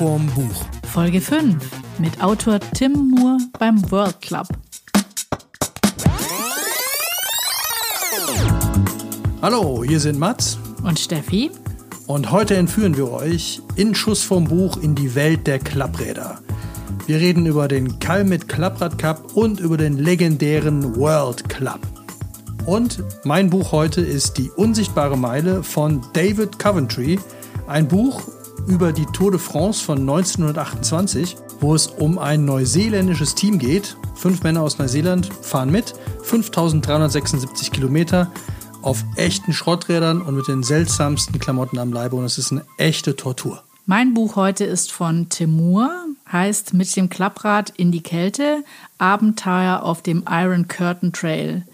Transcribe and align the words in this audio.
vorm 0.00 0.28
Buch. 0.28 0.64
Folge 0.90 1.20
5 1.20 1.62
mit 1.98 2.22
Autor 2.22 2.58
Tim 2.72 3.10
Moore 3.10 3.36
beim 3.58 3.90
World 3.90 4.18
Club. 4.22 4.46
Hallo, 9.42 9.84
hier 9.86 10.00
sind 10.00 10.18
Mats 10.18 10.58
Und 10.82 10.98
Steffi? 10.98 11.50
und 12.06 12.30
heute 12.30 12.56
entführen 12.56 12.96
wir 12.96 13.12
euch 13.12 13.60
in 13.76 13.94
Schuss 13.94 14.22
vom 14.22 14.44
Buch 14.44 14.78
in 14.78 14.94
die 14.94 15.14
Welt 15.14 15.46
der 15.46 15.58
Klappräder. 15.58 16.38
Wir 17.06 17.18
reden 17.18 17.44
über 17.44 17.68
den 17.68 17.98
Kalmit 17.98 18.48
Klapprad 18.48 18.96
Cup 18.96 19.36
und 19.36 19.60
über 19.60 19.76
den 19.76 19.98
legendären 19.98 20.96
World 20.96 21.46
Club. 21.50 21.80
Und 22.64 23.04
mein 23.24 23.50
Buch 23.50 23.70
heute 23.72 24.00
ist 24.00 24.38
Die 24.38 24.50
unsichtbare 24.50 25.18
Meile 25.18 25.62
von 25.62 26.00
David 26.14 26.58
Coventry, 26.58 27.20
ein 27.66 27.86
Buch 27.86 28.22
über 28.70 28.92
die 28.92 29.06
Tour 29.06 29.32
de 29.32 29.40
France 29.40 29.84
von 29.84 29.98
1928, 29.98 31.36
wo 31.58 31.74
es 31.74 31.88
um 31.88 32.18
ein 32.18 32.44
neuseeländisches 32.44 33.34
Team 33.34 33.58
geht. 33.58 33.96
Fünf 34.14 34.44
Männer 34.44 34.62
aus 34.62 34.78
Neuseeland 34.78 35.28
fahren 35.42 35.72
mit, 35.72 35.94
5376 36.22 37.72
Kilometer 37.72 38.30
auf 38.80 39.04
echten 39.16 39.52
Schrotträdern 39.52 40.22
und 40.22 40.36
mit 40.36 40.46
den 40.46 40.62
seltsamsten 40.62 41.40
Klamotten 41.40 41.78
am 41.78 41.92
Leibe 41.92 42.14
und 42.14 42.24
es 42.24 42.38
ist 42.38 42.52
eine 42.52 42.64
echte 42.78 43.16
Tortur. 43.16 43.62
Mein 43.86 44.14
Buch 44.14 44.36
heute 44.36 44.64
ist 44.64 44.92
von 44.92 45.28
Timur, 45.28 45.90
heißt 46.30 46.72
Mit 46.72 46.94
dem 46.94 47.10
Klapprad 47.10 47.70
in 47.70 47.90
die 47.90 48.04
Kälte, 48.04 48.62
Abenteuer 48.98 49.82
auf 49.82 50.00
dem 50.00 50.22
Iron 50.30 50.68
Curtain 50.68 51.12
Trail. 51.12 51.64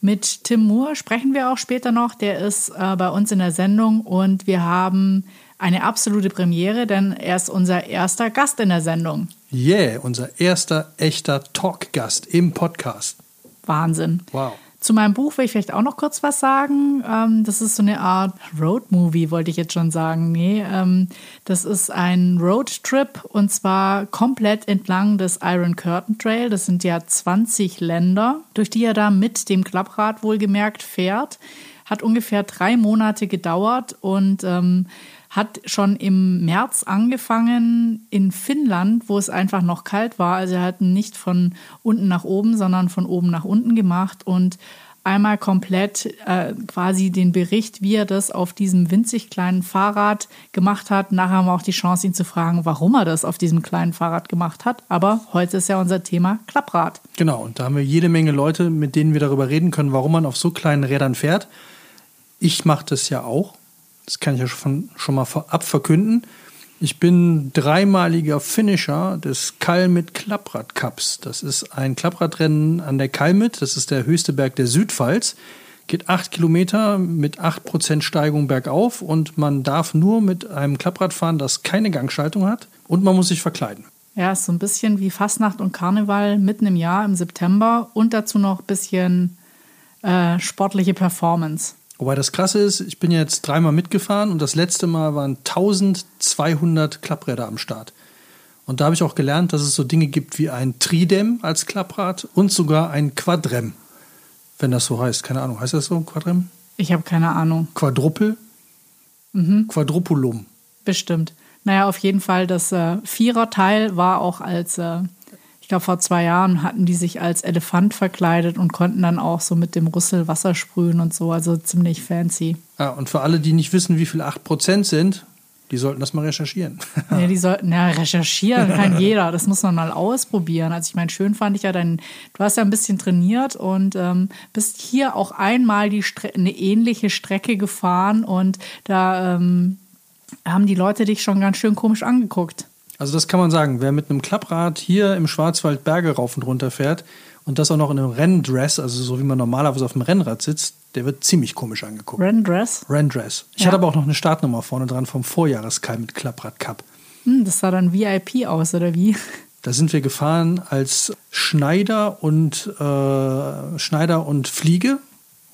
Mit 0.00 0.44
Timur 0.44 0.94
sprechen 0.94 1.34
wir 1.34 1.50
auch 1.50 1.58
später 1.58 1.90
noch, 1.90 2.14
der 2.14 2.38
ist 2.38 2.68
äh, 2.68 2.94
bei 2.96 3.08
uns 3.08 3.32
in 3.32 3.40
der 3.40 3.50
Sendung 3.50 4.02
und 4.02 4.46
wir 4.46 4.62
haben 4.62 5.24
eine 5.58 5.82
absolute 5.82 6.28
Premiere, 6.28 6.86
denn 6.86 7.12
er 7.12 7.36
ist 7.36 7.48
unser 7.48 7.86
erster 7.86 8.30
Gast 8.30 8.60
in 8.60 8.68
der 8.68 8.80
Sendung. 8.80 9.28
Yeah, 9.52 10.00
unser 10.00 10.40
erster 10.40 10.92
echter 10.96 11.44
Talkgast 11.52 12.26
im 12.26 12.52
Podcast. 12.52 13.18
Wahnsinn. 13.66 14.22
Wow. 14.32 14.54
Zu 14.84 14.92
meinem 14.92 15.14
Buch 15.14 15.38
will 15.38 15.46
ich 15.46 15.52
vielleicht 15.52 15.72
auch 15.72 15.80
noch 15.80 15.96
kurz 15.96 16.22
was 16.22 16.40
sagen. 16.40 17.02
Ähm, 17.08 17.42
das 17.44 17.62
ist 17.62 17.76
so 17.76 17.82
eine 17.82 18.00
Art 18.00 18.34
Road-Movie, 18.60 19.30
wollte 19.30 19.50
ich 19.50 19.56
jetzt 19.56 19.72
schon 19.72 19.90
sagen. 19.90 20.30
Nee, 20.30 20.62
ähm, 20.62 21.08
das 21.46 21.64
ist 21.64 21.90
ein 21.90 22.36
Roadtrip 22.38 23.24
und 23.24 23.50
zwar 23.50 24.04
komplett 24.04 24.68
entlang 24.68 25.16
des 25.16 25.38
Iron 25.42 25.74
Curtain 25.74 26.18
Trail. 26.18 26.50
Das 26.50 26.66
sind 26.66 26.84
ja 26.84 27.00
20 27.02 27.80
Länder, 27.80 28.42
durch 28.52 28.68
die 28.68 28.84
er 28.84 28.92
da 28.92 29.08
mit 29.08 29.48
dem 29.48 29.64
Klapprad 29.64 30.22
wohlgemerkt 30.22 30.82
fährt. 30.82 31.38
Hat 31.86 32.02
ungefähr 32.02 32.42
drei 32.42 32.76
Monate 32.76 33.26
gedauert 33.26 33.96
und 34.02 34.44
ähm, 34.44 34.88
hat 35.34 35.60
schon 35.64 35.96
im 35.96 36.44
März 36.44 36.84
angefangen 36.84 38.06
in 38.10 38.30
Finnland, 38.30 39.08
wo 39.08 39.18
es 39.18 39.28
einfach 39.28 39.62
noch 39.62 39.82
kalt 39.82 40.18
war. 40.20 40.36
Also 40.36 40.54
er 40.54 40.62
hat 40.62 40.80
nicht 40.80 41.16
von 41.16 41.54
unten 41.82 42.06
nach 42.06 42.22
oben, 42.22 42.56
sondern 42.56 42.88
von 42.88 43.04
oben 43.04 43.30
nach 43.30 43.44
unten 43.44 43.74
gemacht 43.74 44.24
und 44.24 44.58
einmal 45.02 45.36
komplett 45.36 46.14
äh, 46.24 46.54
quasi 46.68 47.10
den 47.10 47.32
Bericht, 47.32 47.82
wie 47.82 47.96
er 47.96 48.06
das 48.06 48.30
auf 48.30 48.52
diesem 48.52 48.92
winzig 48.92 49.28
kleinen 49.28 49.64
Fahrrad 49.64 50.28
gemacht 50.52 50.90
hat. 50.90 51.10
Nachher 51.10 51.36
haben 51.36 51.46
wir 51.46 51.52
auch 51.52 51.62
die 51.62 51.72
Chance, 51.72 52.06
ihn 52.06 52.14
zu 52.14 52.24
fragen, 52.24 52.64
warum 52.64 52.94
er 52.94 53.04
das 53.04 53.24
auf 53.24 53.36
diesem 53.36 53.60
kleinen 53.60 53.92
Fahrrad 53.92 54.28
gemacht 54.28 54.64
hat. 54.64 54.84
Aber 54.88 55.20
heute 55.32 55.58
ist 55.58 55.68
ja 55.68 55.80
unser 55.80 56.04
Thema 56.04 56.38
Klapprad. 56.46 57.00
Genau, 57.16 57.42
und 57.42 57.58
da 57.58 57.64
haben 57.64 57.76
wir 57.76 57.84
jede 57.84 58.08
Menge 58.08 58.30
Leute, 58.30 58.70
mit 58.70 58.94
denen 58.94 59.12
wir 59.12 59.20
darüber 59.20 59.48
reden 59.48 59.72
können, 59.72 59.92
warum 59.92 60.12
man 60.12 60.26
auf 60.26 60.36
so 60.36 60.52
kleinen 60.52 60.84
Rädern 60.84 61.16
fährt. 61.16 61.48
Ich 62.38 62.64
mache 62.64 62.86
das 62.88 63.08
ja 63.08 63.24
auch. 63.24 63.54
Das 64.06 64.20
kann 64.20 64.34
ich 64.34 64.40
ja 64.40 64.46
schon, 64.46 64.90
schon 64.96 65.14
mal 65.14 65.24
vorab 65.24 65.64
verkünden. 65.64 66.22
Ich 66.80 67.00
bin 67.00 67.50
dreimaliger 67.54 68.40
Finisher 68.40 69.16
des 69.16 69.54
Kalmit 69.58 70.12
Klapprad 70.12 70.74
Cups. 70.74 71.18
Das 71.20 71.42
ist 71.42 71.72
ein 71.76 71.96
Klappradrennen 71.96 72.80
an 72.80 72.98
der 72.98 73.08
Kalmit. 73.08 73.62
Das 73.62 73.76
ist 73.76 73.90
der 73.90 74.04
höchste 74.04 74.32
Berg 74.32 74.56
der 74.56 74.66
Südpfalz. 74.66 75.36
Geht 75.86 76.08
acht 76.08 76.30
Kilometer 76.30 76.98
mit 76.98 77.38
acht 77.38 77.64
Prozent 77.64 78.04
Steigung 78.04 78.48
bergauf 78.48 79.02
und 79.02 79.38
man 79.38 79.62
darf 79.62 79.94
nur 79.94 80.20
mit 80.20 80.50
einem 80.50 80.78
Klapprad 80.78 81.12
fahren, 81.12 81.38
das 81.38 81.62
keine 81.62 81.90
Gangschaltung 81.90 82.46
hat 82.46 82.68
und 82.88 83.04
man 83.04 83.14
muss 83.14 83.28
sich 83.28 83.40
verkleiden. 83.40 83.84
Ja, 84.14 84.32
ist 84.32 84.44
so 84.44 84.52
ein 84.52 84.58
bisschen 84.58 85.00
wie 85.00 85.10
Fastnacht 85.10 85.60
und 85.60 85.72
Karneval 85.72 86.38
mitten 86.38 86.66
im 86.66 86.76
Jahr 86.76 87.04
im 87.04 87.14
September 87.14 87.90
und 87.94 88.14
dazu 88.14 88.38
noch 88.38 88.60
ein 88.60 88.66
bisschen 88.66 89.36
äh, 90.02 90.38
sportliche 90.38 90.94
Performance. 90.94 91.74
Wobei 91.98 92.14
das 92.14 92.32
krasse 92.32 92.58
ist, 92.58 92.80
ich 92.80 92.98
bin 92.98 93.10
jetzt 93.10 93.42
dreimal 93.42 93.72
mitgefahren 93.72 94.32
und 94.32 94.42
das 94.42 94.54
letzte 94.56 94.86
Mal 94.86 95.14
waren 95.14 95.36
1200 95.38 97.02
Klappräder 97.02 97.46
am 97.46 97.58
Start. 97.58 97.92
Und 98.66 98.80
da 98.80 98.86
habe 98.86 98.94
ich 98.94 99.02
auch 99.02 99.14
gelernt, 99.14 99.52
dass 99.52 99.60
es 99.60 99.74
so 99.74 99.84
Dinge 99.84 100.06
gibt 100.06 100.38
wie 100.38 100.50
ein 100.50 100.78
Tridem 100.78 101.38
als 101.42 101.66
Klapprad 101.66 102.26
und 102.34 102.50
sogar 102.50 102.90
ein 102.90 103.14
Quadrem. 103.14 103.74
Wenn 104.58 104.70
das 104.70 104.86
so 104.86 105.00
heißt. 105.00 105.22
Keine 105.22 105.42
Ahnung, 105.42 105.60
heißt 105.60 105.74
das 105.74 105.86
so? 105.86 106.00
Quadrem? 106.00 106.48
Ich 106.76 106.92
habe 106.92 107.02
keine 107.02 107.30
Ahnung. 107.30 107.68
Quadruppel? 107.74 108.36
Mhm. 109.32 109.68
Quadrupulum. 109.68 110.46
Bestimmt. 110.84 111.34
Naja, 111.64 111.88
auf 111.88 111.98
jeden 111.98 112.20
Fall, 112.20 112.46
das 112.46 112.72
äh, 112.72 112.98
Viererteil 113.04 113.96
war 113.96 114.20
auch 114.20 114.40
als, 114.40 114.78
äh, 114.78 115.00
ich 115.64 115.68
glaube, 115.68 115.82
vor 115.82 115.98
zwei 115.98 116.24
Jahren 116.24 116.62
hatten 116.62 116.84
die 116.84 116.94
sich 116.94 117.22
als 117.22 117.40
Elefant 117.40 117.94
verkleidet 117.94 118.58
und 118.58 118.74
konnten 118.74 119.00
dann 119.00 119.18
auch 119.18 119.40
so 119.40 119.56
mit 119.56 119.74
dem 119.74 119.86
Rüssel 119.86 120.28
Wasser 120.28 120.54
sprühen 120.54 121.00
und 121.00 121.14
so. 121.14 121.32
Also 121.32 121.56
ziemlich 121.56 122.02
fancy. 122.02 122.58
Ah, 122.76 122.90
und 122.90 123.08
für 123.08 123.22
alle, 123.22 123.40
die 123.40 123.54
nicht 123.54 123.72
wissen, 123.72 123.96
wie 123.96 124.04
viel 124.04 124.20
8% 124.20 124.84
sind, 124.84 125.24
die 125.70 125.78
sollten 125.78 126.00
das 126.00 126.12
mal 126.12 126.26
recherchieren. 126.26 126.80
Ja, 127.10 127.26
die 127.26 127.38
sollten 127.38 127.72
ja 127.72 127.86
recherchieren, 127.86 128.74
kann 128.74 128.98
jeder. 129.00 129.32
Das 129.32 129.46
muss 129.46 129.62
man 129.62 129.74
mal 129.74 129.90
ausprobieren. 129.90 130.70
Also 130.70 130.88
ich 130.90 130.96
meine, 130.96 131.08
schön 131.08 131.34
fand 131.34 131.56
ich 131.56 131.62
ja 131.62 131.72
dein, 131.72 131.96
du 132.34 132.44
hast 132.44 132.58
ja 132.58 132.62
ein 132.62 132.68
bisschen 132.68 132.98
trainiert 132.98 133.56
und 133.56 133.96
ähm, 133.96 134.28
bist 134.52 134.82
hier 134.82 135.16
auch 135.16 135.32
einmal 135.32 135.88
die 135.88 136.02
Stre 136.02 136.30
eine 136.34 136.50
ähnliche 136.50 137.08
Strecke 137.08 137.56
gefahren 137.56 138.22
und 138.22 138.58
da 138.84 139.36
ähm, 139.36 139.78
haben 140.44 140.66
die 140.66 140.74
Leute 140.74 141.06
dich 141.06 141.22
schon 141.22 141.40
ganz 141.40 141.56
schön 141.56 141.74
komisch 141.74 142.02
angeguckt. 142.02 142.66
Also 143.04 143.12
das 143.12 143.28
kann 143.28 143.38
man 143.38 143.50
sagen. 143.50 143.82
Wer 143.82 143.92
mit 143.92 144.08
einem 144.08 144.22
Klapprad 144.22 144.78
hier 144.78 145.14
im 145.14 145.26
Schwarzwald 145.26 145.84
Berge 145.84 146.12
rauf 146.12 146.38
und 146.38 146.42
runter 146.44 146.70
fährt 146.70 147.04
und 147.44 147.58
das 147.58 147.70
auch 147.70 147.76
noch 147.76 147.90
in 147.90 147.98
einem 147.98 148.08
Renndress, 148.12 148.78
also 148.78 149.02
so 149.02 149.18
wie 149.18 149.24
man 149.24 149.36
normalerweise 149.36 149.84
auf 149.84 149.92
dem 149.92 150.00
Rennrad 150.00 150.40
sitzt, 150.40 150.74
der 150.94 151.04
wird 151.04 151.22
ziemlich 151.22 151.54
komisch 151.54 151.84
angeguckt. 151.84 152.22
Renndress? 152.22 152.86
Renndress. 152.88 153.44
Ich 153.56 153.60
Ja. 153.60 153.66
hatte 153.66 153.76
aber 153.76 153.88
auch 153.88 153.94
noch 153.94 154.04
eine 154.04 154.14
Startnummer 154.14 154.62
vorne 154.62 154.86
dran 154.86 155.04
vom 155.04 155.22
Vorjahreskal 155.22 155.98
mit 155.98 156.14
Klapprad 156.14 156.58
Cup. 156.58 156.82
Hm, 157.24 157.44
das 157.44 157.58
sah 157.58 157.70
dann 157.70 157.92
VIP 157.92 158.46
aus, 158.46 158.72
oder 158.74 158.94
wie? 158.94 159.14
Da 159.60 159.74
sind 159.74 159.92
wir 159.92 160.00
gefahren 160.00 160.62
als 160.70 161.12
Schneider 161.30 162.22
und 162.22 162.68
äh, 162.80 163.78
Schneider 163.78 164.26
und 164.26 164.48
Fliege. 164.48 164.96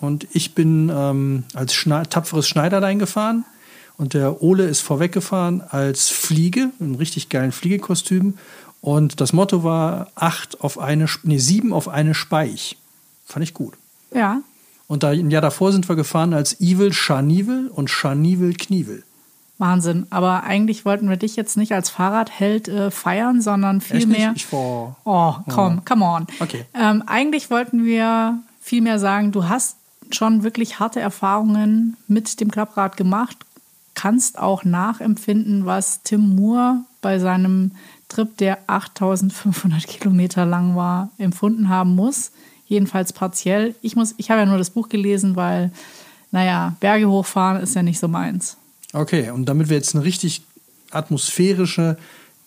Und 0.00 0.28
ich 0.32 0.54
bin 0.54 0.88
ähm, 0.94 1.42
als 1.54 1.74
Schne 1.74 2.04
tapferes 2.08 2.46
Schneiderlein 2.46 3.00
gefahren. 3.00 3.44
Und 4.00 4.14
der 4.14 4.42
Ole 4.42 4.64
ist 4.64 4.80
vorweggefahren 4.80 5.60
als 5.60 6.08
Fliege, 6.08 6.70
in 6.80 6.86
einem 6.86 6.94
richtig 6.94 7.28
geilen 7.28 7.52
Fliegekostüm. 7.52 8.38
Und 8.80 9.20
das 9.20 9.34
Motto 9.34 9.62
war 9.62 10.10
acht 10.14 10.62
auf 10.62 10.78
eine, 10.78 11.04
nee, 11.22 11.36
sieben 11.36 11.74
auf 11.74 11.86
eine 11.86 12.14
Speich. 12.14 12.78
Fand 13.26 13.42
ich 13.42 13.52
gut. 13.52 13.74
Ja. 14.14 14.40
Und 14.86 15.02
da, 15.02 15.10
ein 15.10 15.30
Jahr 15.30 15.42
davor 15.42 15.72
sind 15.72 15.86
wir 15.86 15.96
gefahren 15.96 16.32
als 16.32 16.62
Evil 16.62 16.94
Scharnivel 16.94 17.68
und 17.68 17.90
Scharnivel 17.90 18.54
Knievel. 18.54 19.04
Wahnsinn. 19.58 20.06
Aber 20.08 20.44
eigentlich 20.44 20.86
wollten 20.86 21.10
wir 21.10 21.18
dich 21.18 21.36
jetzt 21.36 21.58
nicht 21.58 21.72
als 21.72 21.90
Fahrradheld 21.90 22.68
äh, 22.68 22.90
feiern, 22.90 23.42
sondern 23.42 23.82
vielmehr. 23.82 24.32
nicht? 24.32 24.46
Ich 24.46 24.52
war, 24.54 24.96
Oh, 25.04 25.34
komm, 25.52 25.84
come 25.84 26.06
on. 26.06 26.26
Okay. 26.40 26.64
Ähm, 26.72 27.02
eigentlich 27.06 27.50
wollten 27.50 27.84
wir 27.84 28.38
vielmehr 28.62 28.98
sagen, 28.98 29.30
du 29.30 29.46
hast 29.46 29.76
schon 30.10 30.42
wirklich 30.42 30.80
harte 30.80 31.00
Erfahrungen 31.00 31.98
mit 32.08 32.40
dem 32.40 32.50
Klapprad 32.50 32.96
gemacht, 32.96 33.36
kannst 33.94 34.38
auch 34.38 34.64
nachempfinden, 34.64 35.66
was 35.66 36.02
Tim 36.02 36.36
Moore 36.36 36.78
bei 37.02 37.18
seinem 37.18 37.72
Trip, 38.08 38.36
der 38.38 38.58
8500 38.66 39.86
Kilometer 39.86 40.44
lang 40.44 40.76
war, 40.76 41.10
empfunden 41.18 41.68
haben 41.68 41.94
muss. 41.94 42.32
Jedenfalls 42.66 43.12
partiell. 43.12 43.74
Ich, 43.82 43.96
muss, 43.96 44.14
ich 44.16 44.30
habe 44.30 44.40
ja 44.40 44.46
nur 44.46 44.58
das 44.58 44.70
Buch 44.70 44.88
gelesen, 44.88 45.36
weil, 45.36 45.72
naja, 46.30 46.76
Berge 46.80 47.08
hochfahren 47.08 47.62
ist 47.62 47.74
ja 47.74 47.82
nicht 47.82 47.98
so 47.98 48.08
meins. 48.08 48.56
Okay, 48.92 49.30
und 49.30 49.46
damit 49.46 49.68
wir 49.68 49.76
jetzt 49.76 49.94
eine 49.94 50.04
richtig 50.04 50.42
atmosphärische 50.90 51.96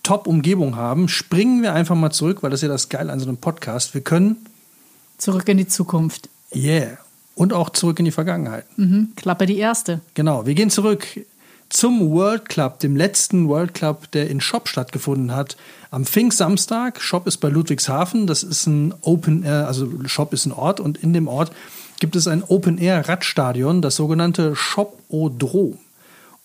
Top-Umgebung 0.03 0.75
haben, 0.75 1.07
springen 1.07 1.61
wir 1.61 1.73
einfach 1.73 1.95
mal 1.95 2.11
zurück, 2.11 2.43
weil 2.43 2.49
das 2.49 2.59
ist 2.59 2.67
ja 2.67 2.69
das 2.69 2.89
Geile 2.89 3.11
an 3.11 3.19
so 3.19 3.27
einem 3.27 3.37
Podcast. 3.37 3.93
Wir 3.93 4.01
können, 4.01 4.37
Zurück 5.17 5.47
in 5.47 5.57
die 5.57 5.67
Zukunft. 5.67 6.29
yeah, 6.53 6.97
und 7.35 7.53
auch 7.53 7.69
zurück 7.69 7.99
in 7.99 8.05
die 8.05 8.11
Vergangenheit. 8.11 8.65
Mhm. 8.77 9.13
Klappe 9.15 9.45
die 9.45 9.57
erste. 9.57 10.01
Genau, 10.13 10.45
wir 10.45 10.53
gehen 10.53 10.69
zurück 10.69 11.07
zum 11.73 12.11
World 12.11 12.49
Club, 12.49 12.79
dem 12.79 12.95
letzten 12.95 13.49
World 13.49 13.73
Club, 13.73 14.11
der 14.11 14.29
in 14.29 14.41
Shop 14.41 14.67
stattgefunden 14.67 15.35
hat. 15.35 15.57
Am 15.89 16.05
Pfingstsamstag. 16.05 17.01
Shop 17.01 17.25
ist 17.25 17.37
bei 17.37 17.49
Ludwigshafen. 17.49 18.27
Das 18.27 18.43
ist 18.43 18.67
ein 18.67 18.93
Open 19.01 19.43
Air, 19.43 19.67
also 19.67 19.89
Shop 20.05 20.33
ist 20.33 20.45
ein 20.45 20.51
Ort 20.51 20.79
und 20.79 20.99
in 20.99 21.13
dem 21.13 21.27
Ort 21.27 21.51
gibt 21.99 22.15
es 22.15 22.27
ein 22.27 22.43
Open 22.43 22.77
Air 22.77 23.09
Radstadion, 23.09 23.81
das 23.81 23.95
sogenannte 23.95 24.55
Shop 24.55 24.99
Odro. 25.09 25.77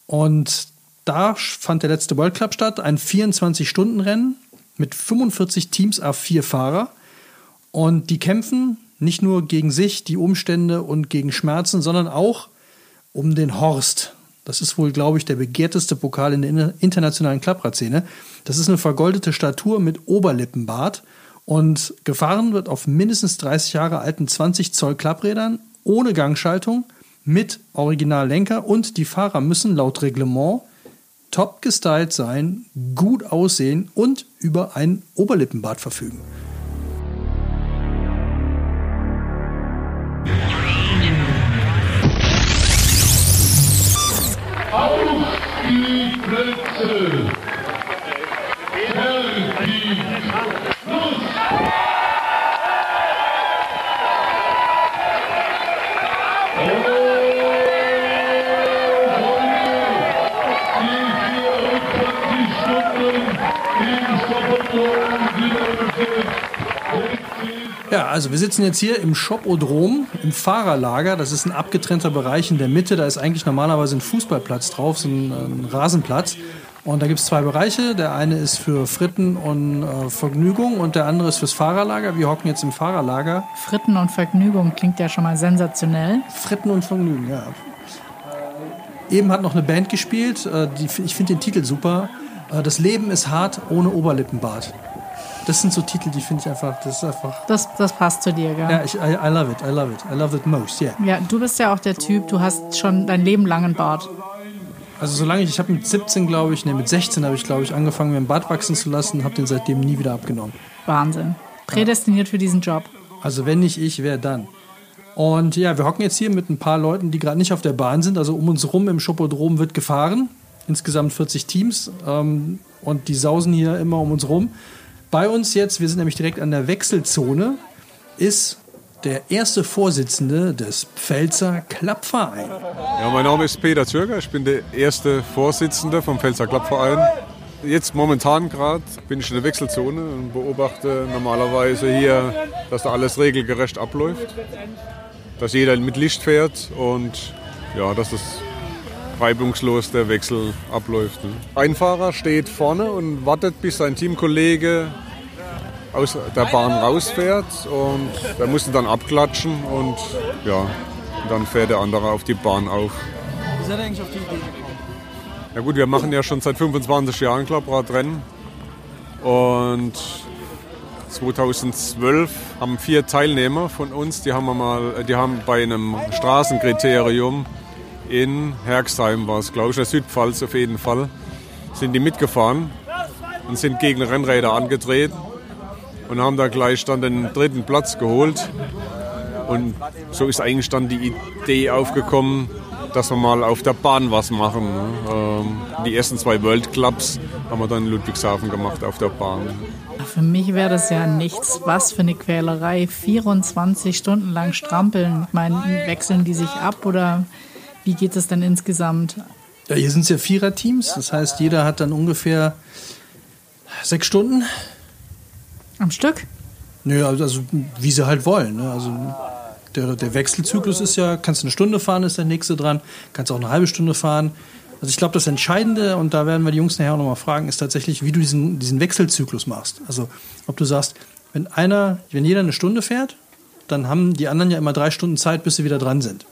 Und 0.06 0.68
da 1.04 1.34
fand 1.34 1.82
der 1.82 1.90
letzte 1.90 2.16
World 2.16 2.34
Cup 2.34 2.54
statt, 2.54 2.80
ein 2.80 2.96
24-Stunden-Rennen 2.96 4.36
mit 4.78 4.94
45 4.94 5.68
Teams 5.68 6.00
a 6.00 6.14
vier 6.14 6.42
Fahrer. 6.42 6.90
Und 7.70 8.08
die 8.08 8.18
kämpfen 8.18 8.78
nicht 8.98 9.20
nur 9.20 9.46
gegen 9.46 9.70
sich, 9.70 10.04
die 10.04 10.16
Umstände 10.16 10.82
und 10.82 11.10
gegen 11.10 11.32
Schmerzen, 11.32 11.82
sondern 11.82 12.08
auch 12.08 12.48
um 13.12 13.34
den 13.34 13.60
Horst. 13.60 14.14
Das 14.48 14.62
ist 14.62 14.78
wohl, 14.78 14.92
glaube 14.92 15.18
ich, 15.18 15.26
der 15.26 15.36
begehrteste 15.36 15.94
Pokal 15.94 16.32
in 16.32 16.56
der 16.56 16.72
internationalen 16.80 17.42
Klappradszene. 17.42 18.02
Das 18.44 18.56
ist 18.56 18.66
eine 18.68 18.78
vergoldete 18.78 19.34
Statur 19.34 19.78
mit 19.78 20.08
Oberlippenbart 20.08 21.02
und 21.44 21.92
gefahren 22.04 22.54
wird 22.54 22.70
auf 22.70 22.86
mindestens 22.86 23.36
30 23.36 23.74
Jahre 23.74 23.98
alten 23.98 24.26
20 24.26 24.72
Zoll 24.72 24.94
Klapprädern 24.94 25.58
ohne 25.84 26.14
Gangschaltung 26.14 26.84
mit 27.26 27.60
Originallenker 27.74 28.66
und 28.66 28.96
die 28.96 29.04
Fahrer 29.04 29.42
müssen 29.42 29.76
laut 29.76 30.00
Reglement 30.00 30.62
top 31.30 31.60
gestylt 31.60 32.14
sein, 32.14 32.64
gut 32.94 33.24
aussehen 33.24 33.90
und 33.94 34.24
über 34.38 34.76
ein 34.76 35.02
Oberlippenbart 35.14 35.78
verfügen. 35.78 36.22
Auf 44.78 45.26
die 45.68 46.16
Plätze! 46.22 47.27
Ja, 67.90 68.08
also 68.08 68.30
wir 68.30 68.38
sitzen 68.38 68.64
jetzt 68.64 68.78
hier 68.78 69.00
im 69.00 69.14
Shopodrom, 69.14 70.06
im 70.22 70.32
Fahrerlager. 70.32 71.16
Das 71.16 71.32
ist 71.32 71.46
ein 71.46 71.52
abgetrennter 71.52 72.10
Bereich 72.10 72.50
in 72.50 72.58
der 72.58 72.68
Mitte. 72.68 72.96
Da 72.96 73.06
ist 73.06 73.16
eigentlich 73.16 73.46
normalerweise 73.46 73.96
ein 73.96 74.02
Fußballplatz 74.02 74.70
drauf, 74.70 74.98
so 74.98 75.08
ein, 75.08 75.32
ein 75.32 75.68
Rasenplatz. 75.70 76.36
Und 76.84 77.02
da 77.02 77.06
gibt 77.06 77.18
es 77.18 77.26
zwei 77.26 77.40
Bereiche. 77.42 77.94
Der 77.94 78.14
eine 78.14 78.36
ist 78.36 78.58
für 78.58 78.86
Fritten 78.86 79.36
und 79.36 79.82
äh, 79.82 80.10
Vergnügung 80.10 80.80
und 80.80 80.96
der 80.96 81.06
andere 81.06 81.28
ist 81.28 81.38
fürs 81.38 81.52
Fahrerlager. 81.52 82.16
Wir 82.16 82.28
hocken 82.28 82.48
jetzt 82.48 82.62
im 82.62 82.72
Fahrerlager. 82.72 83.44
Fritten 83.56 83.96
und 83.96 84.10
Vergnügung 84.10 84.74
klingt 84.74 84.98
ja 84.98 85.08
schon 85.08 85.24
mal 85.24 85.36
sensationell. 85.36 86.20
Fritten 86.34 86.70
und 86.70 86.84
Vergnügen, 86.84 87.28
ja. 87.28 87.44
Eben 89.10 89.32
hat 89.32 89.40
noch 89.40 89.52
eine 89.52 89.62
Band 89.62 89.88
gespielt. 89.88 90.44
Äh, 90.44 90.68
die, 90.78 90.88
ich 91.02 91.14
finde 91.14 91.34
den 91.34 91.40
Titel 91.40 91.64
super. 91.64 92.10
Äh, 92.52 92.62
das 92.62 92.78
Leben 92.78 93.10
ist 93.10 93.28
hart 93.28 93.60
ohne 93.70 93.90
Oberlippenbart. 93.90 94.74
Das 95.48 95.62
sind 95.62 95.72
so 95.72 95.80
Titel, 95.80 96.10
die 96.10 96.20
finde 96.20 96.42
ich 96.42 96.48
einfach, 96.50 96.78
das 96.84 96.98
ist 96.98 97.04
einfach. 97.04 97.46
Das, 97.46 97.74
das 97.78 97.94
passt 97.94 98.22
zu 98.22 98.34
dir, 98.34 98.52
gell? 98.52 98.70
Ja, 98.70 98.84
ich, 98.84 98.94
I, 98.96 98.98
I 98.98 99.28
love 99.28 99.50
it, 99.50 99.62
I 99.66 99.70
love 99.70 99.90
it, 99.90 100.04
I 100.12 100.14
love 100.14 100.36
it 100.36 100.44
most, 100.44 100.82
yeah. 100.82 100.92
Ja, 101.02 101.20
du 101.26 101.40
bist 101.40 101.58
ja 101.58 101.72
auch 101.72 101.78
der 101.78 101.94
Typ, 101.94 102.28
du 102.28 102.38
hast 102.38 102.78
schon 102.78 103.06
dein 103.06 103.24
Leben 103.24 103.46
lang 103.46 103.64
einen 103.64 103.74
Bart. 103.74 104.06
Also 105.00 105.16
solange 105.16 105.40
ich, 105.40 105.48
ich 105.48 105.58
habe 105.58 105.72
mit 105.72 105.86
17, 105.86 106.26
glaube 106.26 106.52
ich, 106.52 106.66
ne, 106.66 106.74
mit 106.74 106.86
16 106.86 107.24
habe 107.24 107.34
ich, 107.34 107.44
glaube 107.44 107.62
ich, 107.62 107.72
angefangen, 107.72 108.10
mir 108.10 108.18
einen 108.18 108.26
Bart 108.26 108.50
wachsen 108.50 108.76
zu 108.76 108.90
lassen, 108.90 109.24
habe 109.24 109.34
den 109.36 109.46
seitdem 109.46 109.80
nie 109.80 109.98
wieder 109.98 110.12
abgenommen. 110.12 110.52
Wahnsinn. 110.84 111.34
Prädestiniert 111.66 112.28
für 112.28 112.36
diesen 112.36 112.60
Job. 112.60 112.84
Also 113.22 113.46
wenn 113.46 113.60
nicht 113.60 113.78
ich, 113.80 114.02
wer 114.02 114.18
dann? 114.18 114.48
Und 115.14 115.56
ja, 115.56 115.78
wir 115.78 115.86
hocken 115.86 116.02
jetzt 116.02 116.18
hier 116.18 116.28
mit 116.28 116.50
ein 116.50 116.58
paar 116.58 116.76
Leuten, 116.76 117.10
die 117.10 117.18
gerade 117.18 117.38
nicht 117.38 117.54
auf 117.54 117.62
der 117.62 117.72
Bahn 117.72 118.02
sind. 118.02 118.18
Also 118.18 118.34
um 118.36 118.50
uns 118.50 118.70
rum 118.70 118.86
im 118.86 119.00
Schopodrom 119.00 119.58
wird 119.58 119.72
gefahren. 119.72 120.28
Insgesamt 120.68 121.14
40 121.14 121.46
Teams. 121.46 121.90
Ähm, 122.06 122.58
und 122.82 123.08
die 123.08 123.14
sausen 123.14 123.54
hier 123.54 123.78
immer 123.78 123.98
um 123.98 124.12
uns 124.12 124.28
rum. 124.28 124.50
Bei 125.10 125.28
uns 125.28 125.54
jetzt, 125.54 125.80
wir 125.80 125.88
sind 125.88 125.98
nämlich 125.98 126.16
direkt 126.16 126.38
an 126.38 126.50
der 126.50 126.66
Wechselzone, 126.66 127.54
ist 128.18 128.58
der 129.04 129.22
erste 129.30 129.64
Vorsitzende 129.64 130.52
des 130.52 130.86
Pfälzer 130.96 131.62
Klappverein. 131.62 132.50
Ja, 133.00 133.08
mein 133.10 133.24
Name 133.24 133.44
ist 133.44 133.58
Peter 133.60 133.86
Zürger, 133.86 134.18
ich 134.18 134.28
bin 134.28 134.44
der 134.44 134.60
erste 134.72 135.22
Vorsitzende 135.22 136.02
vom 136.02 136.18
Pfälzer 136.18 136.46
Klappverein. 136.46 136.98
Jetzt 137.62 137.94
momentan 137.94 138.50
gerade 138.50 138.82
bin 139.08 139.20
ich 139.20 139.30
in 139.30 139.36
der 139.36 139.44
Wechselzone 139.44 140.00
und 140.00 140.32
beobachte 140.34 141.06
normalerweise 141.10 141.90
hier, 141.96 142.34
dass 142.70 142.82
da 142.82 142.90
alles 142.90 143.18
regelgerecht 143.18 143.78
abläuft, 143.78 144.34
dass 145.40 145.54
jeder 145.54 145.76
mit 145.78 145.96
Licht 145.96 146.22
fährt 146.22 146.70
und 146.76 147.32
ja, 147.76 147.94
dass 147.94 148.10
das 148.10 148.20
reibungslos 149.20 149.90
der 149.90 150.08
Wechsel 150.08 150.52
abläuft. 150.72 151.22
Ne? 151.24 151.30
Ein 151.54 151.74
Fahrer 151.74 152.12
steht 152.12 152.48
vorne 152.48 152.90
und 152.90 153.26
wartet, 153.26 153.60
bis 153.60 153.78
sein 153.78 153.94
Teamkollege 153.96 154.88
aus 155.92 156.16
der 156.36 156.44
Bahn 156.46 156.72
rausfährt 156.72 157.66
und 157.66 158.10
der 158.38 158.46
muss 158.46 158.66
ihn 158.66 158.72
dann 158.72 158.86
abklatschen 158.86 159.64
und 159.64 159.96
ja, 160.44 160.58
und 161.22 161.30
dann 161.30 161.46
fährt 161.46 161.70
der 161.70 161.78
andere 161.78 162.10
auf 162.10 162.24
die 162.24 162.34
Bahn 162.34 162.68
auf. 162.68 162.92
Wie 163.60 163.68
seid 163.68 163.78
ihr 163.78 163.84
eigentlich 163.84 164.02
auf 164.02 164.10
die 164.10 164.18
Idee 164.18 164.36
gekommen? 164.36 164.68
Ja 165.54 165.60
gut, 165.62 165.76
wir 165.76 165.86
machen 165.86 166.12
ja 166.12 166.22
schon 166.22 166.40
seit 166.40 166.58
25 166.58 167.20
Jahren 167.20 167.46
Klappradrennen 167.46 168.22
und 169.22 169.94
2012 171.08 172.30
haben 172.60 172.78
vier 172.78 173.06
Teilnehmer 173.06 173.68
von 173.68 173.92
uns, 173.92 174.22
die 174.22 174.32
haben, 174.32 174.44
mal, 174.44 175.04
die 175.04 175.16
haben 175.16 175.40
bei 175.46 175.62
einem 175.62 175.96
Straßenkriterium 176.12 177.46
in 178.08 178.54
Herxheim 178.64 179.26
war 179.26 179.38
es, 179.38 179.52
glaube 179.52 179.70
ich, 179.70 179.76
der 179.76 179.84
Südpfalz 179.84 180.42
auf 180.42 180.54
jeden 180.54 180.78
Fall, 180.78 181.08
sind 181.74 181.92
die 181.92 182.00
mitgefahren 182.00 182.70
und 183.48 183.58
sind 183.58 183.78
gegen 183.80 184.02
Rennräder 184.02 184.52
angetreten 184.52 185.16
und 186.08 186.20
haben 186.20 186.36
da 186.36 186.48
gleich 186.48 186.84
dann 186.84 187.02
den 187.02 187.32
dritten 187.32 187.64
Platz 187.64 187.98
geholt. 187.98 188.48
Und 189.48 189.74
so 190.10 190.26
ist 190.26 190.40
eigentlich 190.40 190.68
dann 190.68 190.88
die 190.88 191.14
Idee 191.42 191.70
aufgekommen, 191.70 192.50
dass 192.92 193.10
wir 193.10 193.16
mal 193.16 193.42
auf 193.44 193.62
der 193.62 193.72
Bahn 193.72 194.10
was 194.10 194.30
machen. 194.30 194.68
Ähm, 195.10 195.56
Die 195.86 195.96
ersten 195.96 196.18
zwei 196.18 196.42
World 196.42 196.72
Clubs 196.72 197.18
haben 197.50 197.60
wir 197.60 197.68
dann 197.68 197.84
in 197.84 197.90
Ludwigshafen 197.90 198.50
gemacht 198.50 198.82
auf 198.84 198.98
der 198.98 199.08
Bahn. 199.08 199.48
Für 200.04 200.22
mich 200.22 200.54
wäre 200.54 200.70
das 200.70 200.90
ja 200.90 201.06
nichts. 201.06 201.60
Was 201.64 201.92
für 201.92 202.00
eine 202.00 202.14
Quälerei. 202.14 202.86
24 202.86 203.96
Stunden 203.96 204.32
lang 204.32 204.52
strampeln. 204.52 205.24
Ich 205.28 205.34
meine, 205.34 205.62
wechseln 205.86 206.24
die 206.24 206.34
sich 206.34 206.50
ab 206.50 206.84
oder 206.84 207.24
wie 207.88 207.94
geht 207.94 208.16
es 208.16 208.26
denn 208.26 208.42
insgesamt? 208.42 209.16
Ja, 209.68 209.74
hier 209.74 209.90
sind 209.90 210.02
es 210.02 210.10
ja 210.10 210.18
Viererteams. 210.18 210.92
Das 210.94 211.10
heißt, 211.10 211.40
jeder 211.40 211.64
hat 211.64 211.80
dann 211.80 211.92
ungefähr 211.92 212.54
sechs 213.82 214.06
Stunden. 214.06 214.44
Am 215.78 215.90
Stück? 215.90 216.26
Nö, 216.84 217.06
also 217.06 217.24
also 217.24 217.44
wie 217.80 217.90
sie 217.90 218.06
halt 218.06 218.26
wollen. 218.26 218.56
Ne? 218.56 218.70
Also 218.70 218.92
der, 219.74 219.96
der 219.96 220.12
Wechselzyklus 220.12 220.82
ist 220.82 220.96
ja, 220.96 221.16
kannst 221.16 221.42
du 221.42 221.46
eine 221.46 221.50
Stunde 221.50 221.80
fahren, 221.80 222.02
ist 222.02 222.18
der 222.18 222.26
nächste 222.26 222.56
dran, 222.56 222.82
kannst 223.14 223.32
auch 223.32 223.36
eine 223.36 223.48
halbe 223.48 223.66
Stunde 223.66 223.94
fahren. 223.94 224.32
Also 224.82 224.90
ich 224.90 224.98
glaube, 224.98 225.14
das 225.14 225.26
Entscheidende, 225.26 225.96
und 225.96 226.12
da 226.12 226.26
werden 226.26 226.42
wir 226.42 226.50
die 226.50 226.58
Jungs 226.58 226.78
nachher 226.78 226.92
auch 226.92 226.98
nochmal 226.98 227.16
fragen, 227.16 227.48
ist 227.48 227.56
tatsächlich, 227.56 228.02
wie 228.02 228.12
du 228.12 228.20
diesen, 228.20 228.58
diesen 228.58 228.80
Wechselzyklus 228.80 229.46
machst. 229.46 229.80
Also 229.88 230.10
ob 230.46 230.58
du 230.58 230.66
sagst, 230.66 230.94
wenn 231.32 231.46
einer, 231.46 232.00
wenn 232.10 232.26
jeder 232.26 232.40
eine 232.40 232.52
Stunde 232.52 232.82
fährt, 232.82 233.16
dann 233.66 233.88
haben 233.88 234.12
die 234.12 234.28
anderen 234.28 234.50
ja 234.50 234.58
immer 234.58 234.74
drei 234.74 234.90
Stunden 234.90 235.16
Zeit, 235.16 235.42
bis 235.42 235.56
sie 235.56 235.64
wieder 235.64 235.78
dran 235.78 236.02
sind. 236.02 236.26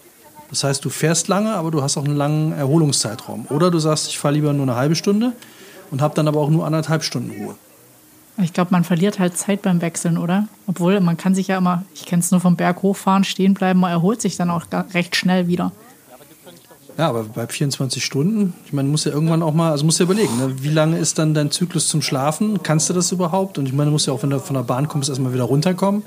Das 0.50 0.64
heißt, 0.64 0.84
du 0.84 0.90
fährst 0.90 1.28
lange, 1.28 1.54
aber 1.54 1.70
du 1.70 1.82
hast 1.82 1.96
auch 1.96 2.04
einen 2.04 2.16
langen 2.16 2.52
Erholungszeitraum. 2.52 3.46
Oder 3.50 3.70
du 3.70 3.78
sagst, 3.78 4.08
ich 4.08 4.18
fahre 4.18 4.34
lieber 4.34 4.52
nur 4.52 4.62
eine 4.62 4.76
halbe 4.76 4.94
Stunde 4.94 5.32
und 5.90 6.00
habe 6.00 6.14
dann 6.14 6.28
aber 6.28 6.40
auch 6.40 6.50
nur 6.50 6.64
anderthalb 6.64 7.02
Stunden 7.02 7.30
Ruhe. 7.30 7.54
Ich 8.42 8.52
glaube, 8.52 8.68
man 8.70 8.84
verliert 8.84 9.18
halt 9.18 9.36
Zeit 9.36 9.62
beim 9.62 9.80
Wechseln, 9.80 10.18
oder? 10.18 10.46
Obwohl, 10.66 11.00
man 11.00 11.16
kann 11.16 11.34
sich 11.34 11.48
ja 11.48 11.56
immer, 11.56 11.84
ich 11.94 12.04
kenne 12.04 12.20
es 12.20 12.30
nur 12.30 12.40
vom 12.40 12.56
Berg 12.56 12.82
hochfahren, 12.82 13.24
stehen 13.24 13.54
bleiben, 13.54 13.80
man 13.80 13.90
erholt 13.90 14.20
sich 14.20 14.36
dann 14.36 14.50
auch 14.50 14.66
recht 14.92 15.16
schnell 15.16 15.46
wieder. 15.46 15.72
Ja, 16.98 17.08
aber 17.08 17.24
bei 17.24 17.46
24 17.46 18.02
Stunden, 18.02 18.54
ich 18.64 18.72
meine, 18.72 18.88
muss 18.88 19.04
ja 19.04 19.12
irgendwann 19.12 19.42
auch 19.42 19.52
mal, 19.52 19.70
also 19.70 19.84
musst 19.84 20.00
du 20.00 20.04
ja 20.04 20.10
überlegen, 20.10 20.36
ne? 20.38 20.62
wie 20.62 20.70
lange 20.70 20.98
ist 20.98 21.18
dann 21.18 21.34
dein 21.34 21.50
Zyklus 21.50 21.88
zum 21.88 22.00
Schlafen? 22.00 22.62
Kannst 22.62 22.88
du 22.88 22.94
das 22.94 23.12
überhaupt? 23.12 23.58
Und 23.58 23.66
ich 23.66 23.74
meine, 23.74 23.86
du 23.86 23.92
musst 23.92 24.06
ja 24.06 24.14
auch, 24.14 24.22
wenn 24.22 24.30
du 24.30 24.40
von 24.40 24.54
der 24.54 24.62
Bahn 24.62 24.88
kommst, 24.88 25.08
erstmal 25.10 25.34
wieder 25.34 25.44
runterkommen. 25.44 26.02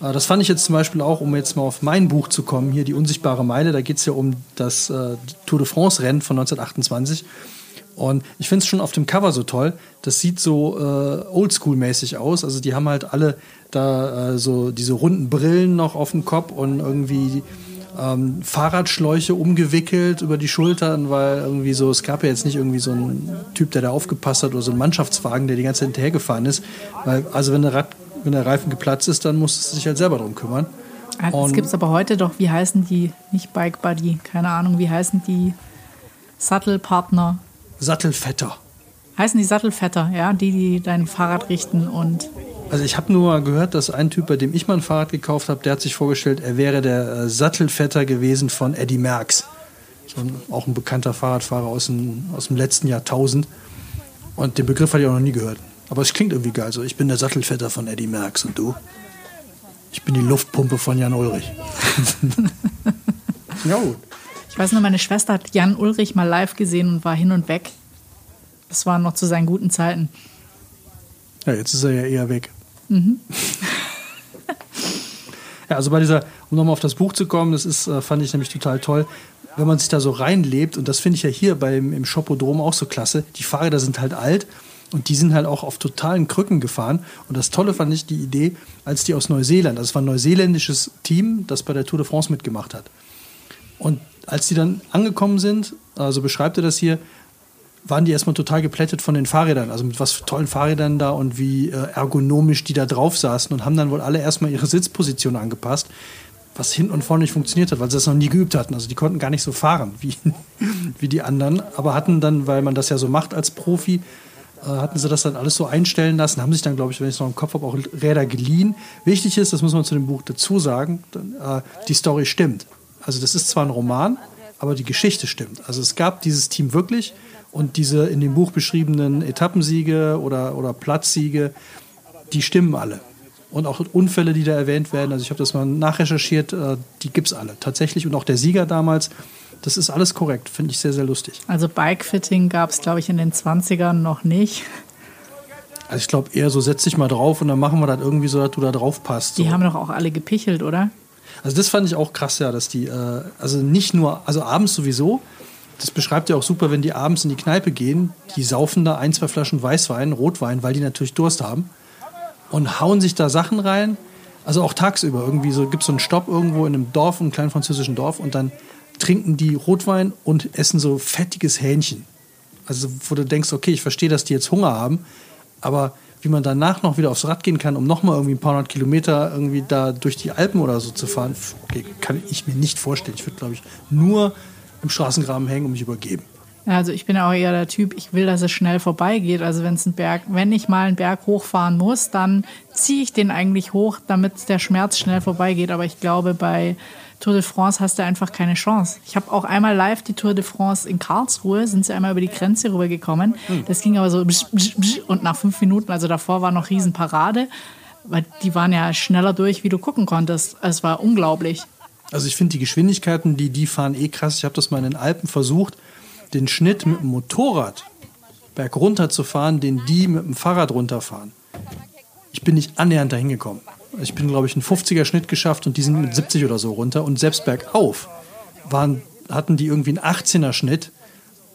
Äh, 0.00 0.12
Das 0.12 0.26
fand 0.26 0.42
ich 0.42 0.48
jetzt 0.48 0.64
zum 0.64 0.74
Beispiel 0.74 1.00
auch, 1.00 1.20
um 1.20 1.34
jetzt 1.36 1.56
mal 1.56 1.62
auf 1.62 1.82
mein 1.82 2.08
Buch 2.08 2.28
zu 2.28 2.42
kommen, 2.42 2.72
hier 2.72 2.84
die 2.84 2.94
unsichtbare 2.94 3.44
Meile, 3.44 3.72
da 3.72 3.80
geht 3.80 3.98
es 3.98 4.06
ja 4.06 4.12
um 4.12 4.34
das 4.56 4.90
äh, 4.90 5.16
Tour 5.46 5.58
de 5.58 5.66
France-Rennen 5.66 6.22
von 6.22 6.38
1928. 6.38 7.24
Und 7.96 8.24
ich 8.38 8.48
finde 8.48 8.62
es 8.62 8.66
schon 8.66 8.80
auf 8.80 8.92
dem 8.92 9.04
Cover 9.04 9.30
so 9.30 9.42
toll. 9.42 9.74
Das 10.00 10.20
sieht 10.20 10.40
so 10.40 10.78
äh, 10.78 11.36
oldschool-mäßig 11.36 12.16
aus. 12.16 12.44
Also 12.44 12.60
die 12.60 12.74
haben 12.74 12.88
halt 12.88 13.12
alle 13.12 13.36
da 13.70 14.30
äh, 14.30 14.38
so 14.38 14.70
diese 14.70 14.94
runden 14.94 15.28
Brillen 15.28 15.76
noch 15.76 15.96
auf 15.96 16.12
dem 16.12 16.24
Kopf 16.24 16.50
und 16.50 16.80
irgendwie 16.80 17.42
ähm, 18.00 18.40
Fahrradschläuche 18.42 19.34
umgewickelt 19.34 20.22
über 20.22 20.38
die 20.38 20.48
Schultern, 20.48 21.10
weil 21.10 21.38
irgendwie 21.38 21.74
so, 21.74 21.90
es 21.90 22.02
gab 22.02 22.22
ja 22.22 22.30
jetzt 22.30 22.46
nicht 22.46 22.56
irgendwie 22.56 22.78
so 22.78 22.92
einen 22.92 23.28
Typ, 23.54 23.72
der 23.72 23.82
da 23.82 23.90
aufgepasst 23.90 24.44
hat 24.44 24.52
oder 24.52 24.62
so 24.62 24.70
einen 24.70 24.78
Mannschaftswagen, 24.78 25.46
der 25.46 25.56
die 25.56 25.62
ganze 25.62 25.80
Zeit 25.80 25.88
hinterhergefahren 25.88 26.46
ist. 26.46 26.62
Weil, 27.04 27.26
also 27.32 27.52
wenn 27.52 27.62
der, 27.62 27.74
Rad, 27.74 27.88
wenn 28.24 28.32
der 28.32 28.46
Reifen 28.46 28.70
geplatzt 28.70 29.08
ist, 29.08 29.24
dann 29.24 29.36
muss 29.36 29.56
es 29.58 29.72
sich 29.72 29.86
halt 29.86 29.98
selber 29.98 30.18
drum 30.18 30.34
kümmern. 30.34 30.66
Das 31.20 31.34
Und- 31.34 31.52
gibt 31.52 31.66
es 31.66 31.74
aber 31.74 31.90
heute 31.90 32.16
doch, 32.16 32.32
wie 32.38 32.48
heißen 32.50 32.86
die, 32.86 33.12
nicht 33.32 33.52
Bike 33.52 33.82
Buddy, 33.82 34.18
keine 34.24 34.48
Ahnung, 34.48 34.78
wie 34.78 34.88
heißen 34.88 35.22
die 35.26 35.52
Sattelpartner 36.38 37.38
Sattelfetter. 37.78 38.56
Heißen 39.18 39.38
die 39.38 39.44
Sattelfetter, 39.44 40.10
ja, 40.14 40.32
die, 40.32 40.50
die 40.52 40.80
dein 40.80 41.06
Fahrrad 41.06 41.48
richten 41.48 41.88
und. 41.88 42.30
Also 42.70 42.84
ich 42.84 42.96
habe 42.96 43.12
nur 43.12 43.40
gehört, 43.40 43.74
dass 43.74 43.90
ein 43.90 44.10
Typ, 44.10 44.26
bei 44.26 44.36
dem 44.36 44.54
ich 44.54 44.68
mal 44.68 44.74
ein 44.74 44.82
Fahrrad 44.82 45.10
gekauft 45.10 45.48
habe, 45.48 45.62
der 45.62 45.72
hat 45.72 45.80
sich 45.80 45.94
vorgestellt, 45.94 46.40
er 46.40 46.56
wäre 46.56 46.80
der 46.80 47.08
äh, 47.08 47.28
Sattelvetter 47.28 48.04
gewesen 48.06 48.48
von 48.48 48.74
Eddie 48.74 48.98
Merckx. 48.98 49.44
So 50.06 50.20
ein, 50.20 50.34
auch 50.50 50.66
ein 50.66 50.74
bekannter 50.74 51.12
Fahrradfahrer 51.12 51.66
aus 51.66 51.86
dem, 51.86 52.24
aus 52.36 52.48
dem 52.48 52.56
letzten 52.56 52.86
Jahrtausend. 52.86 53.46
Und 54.36 54.58
den 54.58 54.66
Begriff 54.66 54.92
hatte 54.92 55.02
ich 55.02 55.08
auch 55.08 55.12
noch 55.14 55.20
nie 55.20 55.32
gehört. 55.32 55.58
Aber 55.90 56.02
es 56.02 56.12
klingt 56.12 56.32
irgendwie 56.32 56.52
geil. 56.52 56.72
So, 56.72 56.82
ich 56.84 56.94
bin 56.96 57.08
der 57.08 57.16
Sattelvetter 57.16 57.68
von 57.68 57.88
Eddie 57.88 58.06
Merckx 58.06 58.44
und 58.44 58.56
du? 58.56 58.76
Ich 59.92 60.02
bin 60.02 60.14
die 60.14 60.20
Luftpumpe 60.20 60.78
von 60.78 60.96
Jan 60.96 61.12
Ulrich. 61.12 61.50
ja, 63.64 63.76
gut. 63.76 63.96
Ich 64.48 64.56
weiß 64.56 64.70
nur, 64.70 64.80
meine 64.80 65.00
Schwester 65.00 65.32
hat 65.34 65.52
Jan 65.52 65.74
Ulrich 65.74 66.14
mal 66.14 66.28
live 66.28 66.54
gesehen 66.54 66.88
und 66.88 67.04
war 67.04 67.16
hin 67.16 67.32
und 67.32 67.48
weg. 67.48 67.70
Das 68.68 68.86
war 68.86 69.00
noch 69.00 69.14
zu 69.14 69.26
seinen 69.26 69.46
guten 69.46 69.68
Zeiten. 69.70 70.08
Ja, 71.44 71.54
jetzt 71.54 71.74
ist 71.74 71.82
er 71.82 71.90
ja 71.90 72.02
eher 72.02 72.28
weg. 72.28 72.50
ja, 72.88 73.08
also 75.70 75.90
bei 75.90 75.98
dieser, 75.98 76.24
um 76.50 76.56
nochmal 76.56 76.74
auf 76.74 76.80
das 76.80 76.94
Buch 76.94 77.12
zu 77.14 77.26
kommen, 77.26 77.50
das 77.50 77.66
ist, 77.66 77.88
äh, 77.88 78.00
fand 78.00 78.22
ich 78.22 78.32
nämlich 78.32 78.48
total 78.50 78.78
toll, 78.78 79.08
wenn 79.56 79.66
man 79.66 79.80
sich 79.80 79.88
da 79.88 79.98
so 79.98 80.12
reinlebt, 80.12 80.76
und 80.76 80.86
das 80.86 81.00
finde 81.00 81.16
ich 81.16 81.24
ja 81.24 81.30
hier 81.30 81.56
beim, 81.56 81.92
im 81.92 82.04
Shopodrom 82.04 82.60
auch 82.60 82.74
so 82.74 82.86
klasse, 82.86 83.24
die 83.36 83.42
Fahrräder 83.42 83.80
sind 83.80 84.00
halt 84.00 84.14
alt 84.14 84.46
und 84.92 85.08
die 85.08 85.14
sind 85.14 85.32
halt 85.34 85.46
auch 85.46 85.62
auf 85.62 85.78
totalen 85.78 86.28
Krücken 86.28 86.60
gefahren. 86.60 87.04
Und 87.28 87.36
das 87.36 87.50
Tolle 87.50 87.74
fand 87.74 87.92
ich 87.92 88.06
die 88.06 88.16
Idee, 88.16 88.56
als 88.84 89.04
die 89.04 89.14
aus 89.14 89.28
Neuseeland, 89.28 89.78
das 89.78 89.94
war 89.94 90.02
ein 90.02 90.06
neuseeländisches 90.06 90.90
Team, 91.02 91.44
das 91.46 91.62
bei 91.62 91.72
der 91.72 91.84
Tour 91.84 91.98
de 91.98 92.06
France 92.06 92.30
mitgemacht 92.30 92.74
hat. 92.74 92.84
Und 93.78 94.00
als 94.26 94.48
die 94.48 94.54
dann 94.54 94.80
angekommen 94.90 95.38
sind, 95.38 95.74
also 95.96 96.22
beschreibt 96.22 96.56
er 96.56 96.62
das 96.62 96.76
hier, 96.76 96.98
waren 97.84 98.04
die 98.04 98.12
erstmal 98.12 98.34
total 98.34 98.62
geplättet 98.62 99.00
von 99.00 99.14
den 99.14 99.26
Fahrrädern, 99.26 99.70
also 99.70 99.84
mit 99.84 99.98
was 100.00 100.12
für 100.12 100.24
tollen 100.24 100.46
Fahrrädern 100.46 100.98
da 100.98 101.10
und 101.10 101.38
wie 101.38 101.70
äh, 101.70 101.88
ergonomisch 101.94 102.62
die 102.64 102.74
da 102.74 102.84
drauf 102.84 103.16
saßen 103.16 103.52
und 103.54 103.64
haben 103.64 103.76
dann 103.76 103.90
wohl 103.90 104.00
alle 104.02 104.20
erstmal 104.20 104.50
ihre 104.50 104.66
Sitzposition 104.66 105.34
angepasst, 105.36 105.88
was 106.54 106.72
hinten 106.72 106.92
und 106.92 107.02
vorne 107.02 107.22
nicht 107.22 107.32
funktioniert 107.32 107.72
hat, 107.72 107.80
weil 107.80 107.90
sie 107.90 107.96
das 107.96 108.06
noch 108.06 108.14
nie 108.14 108.28
geübt 108.28 108.54
hatten. 108.54 108.74
Also 108.74 108.86
die 108.86 108.94
konnten 108.94 109.18
gar 109.18 109.30
nicht 109.30 109.42
so 109.42 109.52
fahren 109.52 109.94
wie, 110.00 110.14
wie 110.98 111.08
die 111.08 111.22
anderen, 111.22 111.62
aber 111.76 111.94
hatten 111.94 112.20
dann, 112.20 112.46
weil 112.46 112.60
man 112.60 112.74
das 112.74 112.90
ja 112.90 112.98
so 112.98 113.08
macht 113.08 113.32
als 113.32 113.50
Profi, 113.50 114.00
hatten 114.66 114.98
sie 114.98 115.08
das 115.08 115.22
dann 115.22 115.36
alles 115.36 115.54
so 115.54 115.66
einstellen 115.66 116.16
lassen, 116.16 116.42
haben 116.42 116.52
sich 116.52 116.62
dann, 116.62 116.76
glaube 116.76 116.92
ich, 116.92 117.00
wenn 117.00 117.08
ich 117.08 117.14
es 117.14 117.20
noch 117.20 117.26
im 117.26 117.34
Kopf 117.34 117.54
habe, 117.54 117.66
auch 117.66 117.76
Räder 118.00 118.26
geliehen. 118.26 118.74
Wichtig 119.04 119.38
ist, 119.38 119.52
das 119.52 119.62
muss 119.62 119.72
man 119.72 119.84
zu 119.84 119.94
dem 119.94 120.06
Buch 120.06 120.22
dazu 120.22 120.58
sagen, 120.58 121.02
äh, 121.14 121.60
die 121.88 121.94
Story 121.94 122.26
stimmt. 122.26 122.66
Also 123.02 123.20
das 123.20 123.34
ist 123.34 123.48
zwar 123.48 123.64
ein 123.64 123.70
Roman, 123.70 124.18
aber 124.58 124.74
die 124.74 124.84
Geschichte 124.84 125.26
stimmt. 125.26 125.62
Also 125.66 125.80
es 125.80 125.94
gab 125.94 126.22
dieses 126.22 126.48
Team 126.48 126.72
wirklich 126.72 127.14
und 127.52 127.76
diese 127.76 128.06
in 128.06 128.20
dem 128.20 128.34
Buch 128.34 128.52
beschriebenen 128.52 129.22
Etappensiege 129.22 130.20
oder, 130.20 130.56
oder 130.56 130.72
Platzsiege, 130.72 131.52
die 132.32 132.42
stimmen 132.42 132.74
alle. 132.74 133.00
Und 133.50 133.66
auch 133.66 133.80
Unfälle, 133.92 134.32
die 134.32 134.44
da 134.44 134.52
erwähnt 134.52 134.92
werden, 134.92 135.12
also 135.12 135.22
ich 135.22 135.30
habe 135.30 135.38
das 135.38 135.54
mal 135.54 135.66
nachrecherchiert, 135.66 136.52
äh, 136.52 136.76
die 137.02 137.10
gibt 137.10 137.28
es 137.28 137.32
alle 137.32 137.56
tatsächlich. 137.58 138.06
Und 138.06 138.14
auch 138.14 138.24
der 138.24 138.36
Sieger 138.36 138.66
damals, 138.66 139.10
das 139.62 139.76
ist 139.76 139.90
alles 139.90 140.14
korrekt, 140.14 140.48
finde 140.48 140.72
ich 140.72 140.78
sehr, 140.78 140.92
sehr 140.92 141.04
lustig. 141.04 141.40
Also 141.46 141.68
Bikefitting 141.68 142.48
gab 142.48 142.70
es, 142.70 142.80
glaube 142.80 142.98
ich, 142.98 143.08
in 143.08 143.16
den 143.16 143.32
20ern 143.32 143.94
noch 143.94 144.24
nicht. 144.24 144.64
Also 145.88 146.02
ich 146.02 146.08
glaube 146.08 146.30
eher 146.32 146.50
so, 146.50 146.60
setz 146.60 146.84
dich 146.84 146.96
mal 146.96 147.08
drauf 147.08 147.42
und 147.42 147.48
dann 147.48 147.58
machen 147.58 147.80
wir 147.80 147.86
das 147.86 148.00
irgendwie 148.00 148.28
so, 148.28 148.38
dass 148.38 148.52
du 148.52 148.60
da 148.60 148.70
drauf 148.70 149.02
passt. 149.02 149.36
So. 149.36 149.42
Die 149.42 149.50
haben 149.50 149.62
doch 149.62 149.74
auch 149.74 149.90
alle 149.90 150.10
gepichelt, 150.10 150.62
oder? 150.62 150.90
Also 151.42 151.56
das 151.56 151.68
fand 151.68 151.86
ich 151.86 151.94
auch 151.94 152.12
krass, 152.12 152.38
ja, 152.38 152.52
dass 152.52 152.68
die, 152.68 152.86
äh, 152.86 153.22
also 153.38 153.58
nicht 153.58 153.94
nur, 153.94 154.22
also 154.26 154.42
abends 154.42 154.74
sowieso, 154.74 155.20
das 155.78 155.90
beschreibt 155.90 156.28
ja 156.28 156.36
auch 156.36 156.42
super, 156.42 156.70
wenn 156.70 156.82
die 156.82 156.92
abends 156.92 157.24
in 157.24 157.30
die 157.30 157.36
Kneipe 157.36 157.70
gehen, 157.70 158.12
die 158.36 158.44
saufen 158.44 158.84
da 158.84 158.96
ein, 158.96 159.12
zwei 159.12 159.28
Flaschen 159.28 159.62
Weißwein, 159.62 160.12
Rotwein, 160.12 160.62
weil 160.62 160.74
die 160.74 160.80
natürlich 160.80 161.14
Durst 161.14 161.42
haben 161.42 161.70
und 162.50 162.80
hauen 162.80 163.00
sich 163.00 163.14
da 163.14 163.28
Sachen 163.28 163.58
rein. 163.60 163.96
Also 164.44 164.62
auch 164.62 164.74
tagsüber 164.74 165.22
irgendwie 165.24 165.52
so 165.52 165.68
gibt 165.68 165.82
es 165.82 165.86
so 165.86 165.92
einen 165.92 165.98
Stopp 165.98 166.28
irgendwo 166.28 166.66
in 166.66 166.74
einem 166.74 166.92
Dorf, 166.92 167.20
einem 167.20 167.30
kleinen 167.30 167.50
französischen 167.50 167.94
Dorf 167.94 168.20
und 168.20 168.34
dann 168.34 168.52
trinken 169.00 169.36
die 169.36 169.54
Rotwein 169.54 170.12
und 170.24 170.56
essen 170.56 170.78
so 170.78 170.98
fettiges 170.98 171.60
Hähnchen. 171.60 172.04
Also 172.66 172.88
wo 173.08 173.16
du 173.16 173.24
denkst, 173.24 173.52
okay, 173.52 173.72
ich 173.72 173.82
verstehe, 173.82 174.08
dass 174.08 174.24
die 174.24 174.32
jetzt 174.32 174.52
Hunger 174.52 174.72
haben, 174.72 175.04
aber 175.60 175.94
wie 176.22 176.28
man 176.28 176.42
danach 176.42 176.82
noch 176.82 176.98
wieder 176.98 177.10
aufs 177.10 177.26
Rad 177.26 177.42
gehen 177.42 177.58
kann, 177.58 177.76
um 177.76 177.86
nochmal 177.86 178.16
irgendwie 178.16 178.34
ein 178.34 178.38
paar 178.38 178.52
hundert 178.52 178.68
Kilometer 178.68 179.32
irgendwie 179.32 179.64
da 179.66 179.92
durch 179.92 180.16
die 180.16 180.30
Alpen 180.30 180.60
oder 180.60 180.78
so 180.78 180.90
zu 180.90 181.06
fahren, 181.06 181.34
okay, 181.64 181.84
kann 182.00 182.22
ich 182.30 182.46
mir 182.46 182.54
nicht 182.54 182.78
vorstellen. 182.78 183.16
Ich 183.18 183.26
würde, 183.26 183.38
glaube 183.38 183.54
ich, 183.54 183.62
nur 183.88 184.34
im 184.82 184.90
Straßengraben 184.90 185.48
hängen 185.48 185.66
und 185.66 185.72
mich 185.72 185.82
übergeben. 185.82 186.22
Also 186.66 186.92
ich 186.92 187.06
bin 187.06 187.16
auch 187.16 187.32
eher 187.32 187.52
der 187.52 187.66
Typ, 187.66 187.94
ich 187.96 188.12
will, 188.12 188.26
dass 188.26 188.42
es 188.42 188.50
schnell 188.50 188.80
vorbeigeht. 188.80 189.40
Also 189.40 189.62
wenn 189.62 189.74
es 189.74 189.86
ein 189.86 189.94
Berg, 189.94 190.22
wenn 190.28 190.52
ich 190.52 190.68
mal 190.68 190.86
einen 190.86 190.96
Berg 190.96 191.26
hochfahren 191.26 191.78
muss, 191.78 192.10
dann 192.10 192.44
ziehe 192.72 193.02
ich 193.02 193.12
den 193.12 193.30
eigentlich 193.30 193.72
hoch, 193.72 193.98
damit 194.06 194.48
der 194.48 194.58
Schmerz 194.58 194.98
schnell 194.98 195.20
vorbeigeht. 195.20 195.70
Aber 195.70 195.84
ich 195.84 196.00
glaube, 196.00 196.34
bei 196.34 196.76
Tour 197.20 197.34
de 197.34 197.42
France 197.42 197.80
hast 197.80 197.98
du 197.98 198.04
einfach 198.04 198.32
keine 198.32 198.54
Chance. 198.54 198.98
Ich 199.06 199.14
habe 199.14 199.30
auch 199.30 199.44
einmal 199.44 199.76
live 199.76 200.02
die 200.02 200.14
Tour 200.14 200.32
de 200.32 200.42
France 200.42 200.88
in 200.88 200.98
Karlsruhe, 200.98 201.66
sind 201.66 201.84
sie 201.84 201.92
einmal 201.92 202.12
über 202.12 202.20
die 202.22 202.28
Grenze 202.28 202.72
rübergekommen. 202.72 203.36
Das 203.66 203.82
ging 203.82 203.98
aber 203.98 204.10
so 204.10 204.24
und 205.06 205.22
nach 205.22 205.36
fünf 205.36 205.60
Minuten, 205.60 205.92
also 205.92 206.08
davor 206.08 206.40
war 206.40 206.50
noch 206.50 206.70
Riesenparade, 206.70 207.48
weil 208.04 208.24
die 208.42 208.54
waren 208.54 208.72
ja 208.72 208.92
schneller 208.94 209.34
durch, 209.34 209.62
wie 209.64 209.68
du 209.68 209.78
gucken 209.78 210.06
konntest. 210.06 210.56
Es 210.62 210.82
war 210.82 211.00
unglaublich. 211.00 211.62
Also 212.10 212.26
ich 212.26 212.36
finde 212.36 212.52
die 212.52 212.58
Geschwindigkeiten, 212.58 213.36
die 213.36 213.50
die 213.50 213.66
fahren, 213.66 213.94
eh 213.94 214.08
krass. 214.08 214.38
Ich 214.38 214.44
habe 214.44 214.54
das 214.54 214.70
mal 214.70 214.78
in 214.78 214.84
den 214.84 214.96
Alpen 214.96 215.28
versucht, 215.28 215.76
den 216.32 216.48
Schnitt 216.48 216.86
mit 216.86 217.00
dem 217.00 217.08
Motorrad 217.08 217.84
berg 218.54 218.76
runter 218.76 219.10
zu 219.10 219.24
fahren, 219.24 219.60
den 219.60 219.84
die 219.86 220.08
mit 220.08 220.24
dem 220.24 220.34
Fahrrad 220.34 220.72
runterfahren. 220.72 221.32
Ich 222.32 222.42
bin 222.42 222.54
nicht 222.54 222.78
annähernd 222.78 223.12
dahin 223.12 223.28
gekommen. 223.28 223.60
Ich 224.00 224.14
bin, 224.14 224.28
glaube 224.28 224.46
ich, 224.46 224.54
einen 224.54 224.62
50er 224.62 225.04
Schnitt 225.04 225.28
geschafft 225.28 225.66
und 225.66 225.76
die 225.76 225.82
sind 225.82 226.00
mit 226.00 226.14
70 226.14 226.44
oder 226.44 226.58
so 226.58 226.72
runter. 226.72 227.04
Und 227.04 227.18
selbst 227.18 227.44
bergauf 227.44 228.08
waren, 228.68 229.02
hatten 229.30 229.56
die 229.56 229.66
irgendwie 229.66 229.90
einen 229.90 229.98
18er 229.98 230.52
Schnitt. 230.52 230.92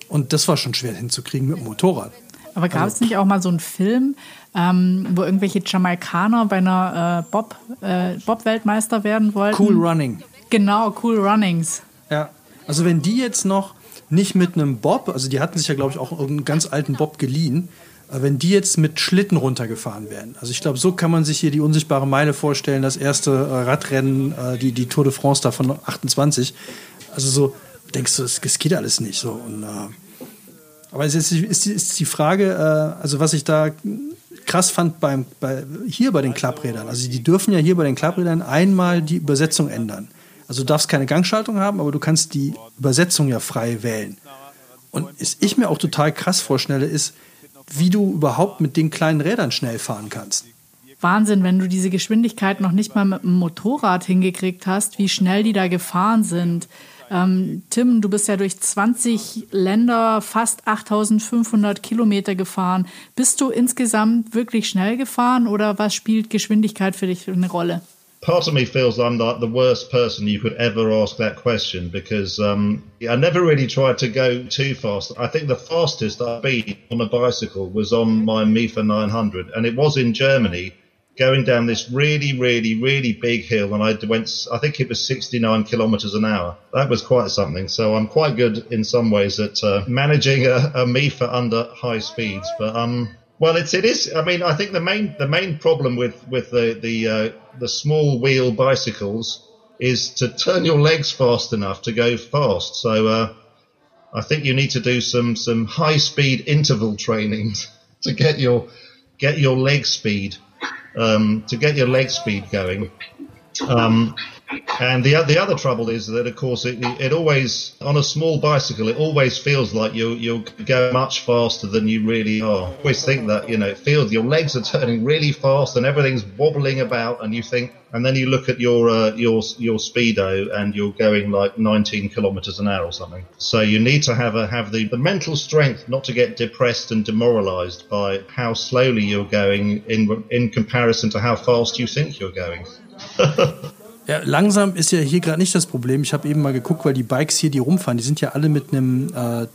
Und 0.08 0.34
das 0.34 0.48
war 0.48 0.58
schon 0.58 0.74
schwer 0.74 0.94
hinzukriegen 0.94 1.48
mit 1.48 1.58
dem 1.58 1.66
Motorrad. 1.66 2.12
Aber 2.54 2.70
gab 2.70 2.88
es 2.88 3.02
nicht 3.02 3.18
auch 3.18 3.26
mal 3.26 3.42
so 3.42 3.50
einen 3.50 3.60
Film, 3.60 4.16
ähm, 4.56 5.08
wo 5.12 5.24
irgendwelche 5.24 5.62
Jamaikaner 5.66 6.46
bei 6.46 6.58
einer 6.58 7.26
äh, 7.26 7.32
Bob, 7.32 7.56
äh, 7.82 8.14
Bob-Weltmeister 8.26 9.04
werden 9.04 9.36
wollten? 9.36 9.62
Cool 9.62 9.76
Running. 9.76 10.24
Genau, 10.50 10.96
Cool 11.04 11.20
Runnings. 11.20 11.82
Ja. 12.10 12.30
Also 12.66 12.86
wenn 12.86 13.02
die 13.02 13.18
jetzt 13.18 13.46
noch 13.46 13.74
nicht 14.10 14.36
mit 14.36 14.56
einem 14.56 14.78
Bob, 14.78 15.10
also 15.10 15.30
die 15.30 15.40
hatten 15.40 15.58
sich 15.58 15.68
ja, 15.68 15.76
glaube 15.76 15.92
ich, 15.92 15.98
auch 15.98 16.12
irgendeinen 16.12 16.46
ganz 16.46 16.66
alten 16.68 16.94
Bob 16.94 17.18
geliehen, 17.18 17.70
wenn 18.10 18.38
die 18.38 18.50
jetzt 18.50 18.78
mit 18.78 19.00
Schlitten 19.00 19.38
runtergefahren 19.38 20.10
wären. 20.10 20.36
Also 20.40 20.52
ich 20.52 20.62
glaube, 20.62 20.78
so 20.78 20.92
kann 20.92 21.12
man 21.12 21.26
sich 21.26 21.40
hier 21.40 21.52
die 21.52 21.60
unsichtbare 21.60 22.08
Meile 22.08 22.34
vorstellen, 22.34 22.82
das 22.82 22.98
erste 22.98 23.32
äh, 23.32 23.64
Radrennen, 23.64 24.34
äh, 24.34 24.58
die, 24.58 24.72
die 24.72 24.88
Tour 24.88 25.04
de 25.04 25.14
France 25.14 25.42
da 25.42 25.52
von 25.52 25.72
28. 25.86 26.54
Also 27.14 27.30
so 27.30 27.56
denkst 27.94 28.18
du, 28.18 28.24
es 28.24 28.60
geht 28.60 28.74
alles 28.74 29.00
nicht 29.00 29.20
so. 29.20 29.32
Und, 29.32 29.64
äh, 29.64 29.68
aber 30.92 31.06
es 31.06 31.16
ist, 31.16 31.32
ist, 31.32 31.68
ist 31.68 32.00
die 32.00 32.06
Frage, 32.06 32.52
äh, 32.52 33.02
also 33.02 33.20
was 33.20 33.34
ich 33.34 33.44
da 33.44 33.72
krass 34.46 34.70
fand 34.70 35.00
beim, 35.00 35.26
bei, 35.40 35.64
hier 35.88 36.12
bei 36.12 36.22
den 36.22 36.34
Klapprädern. 36.34 36.88
Also 36.88 37.10
die 37.10 37.24
dürfen 37.24 37.54
ja 37.54 37.60
hier 37.60 37.76
bei 37.76 37.84
den 37.84 37.96
Klapprädern 37.96 38.42
einmal 38.42 39.02
die 39.02 39.18
Übersetzung 39.18 39.70
ändern. 39.70 40.10
Also 40.48 40.62
du 40.62 40.68
darfst 40.68 40.90
keine 40.90 41.06
Gangschaltung 41.06 41.58
haben, 41.60 41.80
aber 41.80 41.92
du 41.92 42.00
kannst 42.00 42.34
die 42.34 42.54
Übersetzung 42.78 43.28
ja 43.28 43.40
frei 43.40 43.82
wählen. 43.82 44.18
Und 44.92 45.10
was 45.20 45.38
ich 45.40 45.58
mir 45.58 45.70
auch 45.70 45.78
total 45.78 46.14
krass 46.14 46.40
vorstelle, 46.40 46.86
ist, 46.86 47.14
wie 47.72 47.90
du 47.90 48.14
überhaupt 48.14 48.62
mit 48.62 48.78
den 48.78 48.90
kleinen 48.90 49.22
Rädern 49.22 49.52
schnell 49.52 49.80
fahren 49.80 50.10
kannst. 50.10 50.46
Wahnsinn, 51.02 51.44
wenn 51.44 51.60
du 51.60 51.68
diese 51.68 51.90
Geschwindigkeit 51.90 52.62
noch 52.62 52.72
nicht 52.72 52.96
mal 52.96 53.06
mit 53.06 53.24
dem 53.24 53.34
Motorrad 53.34 54.06
hingekriegt 54.06 54.66
hast, 54.66 54.98
wie 54.98 55.10
schnell 55.10 55.44
die 55.44 55.54
da 55.54 55.68
gefahren 55.68 56.24
sind. 56.24 56.68
Ähm, 57.12 57.64
Tim, 57.70 58.02
du 58.02 58.10
bist 58.10 58.28
ja 58.28 58.38
durch 58.38 58.60
20 58.60 59.48
Länder 59.52 60.22
fast 60.22 60.68
8500 60.68 61.84
Kilometer 61.84 62.34
gefahren. 62.34 62.88
Bist 63.16 63.42
du 63.42 63.50
insgesamt 63.50 64.34
wirklich 64.34 64.68
schnell 64.68 64.98
gefahren 64.98 65.48
oder 65.48 65.78
was 65.78 65.94
spielt 65.94 66.30
Geschwindigkeit 66.30 66.96
für 66.96 67.08
dich 67.08 67.28
eine 67.28 67.50
Rolle? 67.50 67.82
Part 68.26 68.48
of 68.48 68.56
me 68.56 68.66
feels 68.66 69.00
I'm 69.00 69.20
like 69.20 69.40
the 69.40 69.48
worst 69.48 69.92
person 69.92 70.28
you 70.28 70.40
could 70.40 70.54
ever 70.54 70.92
ask 70.92 71.18
that 71.18 71.36
question 71.36 71.90
because 71.90 72.40
um, 72.40 72.92
I 73.08 73.16
never 73.16 73.42
really 73.42 73.68
tried 73.68 74.00
to 74.00 74.08
go 74.08 74.44
too 74.44 74.74
fast. 74.74 75.12
I 75.18 75.28
think 75.28 75.48
the 75.48 75.56
fastest 75.56 76.22
I've 76.22 76.42
been 76.42 76.76
on 76.90 77.00
a 77.02 77.06
bicycle 77.06 77.70
was 77.70 77.94
on 77.94 78.26
my 78.26 78.44
Mifa 78.44 78.84
900, 78.84 79.52
and 79.56 79.66
it 79.66 79.76
was 79.76 79.96
in 79.96 80.14
Germany, 80.14 80.74
going 81.18 81.44
down 81.44 81.68
this 81.68 81.88
really, 81.92 82.34
really, 82.34 82.82
really 82.82 83.14
big 83.14 83.46
hill, 83.46 83.76
and 83.76 83.84
I 83.84 83.96
went. 84.08 84.48
I 84.52 84.58
think 84.58 84.80
it 84.80 84.90
was 84.90 85.06
69 85.06 85.64
kilometers 85.64 86.16
an 86.16 86.26
hour. 86.26 86.58
That 86.74 86.90
was 86.90 87.04
quite 87.04 87.30
something. 87.30 87.68
So 87.68 87.96
I'm 87.96 88.08
quite 88.08 88.36
good 88.36 88.66
in 88.72 88.84
some 88.84 89.12
ways 89.12 89.40
at 89.40 89.64
uh, 89.64 89.84
managing 89.88 90.48
a, 90.48 90.72
a 90.74 90.86
Mifa 90.86 91.32
under 91.32 91.68
high 91.72 92.00
speeds, 92.00 92.50
but 92.58 92.76
um. 92.76 93.16
Well, 93.40 93.58
it's 93.58 93.74
it 93.74 93.86
is. 93.86 94.12
I 94.16 94.24
mean, 94.24 94.42
I 94.44 94.54
think 94.56 94.72
the 94.72 94.80
main 94.82 95.16
the 95.18 95.28
main 95.28 95.58
problem 95.58 95.96
with 95.96 96.16
with 96.30 96.50
the 96.52 96.78
the 96.82 97.08
uh, 97.08 97.30
the 97.60 97.68
small 97.68 98.20
wheel 98.20 98.52
bicycles 98.52 99.42
is 99.80 100.14
to 100.16 100.30
turn 100.30 100.64
your 100.64 100.80
legs 100.80 101.12
fast 101.12 101.52
enough 101.52 101.82
to 101.84 101.92
go 101.92 102.16
fast. 102.18 102.76
So 102.76 103.08
uh, 103.08 103.30
I 104.14 104.22
think 104.22 104.46
you 104.46 104.54
need 104.54 104.72
to 104.72 104.80
do 104.80 105.02
some 105.02 105.36
some 105.36 105.66
high 105.66 105.98
speed 105.98 106.44
interval 106.48 106.96
training 106.96 107.54
to 108.04 108.14
get 108.14 108.40
your 108.40 108.68
get 109.18 109.38
your 109.38 109.58
leg 109.58 109.86
speed 109.86 110.38
um, 110.98 111.44
to 111.50 111.58
get 111.58 111.76
your 111.76 111.88
leg 111.88 112.10
speed 112.10 112.46
going. 112.52 112.92
Um, 113.68 114.16
and 114.80 115.04
the 115.04 115.24
the 115.24 115.38
other 115.38 115.56
trouble 115.56 115.90
is 115.90 116.08
that, 116.08 116.28
of 116.28 116.36
course, 116.36 116.66
it, 116.66 116.78
it 117.00 117.12
always 117.12 117.76
on 117.82 117.98
a 117.98 118.04
small 118.04 118.40
bicycle, 118.40 118.88
it 118.88 118.96
always 118.96 119.38
feels 119.38 119.74
like 119.74 119.94
you 119.94 120.12
you'll 120.12 120.46
go 120.66 120.92
much 120.92 121.22
faster 121.22 121.68
than 121.68 121.88
you 121.88 122.06
really 122.06 122.42
are. 122.42 122.68
I 122.68 122.76
always 122.78 123.04
think 123.04 123.28
that 123.28 123.50
you 123.50 123.58
know, 123.58 123.68
it 123.68 123.78
feels 123.78 124.12
your 124.12 124.24
legs 124.24 124.56
are 124.56 124.62
turning 124.62 125.04
really 125.04 125.32
fast 125.32 125.76
and 125.76 125.86
everything's 125.86 126.24
wobbling 126.38 126.80
about, 126.80 127.24
and 127.24 127.34
you 127.34 127.42
think, 127.42 127.72
and 127.94 128.06
then 128.06 128.16
you 128.16 128.28
look 128.28 128.50
at 128.50 128.60
your 128.60 128.90
uh, 128.90 129.12
your 129.16 129.42
your 129.58 129.80
speedo 129.80 130.54
and 130.56 130.76
you're 130.76 130.94
going 130.94 131.32
like 131.32 131.58
19 131.58 132.10
kilometers 132.10 132.60
an 132.60 132.68
hour 132.68 132.86
or 132.86 132.94
something. 132.94 133.26
So 133.38 133.62
you 133.62 133.80
need 133.80 134.04
to 134.04 134.16
have 134.16 134.36
a 134.36 134.46
have 134.48 134.72
the, 134.72 134.88
the 134.88 134.98
mental 134.98 135.36
strength 135.36 135.88
not 135.88 136.04
to 136.06 136.14
get 136.14 136.36
depressed 136.36 136.92
and 136.92 137.04
demoralized 137.04 137.88
by 137.90 138.24
how 138.28 138.54
slowly 138.54 139.04
you're 139.04 139.26
going 139.26 139.84
in 139.88 140.24
in 140.30 140.50
comparison 140.50 141.10
to 141.12 141.20
how 141.20 141.36
fast 141.36 141.80
you 141.80 141.88
think 141.88 142.20
you're 142.20 142.32
going. 142.32 142.66
Ja, 144.08 144.22
langsam 144.24 144.76
ist 144.76 144.92
ja 144.92 145.00
hier 145.00 145.20
gerade 145.20 145.40
nicht 145.40 145.56
das 145.56 145.66
Problem. 145.66 146.04
Ich 146.04 146.14
habe 146.14 146.28
eben 146.28 146.42
mal 146.42 146.54
geguckt, 146.54 146.86
weil 146.86 146.94
die 146.94 147.04
Bikes 147.04 147.38
hier, 147.38 147.50
die 147.50 147.60
rumfahren, 147.60 147.98
die 147.98 148.04
sind 148.04 148.22
ja 148.22 148.30
alle 148.30 148.50
mit 148.50 148.72
einem 148.72 149.08
äh, 149.16 149.48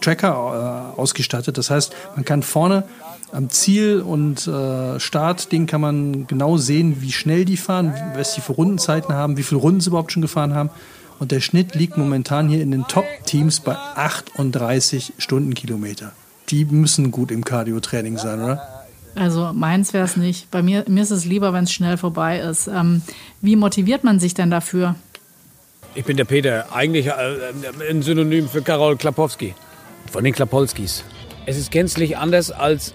Tracker 0.00 0.94
äh, 0.96 1.00
ausgestattet. 1.00 1.58
Das 1.58 1.70
heißt, 1.70 1.94
man 2.16 2.24
kann 2.24 2.42
vorne 2.42 2.84
am 3.32 3.50
Ziel 3.50 4.00
und 4.00 4.46
äh, 4.46 4.98
Startding 4.98 5.66
kann 5.66 5.80
man 5.80 6.26
genau 6.26 6.56
sehen, 6.56 6.96
wie 7.00 7.12
schnell 7.12 7.44
die 7.44 7.56
fahren, 7.56 7.94
was 8.16 8.34
die 8.34 8.40
für 8.40 8.52
Rundenzeiten 8.52 9.14
haben, 9.14 9.36
wie 9.36 9.42
viele 9.42 9.60
Runden 9.60 9.80
sie 9.80 9.90
überhaupt 9.90 10.12
schon 10.12 10.22
gefahren 10.22 10.54
haben. 10.54 10.70
Und 11.18 11.32
der 11.32 11.40
Schnitt 11.40 11.74
liegt 11.74 11.98
momentan 11.98 12.48
hier 12.48 12.62
in 12.62 12.70
den 12.70 12.88
Top-Teams 12.88 13.60
bei 13.60 13.76
38 13.76 15.12
Stundenkilometer. 15.18 16.12
Die 16.48 16.64
müssen 16.64 17.10
gut 17.10 17.30
im 17.30 17.44
Cardio-Training 17.44 18.16
sein, 18.16 18.42
oder? 18.42 18.79
Also 19.14 19.52
meins 19.52 19.92
wäre 19.92 20.04
es 20.04 20.16
nicht. 20.16 20.50
Bei 20.50 20.62
mir, 20.62 20.84
mir 20.88 21.02
ist 21.02 21.10
es 21.10 21.24
lieber, 21.24 21.52
wenn 21.52 21.64
es 21.64 21.72
schnell 21.72 21.96
vorbei 21.96 22.38
ist. 22.38 22.68
Ähm, 22.68 23.02
wie 23.40 23.56
motiviert 23.56 24.04
man 24.04 24.20
sich 24.20 24.34
denn 24.34 24.50
dafür? 24.50 24.94
Ich 25.94 26.04
bin 26.04 26.16
der 26.16 26.24
Peter, 26.24 26.66
eigentlich 26.72 27.06
äh, 27.06 27.12
ein 27.90 28.02
Synonym 28.02 28.48
für 28.48 28.62
Karol 28.62 28.96
Klapowski, 28.96 29.54
von 30.10 30.22
den 30.22 30.32
Klapolskis. 30.32 31.02
Es 31.46 31.58
ist 31.58 31.72
gänzlich 31.72 32.16
anders, 32.16 32.52
als, 32.52 32.94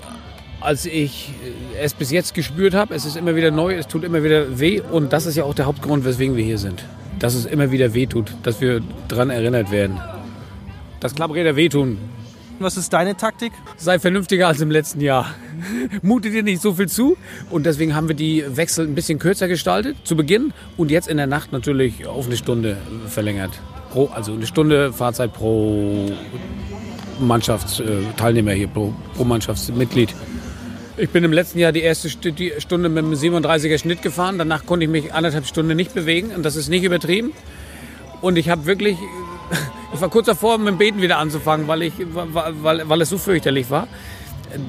als 0.61 0.85
ich 0.85 1.33
es 1.77 1.93
bis 1.93 2.09
jetzt 2.11 2.33
gespürt 2.33 2.73
habe. 2.73 2.95
Es 2.95 3.03
ist 3.03 3.17
immer 3.17 3.35
wieder 3.35 3.51
neu, 3.51 3.75
es 3.75 3.87
tut 3.87 4.05
immer 4.05 4.23
wieder 4.23 4.59
weh 4.59 4.79
und 4.79 5.11
das 5.11 5.25
ist 5.25 5.35
ja 5.35 5.43
auch 5.43 5.53
der 5.53 5.65
Hauptgrund, 5.65 6.05
weswegen 6.05 6.37
wir 6.37 6.45
hier 6.45 6.57
sind. 6.57 6.85
Dass 7.19 7.35
es 7.35 7.45
immer 7.45 7.71
wieder 7.71 7.93
weh 7.93 8.05
tut, 8.05 8.33
dass 8.43 8.61
wir 8.61 8.81
daran 9.09 9.29
erinnert 9.29 9.71
werden. 9.71 9.99
Dass 11.01 11.15
Klappräder 11.15 11.57
wehtun. 11.57 11.97
Was 12.59 12.77
ist 12.77 12.93
deine 12.93 13.17
Taktik? 13.17 13.51
Sei 13.75 13.99
vernünftiger 13.99 14.47
als 14.47 14.61
im 14.61 14.71
letzten 14.71 15.01
Jahr. 15.01 15.35
Mute 16.01 16.29
dir 16.29 16.41
nicht 16.41 16.61
so 16.61 16.73
viel 16.73 16.87
zu. 16.87 17.17
Und 17.49 17.65
deswegen 17.65 17.95
haben 17.95 18.07
wir 18.07 18.15
die 18.15 18.45
Wechsel 18.47 18.87
ein 18.87 18.95
bisschen 18.95 19.19
kürzer 19.19 19.47
gestaltet 19.47 19.97
zu 20.05 20.15
Beginn 20.15 20.53
und 20.77 20.89
jetzt 20.89 21.07
in 21.09 21.17
der 21.17 21.27
Nacht 21.27 21.51
natürlich 21.51 22.07
auf 22.07 22.27
eine 22.27 22.37
Stunde 22.37 22.77
verlängert. 23.07 23.51
Pro, 23.91 24.05
also 24.07 24.33
eine 24.33 24.47
Stunde 24.47 24.93
Fahrzeit 24.93 25.33
pro 25.33 26.11
Mannschaftsteilnehmer 27.19 28.51
hier, 28.51 28.67
pro, 28.67 28.93
pro 29.15 29.25
Mannschaftsmitglied. 29.25 30.13
Ich 30.97 31.09
bin 31.09 31.25
im 31.25 31.33
letzten 31.33 31.59
Jahr 31.59 31.73
die 31.73 31.81
erste 31.81 32.09
Stunde 32.09 32.87
mit 32.87 33.03
einem 33.03 33.13
37er 33.13 33.77
Schnitt 33.77 34.01
gefahren. 34.01 34.37
Danach 34.37 34.65
konnte 34.65 34.85
ich 34.85 34.91
mich 34.91 35.13
anderthalb 35.13 35.45
Stunden 35.45 35.75
nicht 35.75 35.93
bewegen 35.93 36.31
und 36.33 36.43
das 36.43 36.55
ist 36.55 36.69
nicht 36.69 36.83
übertrieben. 36.83 37.33
Und 38.21 38.37
ich 38.37 38.49
habe 38.49 38.65
wirklich, 38.65 38.97
ich 39.95 40.01
war 40.01 40.09
kurz 40.09 40.27
davor, 40.27 40.57
mit 40.57 40.67
dem 40.67 40.77
Beten 40.77 41.01
wieder 41.01 41.17
anzufangen, 41.17 41.67
weil, 41.67 41.83
ich, 41.83 41.93
weil, 42.13 42.87
weil 42.87 43.01
es 43.01 43.09
so 43.09 43.17
fürchterlich 43.17 43.69
war. 43.69 43.87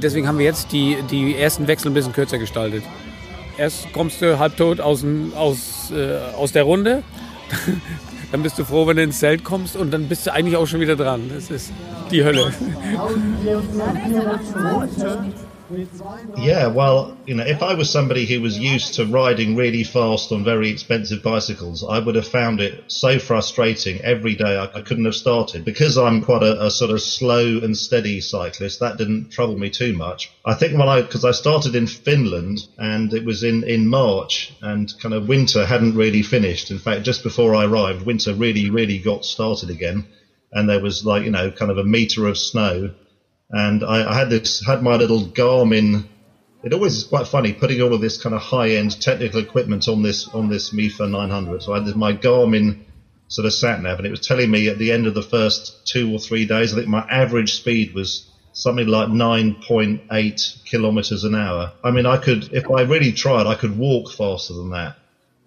Deswegen 0.03 0.27
haben 0.27 0.39
wir 0.39 0.47
jetzt 0.47 0.73
die, 0.73 0.97
die 1.11 1.37
ersten 1.37 1.67
Wechsel 1.67 1.91
ein 1.91 1.95
bisschen 1.95 2.13
kürzer 2.13 2.39
gestaltet. 2.39 2.83
Erst 3.59 3.93
kommst 3.93 4.21
du 4.21 4.39
halbtot 4.39 4.81
aus, 4.81 5.05
aus, 5.35 5.91
äh, 5.91 6.19
aus 6.37 6.53
der 6.53 6.65
Runde, 6.65 7.03
dann 8.33 8.43
bist 8.43 8.59
du 8.59 8.65
froh, 8.65 8.87
wenn 8.87 8.97
du 8.97 9.03
ins 9.03 9.19
Zelt 9.19 9.45
kommst 9.45 9.77
und 9.77 9.91
dann 9.91 10.09
bist 10.09 10.27
du 10.27 10.33
eigentlich 10.33 10.57
auch 10.57 10.67
schon 10.67 10.81
wieder 10.81 10.97
dran. 10.97 11.31
Das 11.33 11.51
ist 11.51 11.73
die 12.11 12.25
Hölle. 12.25 12.53
Yeah, 16.37 16.69
well, 16.69 17.17
you 17.27 17.35
know, 17.35 17.45
if 17.45 17.63
I 17.63 17.75
was 17.75 17.91
somebody 17.91 18.25
who 18.25 18.41
was 18.41 18.57
used 18.57 18.95
to 18.95 19.05
riding 19.05 19.57
really 19.57 19.83
fast 19.83 20.31
on 20.31 20.45
very 20.45 20.71
expensive 20.71 21.23
bicycles, 21.23 21.85
I 21.85 21.99
would 21.99 22.15
have 22.15 22.29
found 22.29 22.61
it 22.61 22.85
so 22.87 23.19
frustrating 23.19 24.01
every 24.03 24.37
day 24.37 24.57
I, 24.57 24.65
I 24.65 24.83
couldn't 24.83 25.07
have 25.07 25.15
started. 25.15 25.65
Because 25.65 25.99
I'm 25.99 26.23
quite 26.23 26.43
a, 26.43 26.67
a, 26.67 26.71
sort 26.71 26.93
of 26.93 27.03
slow 27.03 27.59
and 27.59 27.77
steady 27.77 28.21
cyclist, 28.21 28.81
that 28.81 28.97
didn't 28.97 29.31
trouble 29.31 29.59
me 29.59 29.71
too 29.71 29.93
much. 29.93 30.31
I 30.45 30.55
think 30.55 30.79
when 30.79 30.89
I, 30.89 31.03
because 31.03 31.25
I 31.25 31.33
started 31.33 31.75
in 31.75 31.87
Finland 31.87 32.61
and 32.79 33.13
it 33.13 33.25
was 33.25 33.43
in, 33.43 33.65
in 33.65 33.89
March 33.89 34.55
and 34.63 34.93
kind 35.01 35.15
of 35.15 35.29
winter 35.29 35.67
hadn't 35.67 35.97
really 35.97 36.23
finished. 36.23 36.71
In 36.71 36.79
fact, 36.79 37.03
just 37.05 37.25
before 37.25 37.55
I 37.55 37.65
arrived, 37.65 38.07
winter 38.07 38.35
really, 38.35 38.71
really 38.71 38.99
got 38.99 39.25
started 39.25 39.71
again. 39.71 40.07
And 40.53 40.69
there 40.69 40.81
was 40.81 41.05
like, 41.05 41.25
you 41.25 41.31
know, 41.31 41.51
kind 41.51 41.73
of 41.73 41.79
a 41.79 41.85
meter 41.85 42.27
of 42.29 42.39
snow 42.39 42.93
and 43.51 43.85
I, 43.85 44.11
I, 44.11 44.15
had 44.15 44.31
this 44.31 44.65
had 44.65 44.83
my 44.83 44.97
little 44.97 45.27
Garmin. 45.27 46.05
It 46.65 46.73
always 46.73 46.97
is 46.97 47.05
quite 47.05 47.29
funny 47.29 47.53
putting 47.53 47.81
all 47.81 47.95
of 47.95 48.01
this 48.01 48.21
kind 48.21 48.35
of 48.35 48.41
high 48.41 48.71
end 48.71 49.01
technical 49.01 49.41
equipment 49.41 49.89
on 49.89 50.03
this 50.03 50.29
on 50.29 50.49
this 50.49 50.71
Mifa 50.71 51.09
900. 51.11 51.63
So 51.63 51.73
I 51.73 51.81
had 51.81 51.97
my 51.97 52.13
Garmin 52.13 52.81
sort 53.29 53.47
of 53.47 53.53
sat 53.53 53.81
nav, 53.81 53.99
and 53.99 54.07
it 54.07 54.11
was 54.11 54.27
telling 54.27 54.51
me 54.51 54.69
at 54.69 54.79
the 54.79 54.93
end 54.93 55.07
of 55.07 55.15
the 55.15 55.23
first 55.23 55.87
two 55.87 56.13
or 56.13 56.19
three 56.19 56.47
days, 56.47 56.73
I 56.73 56.77
think 56.77 56.89
my 56.89 57.07
average 57.11 57.55
speed 57.55 57.95
was 57.95 58.27
something 58.53 58.87
like 58.87 59.09
9.8 59.09 60.65
kilometers 60.65 61.25
an 61.25 61.35
hour. 61.35 61.73
I 61.85 61.91
mean, 61.91 62.07
I 62.07 62.17
could, 62.17 62.53
if 62.53 62.71
I 62.71 62.83
really 62.83 63.13
tried, 63.13 63.47
I 63.47 63.55
could 63.55 63.77
walk 63.77 64.13
faster 64.13 64.55
than 64.55 64.71
that 64.71 64.97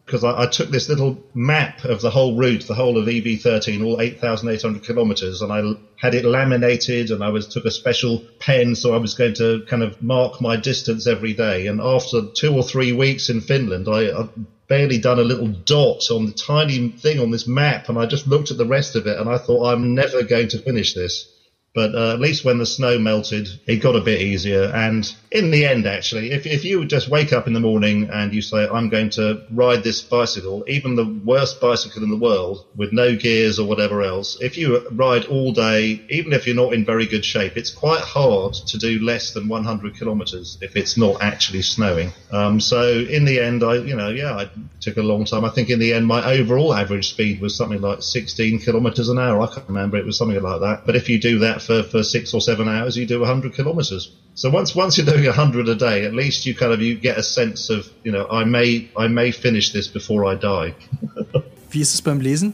because 0.10 0.24
I, 0.24 0.42
I, 0.42 0.46
took 0.48 0.72
this 0.72 0.90
little 0.90 1.24
map 1.36 1.86
of 1.86 2.02
the 2.02 2.10
whole 2.10 2.36
route, 2.36 2.66
the 2.66 2.74
whole 2.74 2.98
of 2.98 3.06
EV13, 3.06 3.86
all 3.86 4.02
8,800 4.02 4.84
kilometers, 4.84 5.44
and 5.44 5.52
I 5.52 5.62
had 5.98 6.16
it 6.16 6.26
laminated 6.26 7.12
and 7.12 7.24
I 7.24 7.30
was 7.30 7.48
took 7.48 7.66
a 7.66 7.72
special 7.72 8.24
pen 8.40 8.74
so 8.74 8.92
I 8.92 8.98
was 8.98 9.14
going 9.14 9.36
to 9.36 9.64
kind 9.68 9.84
of 9.84 10.02
mark 10.02 10.42
my 10.42 10.56
distance 10.56 11.06
every 11.06 11.34
day. 11.34 11.68
And 11.68 11.80
after 11.80 12.24
two 12.34 12.56
or 12.56 12.64
three 12.64 12.92
weeks 12.92 13.30
in 13.30 13.42
Finland, 13.42 13.88
I, 13.88 14.10
I 14.10 14.30
barely 14.68 14.98
done 14.98 15.20
a 15.20 15.24
little 15.24 15.48
dot 15.48 16.10
on 16.10 16.26
the 16.26 16.32
tiny 16.32 16.90
thing 16.90 17.20
on 17.20 17.30
this 17.30 17.46
map 17.46 17.88
and 17.88 18.00
I 18.00 18.08
just 18.08 18.26
looked 18.26 18.50
at 18.50 18.58
the 18.58 18.66
rest 18.66 18.96
of 18.96 19.06
it 19.06 19.18
and 19.20 19.30
I 19.30 19.38
thought 19.38 19.68
I'm 19.68 19.94
never 19.94 20.24
going 20.24 20.48
to 20.50 20.58
finish 20.58 20.96
this. 20.96 21.28
But 21.74 21.94
uh, 21.94 22.14
at 22.14 22.20
least 22.20 22.44
when 22.44 22.58
the 22.58 22.66
snow 22.66 22.98
melted, 22.98 23.48
it 23.68 23.78
got 23.78 23.96
a 23.96 24.02
bit 24.02 24.22
easier. 24.22 24.64
And 24.64 25.12
in 25.32 25.52
the 25.52 25.66
end, 25.66 25.86
actually, 25.86 26.32
if, 26.32 26.48
if 26.48 26.66
you 26.66 26.84
just 26.86 27.10
wake 27.10 27.32
up 27.32 27.46
in 27.46 27.54
the 27.54 27.60
morning 27.60 28.10
and 28.12 28.34
you 28.34 28.42
say, 28.42 28.68
I'm 28.68 28.90
going 28.90 29.12
to 29.12 29.44
ride 29.52 29.84
this 29.84 30.02
bicycle, 30.02 30.64
even 30.68 30.96
the 30.96 31.06
worst 31.24 31.62
bicycle 31.62 32.04
in 32.04 32.10
the 32.10 32.18
world 32.18 32.66
with 32.76 32.92
no 32.92 33.16
gears 33.16 33.60
or 33.60 33.68
whatever 33.68 34.02
else, 34.02 34.38
if 34.42 34.58
you 34.58 34.88
ride 34.90 35.26
all 35.26 35.52
day, 35.52 36.02
even 36.10 36.34
if 36.34 36.48
you're 36.48 36.56
not 36.56 36.74
in 36.74 36.86
very 36.86 37.06
good 37.06 37.24
shape, 37.24 37.56
it's 37.56 37.70
quite 37.70 38.02
hard 38.02 38.54
to 38.54 38.78
do 38.78 39.00
less 39.00 39.32
than 39.34 39.48
100 39.48 39.96
kilometers 39.96 40.58
if 40.62 40.76
it's 40.76 40.98
not 40.98 41.22
actually 41.22 41.62
snowing. 41.62 42.12
Um, 42.32 42.60
so 42.60 43.00
in 43.00 43.26
the 43.26 43.40
end, 43.40 43.64
I, 43.64 43.76
you 43.76 43.96
know, 43.96 44.10
yeah, 44.10 44.42
it 44.42 44.50
took 44.82 44.98
a 44.98 45.04
long 45.04 45.26
time. 45.26 45.46
I 45.46 45.50
think 45.50 45.70
in 45.70 45.78
the 45.78 45.94
end, 45.94 46.08
my 46.08 46.24
overall 46.34 46.74
average 46.74 47.10
speed 47.10 47.40
was 47.40 47.56
something 47.56 47.82
like 47.82 48.02
16 48.02 48.60
kilometers 48.62 49.10
an 49.10 49.20
hour. 49.20 49.42
I 49.42 49.48
can't 49.48 49.68
remember. 49.68 49.98
It 49.98 50.06
was 50.06 50.18
something 50.18 50.42
like 50.42 50.62
that. 50.62 50.86
But 50.86 50.96
if 50.96 51.10
you 51.10 51.20
do 51.20 51.40
that 51.40 51.59
for, 51.60 51.84
for 51.84 52.04
six 52.04 52.34
or 52.34 52.42
seven 52.42 52.68
hours, 52.68 52.98
you 52.98 53.06
do 53.06 53.20
100 53.20 53.54
kilometers. 53.54 54.12
So 54.36 54.50
once 54.50 54.76
once 54.76 54.98
you're 54.98 55.06
doing 55.06 55.26
100 55.26 55.68
a 55.70 55.76
day, 55.76 56.06
at 56.06 56.14
least 56.14 56.46
you 56.46 56.56
kind 56.56 56.72
of 56.72 56.82
you 56.82 56.96
get 56.96 57.18
a 57.18 57.24
sense 57.24 57.70
of, 57.70 57.90
you 58.04 58.12
know, 58.12 58.26
I 58.30 58.46
may 58.46 58.90
I 58.98 59.08
may 59.08 59.32
finish 59.32 59.72
this 59.72 59.88
before 59.88 60.26
I 60.26 60.36
die. 60.36 60.74
Wie 61.72 61.82
ist 61.82 61.94
es 61.94 62.02
beim 62.02 62.22
Lesen? 62.22 62.54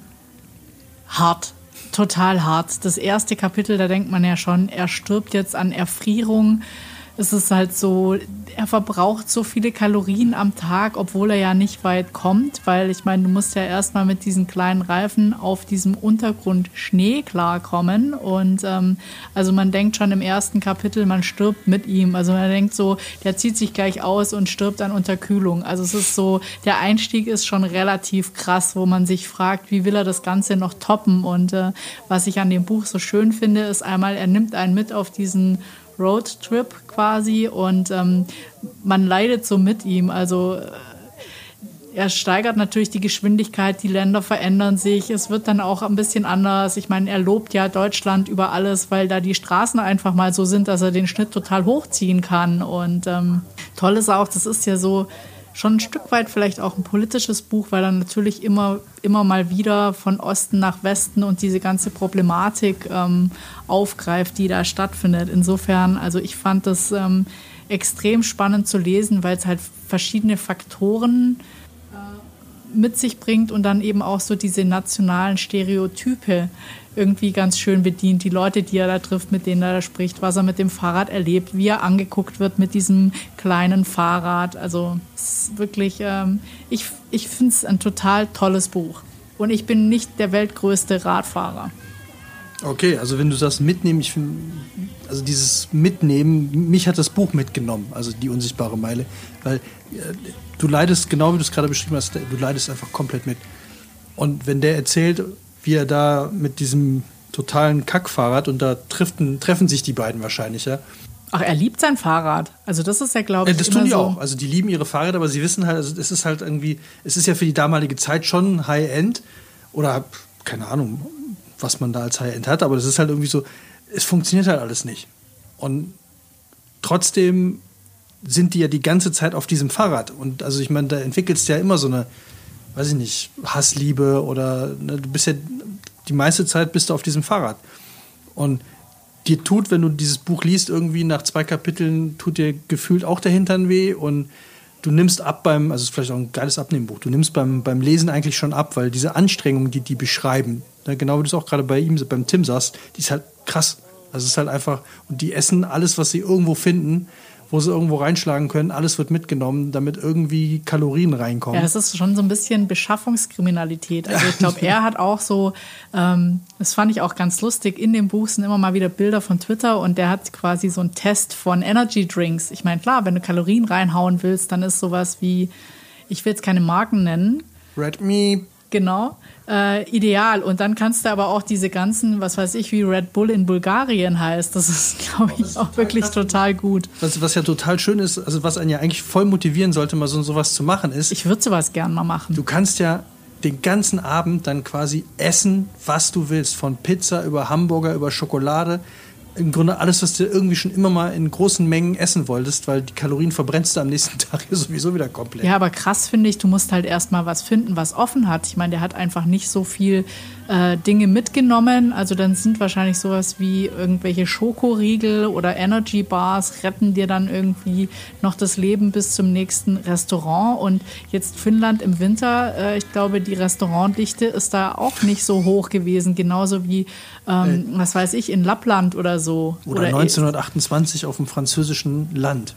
Hart. 1.07 1.53
Total 1.91 2.43
hart. 2.43 2.83
Das 2.83 2.97
erste 2.97 3.35
Kapitel, 3.35 3.77
da 3.77 3.87
denkt 3.87 4.11
man 4.11 4.23
ja 4.23 4.35
schon, 4.35 4.67
er 4.67 4.87
stirbt 4.87 5.33
jetzt 5.33 5.55
an 5.55 5.71
Erfrierung 5.71 6.63
es 7.17 7.31
ist 7.31 7.51
halt 7.51 7.75
so, 7.75 8.17
er 8.57 8.67
verbraucht 8.67 9.29
so 9.29 9.43
viele 9.43 9.71
Kalorien 9.71 10.33
am 10.33 10.55
Tag, 10.55 10.97
obwohl 10.97 11.31
er 11.31 11.37
ja 11.37 11.53
nicht 11.53 11.83
weit 11.83 12.13
kommt, 12.13 12.61
weil 12.65 12.89
ich 12.89 13.05
meine, 13.05 13.23
du 13.23 13.29
musst 13.29 13.55
ja 13.55 13.63
erstmal 13.63 14.05
mit 14.05 14.25
diesen 14.25 14.47
kleinen 14.47 14.81
Reifen 14.81 15.33
auf 15.33 15.65
diesem 15.65 15.95
Untergrund 15.95 16.69
Schnee 16.73 17.21
klarkommen. 17.21 18.13
Und 18.13 18.63
ähm, 18.65 18.97
also 19.33 19.53
man 19.53 19.71
denkt 19.71 19.95
schon 19.95 20.11
im 20.11 20.21
ersten 20.21 20.59
Kapitel, 20.59 21.05
man 21.05 21.23
stirbt 21.23 21.67
mit 21.67 21.87
ihm. 21.87 22.15
Also 22.15 22.33
man 22.33 22.49
denkt 22.49 22.73
so, 22.73 22.97
der 23.23 23.37
zieht 23.37 23.57
sich 23.57 23.73
gleich 23.73 24.01
aus 24.01 24.33
und 24.33 24.49
stirbt 24.49 24.81
an 24.81 24.91
Unterkühlung. 24.91 25.63
Also 25.63 25.83
es 25.83 25.93
ist 25.93 26.15
so, 26.15 26.41
der 26.65 26.79
Einstieg 26.79 27.27
ist 27.27 27.45
schon 27.45 27.63
relativ 27.63 28.33
krass, 28.33 28.75
wo 28.75 28.85
man 28.85 29.05
sich 29.05 29.27
fragt, 29.27 29.71
wie 29.71 29.85
will 29.85 29.95
er 29.95 30.03
das 30.03 30.21
Ganze 30.21 30.57
noch 30.57 30.73
toppen? 30.73 31.23
Und 31.23 31.53
äh, 31.53 31.71
was 32.09 32.27
ich 32.27 32.39
an 32.39 32.49
dem 32.49 32.65
Buch 32.65 32.85
so 32.85 32.99
schön 32.99 33.31
finde, 33.31 33.61
ist 33.61 33.83
einmal, 33.83 34.15
er 34.15 34.27
nimmt 34.27 34.53
einen 34.53 34.73
mit 34.73 34.91
auf 34.91 35.11
diesen 35.11 35.59
Roadtrip 35.99 36.87
quasi 36.87 37.47
und 37.47 37.91
ähm, 37.91 38.25
man 38.83 39.07
leidet 39.07 39.45
so 39.45 39.57
mit 39.57 39.85
ihm. 39.85 40.09
Also 40.09 40.55
äh, 40.55 40.71
er 41.95 42.09
steigert 42.09 42.57
natürlich 42.57 42.89
die 42.89 42.99
Geschwindigkeit, 42.99 43.81
die 43.81 43.87
Länder 43.87 44.21
verändern 44.21 44.77
sich, 44.77 45.09
es 45.09 45.29
wird 45.29 45.47
dann 45.47 45.61
auch 45.61 45.81
ein 45.81 45.95
bisschen 45.95 46.25
anders. 46.25 46.75
Ich 46.75 46.89
meine, 46.89 47.09
er 47.09 47.19
lobt 47.19 47.53
ja 47.53 47.69
Deutschland 47.69 48.27
über 48.27 48.51
alles, 48.51 48.91
weil 48.91 49.07
da 49.07 49.21
die 49.21 49.33
Straßen 49.33 49.79
einfach 49.79 50.13
mal 50.13 50.33
so 50.33 50.43
sind, 50.43 50.67
dass 50.67 50.81
er 50.81 50.91
den 50.91 51.07
Schnitt 51.07 51.31
total 51.31 51.63
hochziehen 51.63 52.19
kann. 52.19 52.61
Und 52.61 53.07
ähm, 53.07 53.41
toll 53.77 53.95
ist 53.95 54.09
auch, 54.09 54.27
das 54.27 54.45
ist 54.45 54.65
ja 54.65 54.75
so 54.75 55.07
schon 55.55 55.77
ein 55.77 55.79
Stück 55.79 56.11
weit 56.11 56.29
vielleicht 56.29 56.59
auch 56.59 56.77
ein 56.77 56.83
politisches 56.83 57.41
Buch, 57.41 57.67
weil 57.69 57.83
er 57.83 57.91
natürlich 57.93 58.43
immer, 58.43 58.81
immer 59.01 59.23
mal 59.23 59.49
wieder 59.49 59.93
von 59.93 60.19
Osten 60.19 60.59
nach 60.59 60.83
Westen 60.83 61.23
und 61.23 61.41
diese 61.41 61.61
ganze 61.61 61.89
Problematik 61.89 62.89
ähm, 62.91 63.31
aufgreift, 63.65 64.37
die 64.37 64.49
da 64.49 64.65
stattfindet. 64.65 65.29
Insofern, 65.29 65.97
also 65.97 66.19
ich 66.19 66.35
fand 66.35 66.67
das 66.67 66.91
ähm, 66.91 67.25
extrem 67.69 68.21
spannend 68.21 68.67
zu 68.67 68.77
lesen, 68.77 69.23
weil 69.23 69.37
es 69.37 69.45
halt 69.45 69.61
verschiedene 69.87 70.35
Faktoren 70.35 71.37
äh, 71.39 71.64
mit 72.75 72.97
sich 72.97 73.19
bringt 73.19 73.51
und 73.51 73.63
dann 73.63 73.81
eben 73.81 74.01
auch 74.01 74.19
so 74.19 74.35
diese 74.35 74.65
nationalen 74.65 75.37
Stereotype 75.37 76.49
irgendwie 76.95 77.31
ganz 77.31 77.59
schön 77.59 77.83
bedient. 77.83 78.23
Die 78.23 78.29
Leute, 78.29 78.63
die 78.63 78.77
er 78.77 78.87
da 78.87 78.99
trifft, 78.99 79.31
mit 79.31 79.45
denen 79.45 79.61
er 79.61 79.73
da 79.73 79.81
spricht, 79.81 80.21
was 80.21 80.35
er 80.35 80.43
mit 80.43 80.59
dem 80.59 80.69
Fahrrad 80.69 81.09
erlebt, 81.09 81.55
wie 81.55 81.67
er 81.67 81.83
angeguckt 81.83 82.39
wird 82.39 82.59
mit 82.59 82.73
diesem 82.73 83.11
kleinen 83.37 83.85
Fahrrad. 83.85 84.55
Also 84.55 84.99
es 85.15 85.49
ist 85.49 85.57
wirklich, 85.57 85.97
ähm, 85.99 86.39
ich, 86.69 86.85
ich 87.11 87.27
finde 87.27 87.51
es 87.51 87.65
ein 87.65 87.79
total 87.79 88.27
tolles 88.27 88.69
Buch. 88.69 89.01
Und 89.37 89.49
ich 89.49 89.65
bin 89.65 89.89
nicht 89.89 90.17
der 90.17 90.31
weltgrößte 90.31 91.03
Radfahrer. 91.03 91.71
Okay, 92.63 92.97
also 92.97 93.19
wenn 93.19 93.29
du 93.29 93.35
sagst 93.35 93.59
mitnehmen, 93.59 93.99
ich 93.99 94.13
finde, 94.13 94.31
also 95.09 95.23
dieses 95.23 95.69
Mitnehmen, 95.71 96.69
mich 96.69 96.87
hat 96.87 96.97
das 96.97 97.09
Buch 97.09 97.33
mitgenommen, 97.33 97.87
also 97.91 98.11
die 98.11 98.29
unsichtbare 98.29 98.77
Meile, 98.77 99.05
weil 99.43 99.57
äh, 99.57 100.13
du 100.57 100.67
leidest, 100.67 101.09
genau 101.09 101.33
wie 101.33 101.37
du 101.37 101.43
es 101.43 101.51
gerade 101.51 101.67
beschrieben 101.67 101.95
hast, 101.95 102.15
du 102.15 102.37
leidest 102.37 102.69
einfach 102.69 102.91
komplett 102.91 103.25
mit. 103.27 103.37
Und 104.15 104.47
wenn 104.47 104.61
der 104.61 104.75
erzählt, 104.75 105.23
wie 105.63 105.73
er 105.73 105.85
da 105.85 106.29
mit 106.33 106.59
diesem 106.59 107.03
totalen 107.31 107.85
Kackfahrrad 107.85 108.47
und 108.47 108.61
da 108.61 108.75
treffen, 108.75 109.39
treffen 109.39 109.67
sich 109.67 109.83
die 109.83 109.93
beiden 109.93 110.21
wahrscheinlich, 110.21 110.65
ja. 110.65 110.79
Ach, 111.31 111.41
er 111.41 111.55
liebt 111.55 111.81
sein 111.81 111.97
Fahrrad. 111.97 112.51
Also 112.65 112.81
das 112.81 113.01
ist 113.01 113.13
ja, 113.13 113.21
glaube 113.21 113.51
ich, 113.51 113.57
ja, 113.57 113.63
das 113.63 113.69
tun 113.69 113.83
die 113.83 113.89
so. 113.89 113.97
auch. 113.97 114.17
Also 114.17 114.37
die 114.37 114.47
lieben 114.47 114.69
ihre 114.69 114.85
Fahrräder, 114.85 115.17
aber 115.17 115.27
sie 115.27 115.41
wissen 115.41 115.65
halt, 115.65 115.77
also 115.77 115.99
es 115.99 116.11
ist 116.11 116.23
halt 116.23 116.41
irgendwie, 116.41 116.79
es 117.03 117.17
ist 117.17 117.25
ja 117.25 117.35
für 117.35 117.45
die 117.45 117.53
damalige 117.53 117.95
Zeit 117.97 118.25
schon 118.25 118.67
High-End 118.67 119.21
oder 119.73 120.05
keine 120.45 120.67
Ahnung, 120.67 121.05
was 121.59 121.81
man 121.81 121.91
da 121.91 122.01
als 122.01 122.21
High-End 122.21 122.47
hat, 122.47 122.63
aber 122.63 122.75
das 122.75 122.85
ist 122.85 122.99
halt 122.99 123.09
irgendwie 123.09 123.27
so, 123.27 123.43
es 123.95 124.03
funktioniert 124.03 124.47
halt 124.47 124.59
alles 124.59 124.85
nicht. 124.85 125.07
Und 125.57 125.93
trotzdem 126.81 127.61
sind 128.27 128.53
die 128.53 128.59
ja 128.59 128.67
die 128.67 128.81
ganze 128.81 129.11
Zeit 129.11 129.35
auf 129.35 129.47
diesem 129.47 129.69
Fahrrad. 129.69 130.11
Und 130.11 130.43
also 130.43 130.59
ich 130.59 130.69
meine, 130.69 130.87
da 130.87 130.99
entwickelst 130.99 131.47
du 131.47 131.53
ja 131.53 131.59
immer 131.59 131.77
so 131.77 131.87
eine, 131.87 132.05
weiß 132.75 132.89
ich 132.89 132.95
nicht, 132.95 133.29
Hassliebe 133.43 134.23
oder 134.23 134.75
ne, 134.79 134.97
du 134.97 135.09
bist 135.09 135.27
ja 135.27 135.33
die 136.07 136.13
meiste 136.13 136.45
Zeit 136.45 136.71
bist 136.71 136.89
du 136.89 136.93
auf 136.93 137.03
diesem 137.03 137.23
Fahrrad. 137.23 137.57
Und 138.35 138.61
dir 139.27 139.43
tut, 139.43 139.71
wenn 139.71 139.81
du 139.81 139.89
dieses 139.89 140.17
Buch 140.17 140.43
liest, 140.43 140.69
irgendwie 140.69 141.03
nach 141.03 141.23
zwei 141.23 141.43
Kapiteln 141.43 142.17
tut 142.17 142.37
dir 142.37 142.53
gefühlt 142.67 143.05
auch 143.05 143.19
der 143.19 143.31
Hintern 143.31 143.69
weh 143.69 143.93
und 143.93 144.29
du 144.81 144.91
nimmst 144.91 145.21
ab 145.21 145.43
beim, 145.43 145.71
also 145.71 145.81
es 145.81 145.89
ist 145.89 145.95
vielleicht 145.95 146.11
auch 146.11 146.17
ein 146.17 146.31
geiles 146.31 146.59
Abnehmbuch, 146.59 146.99
du 146.99 147.09
nimmst 147.09 147.33
beim, 147.33 147.63
beim 147.63 147.81
Lesen 147.81 148.09
eigentlich 148.09 148.37
schon 148.37 148.53
ab, 148.53 148.75
weil 148.75 148.91
diese 148.91 149.15
Anstrengung, 149.15 149.71
die 149.71 149.81
die 149.81 149.95
beschreiben, 149.95 150.61
ne, 150.85 150.95
genau 150.95 151.17
wie 151.17 151.23
du 151.23 151.27
es 151.27 151.33
auch 151.33 151.47
gerade 151.47 151.63
bei 151.63 151.79
ihm, 151.79 151.95
beim 152.07 152.27
Tim 152.27 152.45
sagst, 152.45 152.77
die 152.95 153.01
ist 153.01 153.09
halt 153.09 153.23
krass. 153.45 153.77
Also 154.15 154.25
es 154.25 154.31
ist 154.31 154.37
halt 154.37 154.47
einfach, 154.47 154.81
und 155.09 155.21
die 155.21 155.33
essen 155.33 155.63
alles, 155.63 155.97
was 155.97 156.11
sie 156.11 156.19
irgendwo 156.19 156.55
finden 156.55 157.07
wo 157.51 157.59
sie 157.59 157.71
irgendwo 157.71 157.97
reinschlagen 157.97 158.47
können. 158.47 158.71
Alles 158.71 158.97
wird 158.97 159.11
mitgenommen, 159.11 159.71
damit 159.71 159.97
irgendwie 159.97 160.59
Kalorien 160.59 161.13
reinkommen. 161.13 161.55
Ja, 161.55 161.61
das 161.61 161.75
ist 161.75 161.95
schon 161.95 162.15
so 162.15 162.21
ein 162.21 162.27
bisschen 162.27 162.67
Beschaffungskriminalität. 162.67 164.07
Also 164.09 164.25
ich 164.27 164.37
glaube, 164.37 164.61
er 164.61 164.83
hat 164.83 164.97
auch 164.97 165.19
so, 165.19 165.53
ähm, 165.93 166.41
das 166.59 166.73
fand 166.73 166.91
ich 166.91 167.01
auch 167.01 167.15
ganz 167.15 167.41
lustig, 167.41 167.79
in 167.79 167.93
dem 167.93 168.07
Buch 168.07 168.27
sind 168.27 168.43
immer 168.43 168.57
mal 168.57 168.73
wieder 168.73 168.89
Bilder 168.89 169.21
von 169.21 169.39
Twitter 169.39 169.79
und 169.79 169.97
der 169.97 170.09
hat 170.09 170.33
quasi 170.33 170.69
so 170.69 170.81
einen 170.81 170.95
Test 170.95 171.33
von 171.33 171.61
Energy 171.61 172.07
Drinks. 172.07 172.51
Ich 172.51 172.63
meine, 172.63 172.81
klar, 172.81 173.05
wenn 173.05 173.15
du 173.15 173.21
Kalorien 173.21 173.65
reinhauen 173.65 174.23
willst, 174.23 174.51
dann 174.51 174.63
ist 174.63 174.79
sowas 174.79 175.17
wie, 175.21 175.49
ich 176.09 176.25
will 176.25 176.31
jetzt 176.31 176.43
keine 176.43 176.61
Marken 176.61 177.03
nennen. 177.03 177.43
Red 177.77 178.01
Me. 178.01 178.41
Genau 178.69 179.17
äh, 179.47 179.89
ideal. 179.89 180.41
Und 180.41 180.59
dann 180.59 180.75
kannst 180.75 181.05
du 181.05 181.09
aber 181.09 181.27
auch 181.27 181.41
diese 181.41 181.69
ganzen, 181.69 182.21
was 182.21 182.37
weiß 182.37 182.55
ich, 182.55 182.71
wie 182.71 182.81
Red 182.81 183.13
Bull 183.13 183.29
in 183.29 183.45
Bulgarien 183.45 184.19
heißt. 184.19 184.55
Das 184.55 184.69
ist, 184.69 184.97
glaube 185.15 185.33
ich, 185.37 185.57
auch 185.57 185.75
wirklich 185.77 186.05
total 186.05 186.53
gut. 186.53 186.89
Was, 186.99 187.21
was 187.21 187.35
ja 187.35 187.41
total 187.41 187.79
schön 187.79 187.99
ist, 187.99 188.17
also 188.17 188.43
was 188.43 188.57
einen 188.57 188.69
ja 188.69 188.79
eigentlich 188.79 189.03
voll 189.03 189.25
motivieren 189.25 189.73
sollte, 189.73 189.95
mal 189.95 190.07
so 190.07 190.21
sowas 190.23 190.53
zu 190.53 190.63
machen, 190.63 190.91
ist. 190.91 191.11
Ich 191.11 191.25
würde 191.25 191.41
sowas 191.41 191.73
gern 191.73 191.93
mal 191.93 192.03
machen. 192.03 192.35
Du 192.35 192.43
kannst 192.43 192.79
ja 192.79 193.03
den 193.43 193.61
ganzen 193.61 193.99
Abend 193.99 194.47
dann 194.47 194.63
quasi 194.63 195.05
essen, 195.17 195.69
was 195.85 196.11
du 196.11 196.29
willst. 196.29 196.55
Von 196.55 196.77
Pizza 196.77 197.23
über 197.23 197.49
Hamburger, 197.49 197.93
über 197.93 198.09
Schokolade 198.09 198.79
im 199.35 199.51
Grunde 199.51 199.77
alles, 199.79 200.01
was 200.01 200.13
du 200.13 200.25
irgendwie 200.25 200.55
schon 200.55 200.71
immer 200.71 200.89
mal 200.89 201.13
in 201.13 201.29
großen 201.29 201.67
Mengen 201.67 201.95
essen 201.95 202.27
wolltest, 202.27 202.67
weil 202.67 202.81
die 202.81 202.93
Kalorien 202.93 203.31
verbrennst 203.31 203.75
du 203.75 203.81
am 203.81 203.87
nächsten 203.87 204.17
Tag 204.31 204.45
sowieso 204.49 204.93
wieder 204.93 205.09
komplett. 205.09 205.45
Ja, 205.45 205.55
aber 205.55 205.69
krass 205.69 206.07
finde 206.07 206.29
ich, 206.29 206.37
du 206.37 206.47
musst 206.47 206.71
halt 206.71 206.85
erstmal 206.85 207.25
was 207.25 207.41
finden, 207.41 207.75
was 207.75 207.93
offen 207.93 208.27
hat. 208.27 208.47
Ich 208.47 208.57
meine, 208.57 208.71
der 208.71 208.81
hat 208.81 208.95
einfach 208.95 209.25
nicht 209.25 209.49
so 209.49 209.63
viel 209.63 210.05
äh, 210.47 210.77
Dinge 210.77 211.07
mitgenommen. 211.07 211.91
Also 211.93 212.15
dann 212.15 212.35
sind 212.35 212.59
wahrscheinlich 212.59 212.99
sowas 212.99 213.35
wie 213.39 213.65
irgendwelche 213.65 214.27
Schokoriegel 214.27 215.25
oder 215.25 215.55
Energy 215.55 216.03
Bars 216.03 216.63
retten 216.63 216.93
dir 216.93 217.07
dann 217.07 217.29
irgendwie 217.29 217.89
noch 218.21 218.35
das 218.35 218.57
Leben 218.57 218.91
bis 218.91 219.15
zum 219.15 219.33
nächsten 219.33 219.77
Restaurant. 219.77 220.61
Und 220.61 220.81
jetzt 221.11 221.39
Finnland 221.39 221.81
im 221.81 221.99
Winter, 221.99 222.55
äh, 222.57 222.77
ich 222.77 222.91
glaube, 222.91 223.21
die 223.21 223.33
Restaurantdichte 223.33 224.25
ist 224.25 224.53
da 224.53 224.73
auch 224.73 225.01
nicht 225.01 225.23
so 225.23 225.45
hoch 225.45 225.69
gewesen, 225.69 226.15
genauso 226.15 226.65
wie, 226.65 226.85
ähm, 227.27 227.73
äh, 227.73 227.77
was 227.79 227.95
weiß 227.95 228.13
ich, 228.13 228.31
in 228.31 228.43
Lappland 228.43 228.95
oder 228.95 229.19
so. 229.19 229.57
Oder, 229.65 229.81
oder 229.81 229.87
1928 229.87 231.05
auf 231.05 231.17
dem 231.17 231.27
französischen 231.27 232.13
Land. 232.13 232.55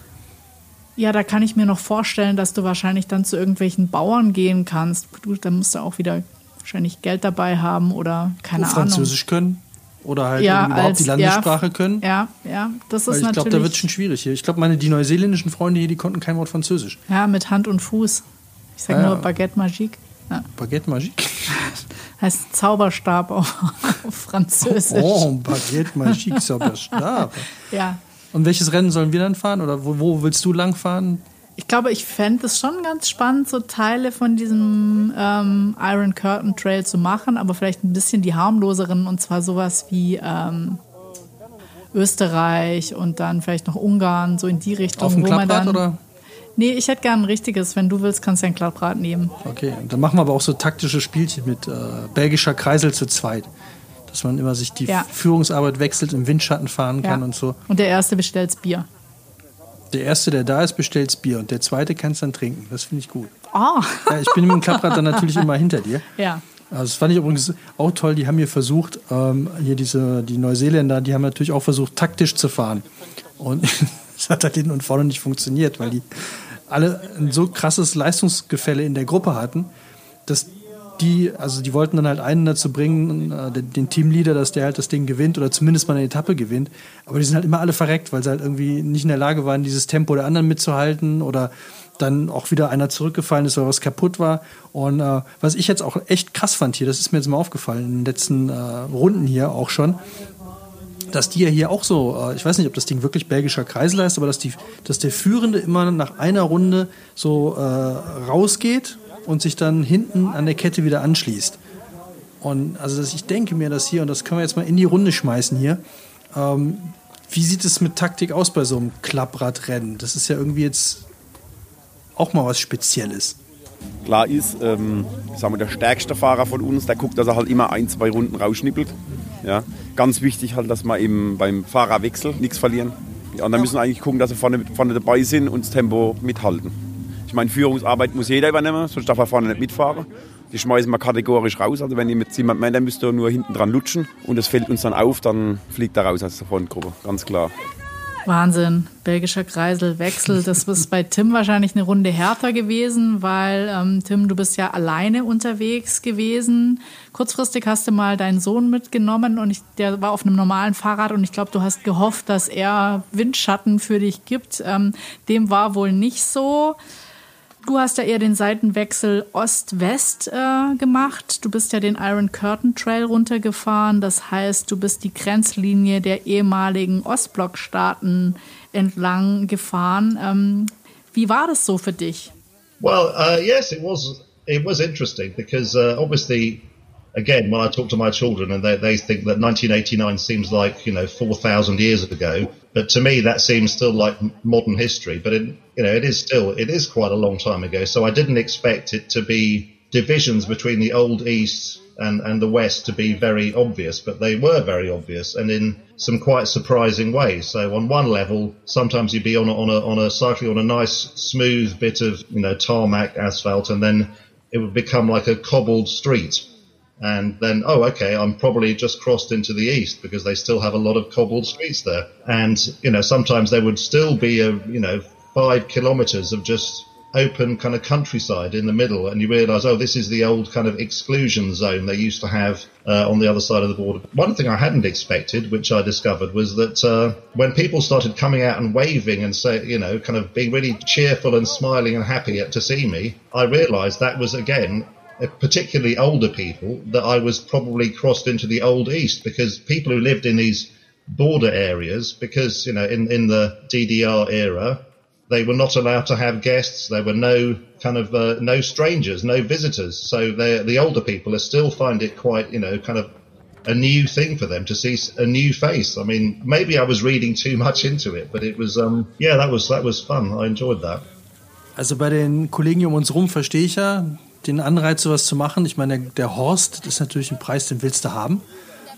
Ja, 0.97 1.13
da 1.13 1.23
kann 1.23 1.43
ich 1.43 1.55
mir 1.55 1.65
noch 1.65 1.79
vorstellen, 1.79 2.37
dass 2.37 2.55
du 2.55 2.65
wahrscheinlich 2.65 3.07
dann 3.07 3.25
zu 3.25 3.37
irgendwelchen 3.37 3.89
Bauern 3.89 4.33
gehen 4.33 4.65
kannst. 4.65 5.07
Du, 5.23 5.37
da 5.37 5.51
musst 5.51 5.77
du 5.77 5.79
auch 5.79 5.97
wieder 5.99 6.25
wahrscheinlich 6.69 7.01
Geld 7.01 7.25
dabei 7.25 7.57
haben 7.57 7.93
oder 7.93 8.33
keine 8.43 8.65
Ahnung. 8.65 8.75
Französisch 8.75 9.25
können 9.25 9.63
oder 10.05 10.29
halt 10.29 10.45
ja, 10.45 10.67
überhaupt 10.67 10.85
als, 10.85 10.99
die 10.99 11.05
Landessprache 11.05 11.67
ja, 11.67 11.73
können. 11.73 12.01
Ja, 12.03 12.29
ja, 12.45 12.71
das 12.91 13.03
ist 13.03 13.09
Weil 13.09 13.17
ich 13.17 13.23
natürlich. 13.23 13.29
Ich 13.29 13.33
glaube, 13.33 13.51
da 13.51 13.63
wird 13.63 13.73
es 13.73 13.79
schon 13.79 13.89
schwierig 13.89 14.23
hier. 14.23 14.33
Ich 14.35 14.43
glaube, 14.43 14.61
meine 14.61 14.77
die 14.77 14.91
neuseeländischen 14.91 15.51
Freunde 15.51 15.81
hier, 15.81 15.89
die 15.89 15.97
konnten 15.97 16.21
kein 16.21 16.37
Wort 16.37 16.51
Französisch. 16.51 16.99
Ja, 17.09 17.27
mit 17.27 17.49
Hand 17.49 17.69
und 17.69 17.81
Fuß. 17.81 18.23
Ich 18.77 18.83
sage 18.83 19.01
ja, 19.01 19.07
nur 19.07 19.17
Baguette 19.17 19.59
Magique. 19.59 19.99
Baguette 20.57 20.91
Magique? 20.91 21.25
heißt 22.21 22.55
Zauberstab 22.55 23.31
auf, 23.31 23.55
auf 24.07 24.15
Französisch. 24.15 25.03
Oh, 25.03 25.33
Baguette 25.43 25.99
Magique, 25.99 26.39
Zauberstab. 26.39 27.33
ja. 27.73 27.99
Und 28.35 28.45
welches 28.45 28.73
Rennen 28.73 28.91
sollen 28.91 29.11
wir 29.13 29.21
dann 29.21 29.35
fahren? 29.35 29.63
Oder 29.63 29.85
wo, 29.87 29.99
wo 29.99 30.23
willst 30.23 30.45
du 30.45 30.53
lang 30.53 30.75
fahren? 30.75 31.23
Ich 31.59 31.67
glaube, 31.67 31.91
ich 31.91 32.05
fände 32.05 32.47
es 32.47 32.61
schon 32.61 32.85
ganz 32.85 33.09
spannend, 33.09 33.49
so 33.49 33.59
Teile 33.59 34.13
von 34.13 34.37
diesem 34.37 35.13
ähm, 35.19 35.77
Iron 35.81 36.15
Curtain 36.15 36.55
Trail 36.55 36.87
zu 36.87 36.99
machen, 36.99 37.37
aber 37.37 37.53
vielleicht 37.53 37.83
ein 37.83 37.93
bisschen 37.93 38.23
die 38.23 38.33
harmloseren 38.33 39.09
und 39.09 39.21
zwar 39.21 39.43
sowas 39.43 39.87
wie 39.91 40.21
ähm, 40.23 40.79
Österreich 41.93 42.95
und 42.95 43.19
dann 43.19 43.43
vielleicht 43.43 43.67
noch 43.67 43.75
Ungarn, 43.75 44.39
so 44.39 44.47
in 44.47 44.61
die 44.61 44.75
Richtung. 44.75 45.03
Auf 45.03 45.15
dem 45.15 45.25
Klapprad 45.25 45.67
oder? 45.67 45.99
Nee, 46.55 46.71
ich 46.71 46.87
hätte 46.87 47.03
gern 47.03 47.23
ein 47.23 47.25
richtiges. 47.25 47.75
Wenn 47.75 47.89
du 47.89 48.03
willst, 48.03 48.23
kannst 48.23 48.45
du 48.45 48.47
ein 48.47 48.55
Klapprad 48.55 48.97
nehmen. 48.97 49.29
Okay, 49.45 49.73
dann 49.89 49.99
machen 49.99 50.17
wir 50.17 50.21
aber 50.21 50.35
auch 50.35 50.41
so 50.41 50.53
taktische 50.53 51.01
Spielchen 51.01 51.45
mit 51.45 51.67
äh, 51.67 51.73
belgischer 52.15 52.55
Kreisel 52.55 52.95
zu 52.95 53.07
zweit. 53.07 53.43
Dass 54.07 54.23
man 54.23 54.39
immer 54.39 54.55
sich 54.55 54.73
die 54.75 54.85
ja. 54.85 55.05
Führungsarbeit 55.11 55.81
wechselt, 55.81 56.13
im 56.13 56.29
Windschatten 56.29 56.69
fahren 56.69 57.03
kann 57.03 57.19
ja. 57.19 57.25
und 57.25 57.35
so. 57.35 57.57
Und 57.67 57.81
der 57.81 57.89
Erste 57.89 58.15
bestellt's 58.15 58.55
Bier. 58.55 58.85
Der 59.93 60.03
Erste, 60.03 60.31
der 60.31 60.45
da 60.45 60.63
ist, 60.63 60.75
bestellt's 60.75 61.17
Bier 61.17 61.39
und 61.39 61.51
der 61.51 61.61
Zweite 61.61 61.95
kann 61.95 62.13
es 62.13 62.21
dann 62.21 62.33
trinken. 62.33 62.67
Das 62.71 62.85
finde 62.85 63.01
ich 63.01 63.09
gut. 63.09 63.29
Oh. 63.55 63.81
Ja, 64.11 64.21
ich 64.21 64.29
bin 64.35 64.45
mit 64.45 64.53
dem 64.53 64.61
Klapprad 64.61 64.97
dann 64.97 65.05
natürlich 65.05 65.37
immer 65.37 65.55
hinter 65.57 65.81
dir. 65.81 66.01
Ja. 66.17 66.43
Also 66.71 66.83
das 66.83 66.95
fand 66.95 67.13
ich 67.13 67.19
übrigens 67.19 67.55
auch 67.79 67.93
toll. 67.93 68.15
Die 68.15 68.27
haben 68.27 68.37
hier 68.37 68.49
versucht, 68.49 68.99
ähm, 69.11 69.49
hier 69.63 69.75
diese, 69.75 70.23
die 70.23 70.37
Neuseeländer, 70.37 71.01
die 71.01 71.15
haben 71.15 71.23
natürlich 71.23 71.51
auch 71.53 71.63
versucht, 71.63 71.97
taktisch 71.97 72.35
zu 72.35 72.51
fahren. 72.51 72.83
Und 73.39 73.67
es 74.19 74.29
hat 74.29 74.45
halt 74.45 74.55
hinten 74.55 74.73
und 74.73 74.83
vorne 74.83 75.05
nicht 75.05 75.21
funktioniert, 75.21 75.81
weil 75.81 75.89
die 75.89 76.03
alle 76.69 77.01
ein 77.17 77.33
so 77.33 77.47
krasses 77.47 77.95
Leistungsgefälle 77.95 78.83
in 78.83 78.95
der 78.95 79.07
Gruppe 79.07 79.35
hatten, 79.35 79.65
dass 80.27 80.47
die, 81.01 81.33
also 81.37 81.63
die 81.63 81.73
wollten 81.73 81.97
dann 81.97 82.07
halt 82.07 82.21
einen 82.21 82.45
dazu 82.45 82.73
bringen, 82.73 83.33
äh, 83.33 83.51
den, 83.51 83.89
Teamleader, 83.89 84.35
dass 84.35 84.53
der 84.53 84.65
halt 84.65 84.79
das 84.79 84.89
Ding 84.89 85.07
gewinnt 85.07 85.39
oder 85.39 85.51
zumindest 85.51 85.89
mal 85.89 85.95
eine 85.95 86.05
Etappe 86.05 86.37
gewinnt. 86.37 86.71
Aber 87.07 87.19
die 87.19 87.25
sind 87.25 87.35
halt 87.35 87.45
immer 87.45 87.61
alle 87.61 87.73
verreckt, 87.73 88.13
weil 88.13 88.23
sie 88.23 88.31
halt 88.31 88.41
irgendwie 88.41 88.83
nicht 88.83 89.03
in 89.03 89.09
der 89.09 89.17
Lage 89.17 89.45
waren, 89.45 89.63
dieses 89.63 89.87
Tempo 89.87 90.15
der 90.15 90.25
anderen 90.25 90.49
mitzuhalten 90.49 91.23
oder 91.23 91.51
dann 91.99 92.31
auch 92.31 92.51
wieder 92.51 92.71
einer 92.71 92.89
zurückgefallen 92.89 93.47
ist 93.47 93.59
oder 93.59 93.67
was 93.67 93.81
kaputt 93.81 94.19
war. 94.19 94.43
Und 94.73 95.01
äh, 95.01 95.23
was 95.41 95.55
ich 95.55 95.69
jetzt 95.69 95.83
auch 95.83 95.97
echt 96.07 96.35
krass 96.35 96.55
fand 96.55 96.77
hier, 96.77 96.87
das 96.87 97.01
ist 97.01 97.13
mir 97.13 97.19
jetzt 97.19 97.29
mal 97.29 97.37
aufgefallen 97.37 97.85
in 97.85 97.93
den 97.99 98.05
letzten 98.05 98.49
äh, 98.49 98.55
Runden 98.55 99.27
hier 99.27 99.51
auch 99.51 99.71
schon, 99.71 99.99
dass 101.11 101.29
die 101.29 101.41
ja 101.41 101.49
hier 101.49 101.71
auch 101.71 101.85
so, 101.85 102.31
äh, 102.31 102.37
ich 102.37 102.45
weiß 102.45 102.59
nicht, 102.59 102.67
ob 102.67 102.75
das 102.75 102.87
Ding 102.87 103.03
wirklich 103.03 103.29
belgischer 103.29 103.65
Kreisel 103.65 104.03
heißt, 104.03 104.19
aber 104.19 104.27
dass, 104.27 104.39
die, 104.39 104.53
dass 104.85 104.99
der 104.99 105.11
Führende 105.11 105.59
immer 105.59 105.91
nach 105.91 106.19
einer 106.19 106.43
Runde 106.43 106.89
so 107.15 107.57
äh, 107.57 107.61
rausgeht 107.61 108.99
und 109.29 109.43
sich 109.43 109.57
dann 109.57 109.83
hinten 109.83 110.27
an 110.29 110.47
der 110.47 110.55
Kette 110.55 110.85
wieder 110.85 111.03
anschließt. 111.03 111.59
Und 112.41 112.79
also 112.79 113.03
ich 113.03 113.25
denke 113.25 113.55
mir 113.55 113.69
das 113.69 113.87
hier, 113.87 114.01
und 114.01 114.09
das 114.09 114.25
können 114.25 114.39
wir 114.39 114.43
jetzt 114.43 114.57
mal 114.57 114.67
in 114.67 114.79
die 114.79 114.85
Runde 114.85 115.13
schmeißen 115.13 115.59
hier. 115.59 115.81
Ähm, 116.35 116.79
wie 117.31 117.45
sieht 117.45 117.63
es 117.67 117.83
mit 117.83 117.95
Taktik 117.95 118.33
aus 118.33 118.51
bei 118.55 118.65
so 118.65 118.79
einem 118.79 118.91
Klappradrennen? 119.03 119.99
Das 119.99 120.17
ist 120.17 120.29
ja 120.29 120.37
irgendwie 120.37 120.63
jetzt 120.63 121.05
auch 122.15 122.33
mal 122.33 122.47
was 122.47 122.59
Spezielles. 122.59 123.37
Klar 124.07 124.29
ist, 124.29 124.57
ähm, 124.63 125.05
sagen 125.37 125.53
wir, 125.53 125.59
der 125.59 125.69
stärkste 125.69 126.15
Fahrer 126.15 126.47
von 126.47 126.63
uns, 126.63 126.87
der 126.87 126.97
guckt, 126.97 127.19
dass 127.19 127.27
er 127.27 127.37
halt 127.37 127.51
immer 127.51 127.71
ein, 127.71 127.87
zwei 127.87 128.09
Runden 128.09 128.35
rausschnippelt. 128.35 128.89
Ja. 129.45 129.63
Ganz 129.95 130.23
wichtig 130.23 130.57
halt, 130.57 130.71
dass 130.71 130.85
wir 130.85 130.99
eben 130.99 131.37
beim 131.37 131.67
Fahrerwechsel 131.67 132.35
nichts 132.41 132.57
verlieren. 132.57 132.93
Ja, 133.37 133.45
und 133.45 133.53
dann 133.53 133.61
müssen 133.61 133.75
wir 133.75 133.83
eigentlich 133.83 134.01
gucken, 134.01 134.19
dass 134.19 134.31
wir 134.31 134.39
vorne, 134.39 134.65
vorne 134.75 134.95
dabei 134.95 135.23
sind 135.23 135.49
und 135.49 135.67
das 135.67 135.71
Tempo 135.71 136.17
mithalten. 136.23 136.88
Ich 137.29 137.35
meine, 137.35 137.51
Führungsarbeit 137.51 138.15
muss 138.15 138.31
jeder 138.31 138.49
übernehmen, 138.49 138.89
sonst 138.89 139.07
darf 139.07 139.19
er 139.19 139.27
vorne 139.27 139.49
nicht 139.49 139.61
mitfahren. 139.61 140.07
Die 140.51 140.59
schmeißen 140.59 140.91
wir 140.91 140.99
kategorisch 140.99 141.61
raus. 141.61 141.83
Also 141.83 141.95
wenn 141.95 142.09
ihr 142.09 142.17
mit 142.17 142.35
jemand 142.39 142.59
meint, 142.59 142.75
dann 142.75 142.85
müsst 142.85 143.05
ihr 143.05 143.13
nur 143.13 143.29
hinten 143.29 143.53
dran 143.53 143.69
lutschen 143.69 144.09
und 144.25 144.39
es 144.39 144.47
fällt 144.47 144.71
uns 144.71 144.81
dann 144.81 144.95
auf, 144.95 145.21
dann 145.21 145.61
fliegt 145.69 145.95
er 145.99 146.07
raus 146.07 146.23
aus 146.23 146.39
der 146.39 146.47
Frontgruppe, 146.47 146.91
ganz 147.05 147.27
klar. 147.27 147.51
Wahnsinn, 148.25 148.87
belgischer 149.05 149.45
Kreiselwechsel. 149.45 150.43
Das 150.43 150.65
ist 150.65 150.91
bei 150.91 151.03
Tim 151.03 151.35
wahrscheinlich 151.35 151.75
eine 151.75 151.83
Runde 151.83 152.09
härter 152.11 152.55
gewesen, 152.55 153.21
weil 153.21 153.71
ähm, 153.71 154.03
Tim, 154.03 154.27
du 154.27 154.35
bist 154.35 154.57
ja 154.57 154.71
alleine 154.71 155.25
unterwegs 155.25 156.01
gewesen. 156.01 156.81
Kurzfristig 157.13 157.67
hast 157.67 157.87
du 157.87 157.93
mal 157.93 158.17
deinen 158.17 158.41
Sohn 158.41 158.71
mitgenommen 158.71 159.39
und 159.39 159.51
ich, 159.51 159.61
der 159.77 160.01
war 160.01 160.13
auf 160.13 160.25
einem 160.25 160.37
normalen 160.37 160.73
Fahrrad 160.73 161.13
und 161.13 161.25
ich 161.25 161.33
glaube, 161.33 161.51
du 161.51 161.61
hast 161.61 161.85
gehofft, 161.85 162.31
dass 162.31 162.49
er 162.49 163.03
Windschatten 163.13 163.81
für 163.81 163.99
dich 163.99 164.25
gibt. 164.25 164.63
Ähm, 164.65 164.95
dem 165.29 165.51
war 165.51 165.75
wohl 165.75 165.93
nicht 165.93 166.23
so. 166.23 166.75
Du 167.69 167.77
hast 167.79 167.99
ja 167.99 168.05
eher 168.05 168.19
den 168.19 168.35
Seitenwechsel 168.35 169.27
Ost-West 169.35 170.29
äh, 170.29 170.75
gemacht. 170.79 171.45
Du 171.45 171.51
bist 171.51 171.75
ja 171.75 171.81
den 171.81 171.99
Iron 172.01 172.33
Curtain 172.33 172.75
Trail 172.75 173.05
runtergefahren. 173.05 174.01
Das 174.01 174.31
heißt, 174.31 174.71
du 174.71 174.79
bist 174.79 175.05
die 175.05 175.13
Grenzlinie 175.13 176.01
der 176.01 176.25
ehemaligen 176.25 177.03
Ostblockstaaten 177.03 178.37
entlang 178.73 179.49
gefahren. 179.49 180.19
Ähm, 180.19 180.67
wie 181.13 181.29
war 181.29 181.47
das 181.47 181.67
so 181.67 181.77
für 181.77 181.93
dich? 181.93 182.33
Well, 182.81 183.13
uh, 183.15 183.39
yes, 183.39 183.71
it 183.71 183.83
was. 183.83 184.23
It 184.47 184.65
was 184.65 184.81
interesting 184.81 185.35
because 185.37 185.77
uh, 185.77 185.99
obviously 185.99 186.63
again, 187.15 187.51
when 187.51 187.61
I 187.61 187.69
talk 187.69 187.91
to 187.91 187.97
my 187.97 188.11
children 188.11 188.51
and 188.53 188.63
they, 188.63 188.77
they 188.77 188.97
think 188.97 189.25
that 189.25 189.39
1989 189.39 190.19
seems 190.19 190.53
like, 190.53 190.87
you 190.87 190.93
know, 190.93 191.07
4,000 191.07 191.81
years 191.81 192.05
ago, 192.05 192.53
but 192.75 192.91
to 192.91 193.01
me 193.01 193.23
that 193.23 193.41
seems 193.41 193.73
still 193.73 193.93
like 193.93 194.17
modern 194.45 194.77
history, 194.77 195.19
but 195.19 195.33
it, 195.33 195.43
you 195.77 195.83
know, 195.83 195.93
it 195.93 196.05
is 196.05 196.21
still, 196.21 196.51
it 196.51 196.71
is 196.71 196.87
quite 196.87 197.13
a 197.13 197.17
long 197.17 197.39
time 197.39 197.65
ago. 197.65 197.85
So 197.85 198.05
I 198.05 198.11
didn't 198.11 198.39
expect 198.39 198.95
it 198.95 199.11
to 199.11 199.23
be 199.23 199.75
divisions 199.91 200.47
between 200.47 200.81
the 200.81 200.93
old 200.93 201.27
East 201.27 201.81
and, 201.97 202.21
and 202.21 202.41
the 202.41 202.49
West 202.49 202.87
to 202.87 202.93
be 202.93 203.15
very 203.15 203.53
obvious, 203.55 204.01
but 204.01 204.21
they 204.21 204.37
were 204.37 204.63
very 204.63 204.91
obvious 204.91 205.35
and 205.35 205.51
in 205.51 205.81
some 205.97 206.21
quite 206.21 206.47
surprising 206.47 207.13
ways. 207.13 207.49
So 207.49 207.75
on 207.75 207.89
one 207.89 208.09
level, 208.09 208.55
sometimes 208.67 209.13
you'd 209.13 209.25
be 209.25 209.37
on 209.37 209.49
a, 209.49 209.55
on 209.55 209.71
a, 209.71 209.85
on 209.85 209.99
a 209.99 210.11
cycling 210.11 210.51
on 210.51 210.59
a 210.59 210.63
nice 210.63 210.93
smooth 210.93 211.81
bit 211.81 212.01
of, 212.01 212.23
you 212.31 212.41
know, 212.41 212.55
tarmac 212.55 213.17
asphalt 213.17 213.71
and 213.71 213.83
then 213.83 214.13
it 214.53 214.59
would 214.59 214.75
become 214.75 215.09
like 215.09 215.27
a 215.27 215.37
cobbled 215.37 215.89
street 215.89 216.45
and 217.01 217.39
then 217.41 217.63
oh 217.67 217.85
okay 217.85 218.17
i'm 218.17 218.35
probably 218.35 218.75
just 218.75 219.01
crossed 219.01 219.33
into 219.33 219.53
the 219.53 219.63
east 219.63 220.03
because 220.03 220.25
they 220.25 220.35
still 220.35 220.61
have 220.61 220.75
a 220.75 220.79
lot 220.79 220.97
of 220.97 221.11
cobbled 221.11 221.47
streets 221.47 221.83
there. 221.83 222.07
And 222.27 222.59
you 222.83 222.91
know 222.91 223.01
sometimes 223.01 223.51
there 223.51 223.63
would 223.63 223.79
still 223.79 224.17
be 224.17 224.41
a 224.41 224.53
you 224.69 224.81
know 224.81 225.01
five 225.35 225.69
kilometers 225.69 226.33
of 226.33 226.43
just 226.43 226.85
open 227.15 227.57
kind 227.57 227.75
of 227.75 227.83
countryside 227.83 228.55
in 228.55 228.67
the 228.67 228.73
middle 228.73 229.09
and 229.09 229.19
you 229.23 229.29
realize 229.29 229.65
oh 229.65 229.77
this 229.77 229.97
is 229.97 230.11
the 230.11 230.25
old 230.25 230.53
kind 230.53 230.69
of 230.69 230.79
exclusion 230.79 231.55
zone 231.55 231.87
they 231.87 231.95
used 231.95 232.21
to 232.21 232.27
have 232.27 232.67
uh, 232.87 233.11
on 233.11 233.19
the 233.19 233.27
other 233.27 233.41
side 233.41 233.63
of 233.63 233.71
the 233.71 233.75
border. 233.75 234.07
One 234.13 234.35
thing 234.35 234.47
i 234.47 234.57
hadn't 234.57 234.85
expected 234.85 235.51
which 235.51 235.73
i 235.73 235.81
discovered 235.81 236.35
was 236.35 236.55
that 236.57 236.85
uh, 236.85 237.19
when 237.33 237.53
people 237.53 237.81
started 237.81 238.19
coming 238.19 238.43
out 238.43 238.61
and 238.61 238.75
waving 238.75 239.25
and 239.25 239.35
say 239.35 239.65
you 239.65 239.79
know 239.79 239.99
kind 239.99 240.19
of 240.19 240.35
being 240.35 240.53
really 240.53 240.75
cheerful 240.85 241.35
and 241.35 241.49
smiling 241.49 241.97
and 241.97 242.05
happy 242.05 242.45
to 242.45 242.61
see 242.61 242.87
me 242.87 243.15
i 243.35 243.45
realized 243.45 244.01
that 244.01 244.19
was 244.19 244.35
again 244.35 244.87
particularly 245.41 245.97
older 245.97 246.29
people, 246.29 246.81
that 246.87 247.03
I 247.03 247.19
was 247.19 247.39
probably 247.39 247.91
crossed 247.91 248.27
into 248.27 248.47
the 248.47 248.63
old 248.63 248.89
East 248.89 249.25
because 249.25 249.59
people 249.59 249.93
who 249.93 250.01
lived 250.01 250.27
in 250.27 250.37
these 250.37 250.71
border 251.09 251.51
areas, 251.51 252.13
because, 252.13 252.67
you 252.67 252.73
know, 252.73 252.85
in, 252.85 253.11
in 253.11 253.27
the 253.27 253.59
DDR 253.69 254.31
era, 254.31 254.85
they 255.31 255.45
were 255.45 255.55
not 255.55 255.77
allowed 255.77 256.07
to 256.07 256.17
have 256.17 256.43
guests. 256.43 256.89
There 256.89 257.03
were 257.03 257.15
no 257.15 257.59
kind 257.83 257.97
of, 257.97 258.15
uh, 258.15 258.37
no 258.41 258.61
strangers, 258.61 259.25
no 259.25 259.43
visitors. 259.43 259.99
So 259.99 260.33
the 260.33 260.79
older 260.79 261.01
people 261.01 261.39
still 261.39 261.71
find 261.71 262.03
it 262.03 262.17
quite, 262.17 262.51
you 262.51 262.59
know, 262.59 262.79
kind 262.79 262.99
of 262.99 263.11
a 263.67 263.75
new 263.75 264.07
thing 264.07 264.39
for 264.39 264.47
them 264.47 264.65
to 264.65 264.75
see 264.75 264.97
a 265.19 265.27
new 265.27 265.53
face. 265.53 265.99
I 265.99 266.05
mean, 266.05 266.41
maybe 266.45 266.79
I 266.79 266.85
was 266.85 267.03
reading 267.03 267.35
too 267.35 267.57
much 267.57 267.85
into 267.85 268.15
it, 268.15 268.31
but 268.33 268.43
it 268.43 268.57
was, 268.57 268.79
um, 268.79 269.13
yeah, 269.19 269.37
that 269.37 269.51
was, 269.51 269.69
that 269.69 269.85
was 269.85 270.03
fun. 270.03 270.33
I 270.33 270.47
enjoyed 270.47 270.81
that. 270.83 271.03
Also 271.77 271.95
bei 271.95 272.11
den 272.11 272.51
Kollegen 272.51 272.87
um 272.87 272.95
uns 272.95 273.15
rum 273.15 273.29
verstehe 273.29 273.65
ich 273.65 273.77
ja, 273.77 274.05
den 274.47 274.61
Anreiz, 274.61 275.03
sowas 275.03 275.27
zu 275.27 275.37
machen. 275.37 275.67
Ich 275.67 275.77
meine, 275.77 275.99
der, 275.99 276.11
der 276.11 276.37
Horst 276.37 276.87
ist 276.87 277.01
natürlich 277.01 277.31
ein 277.31 277.39
Preis, 277.39 277.67
den 277.67 277.83
willst 277.83 278.05
du 278.05 278.13
haben. 278.13 278.43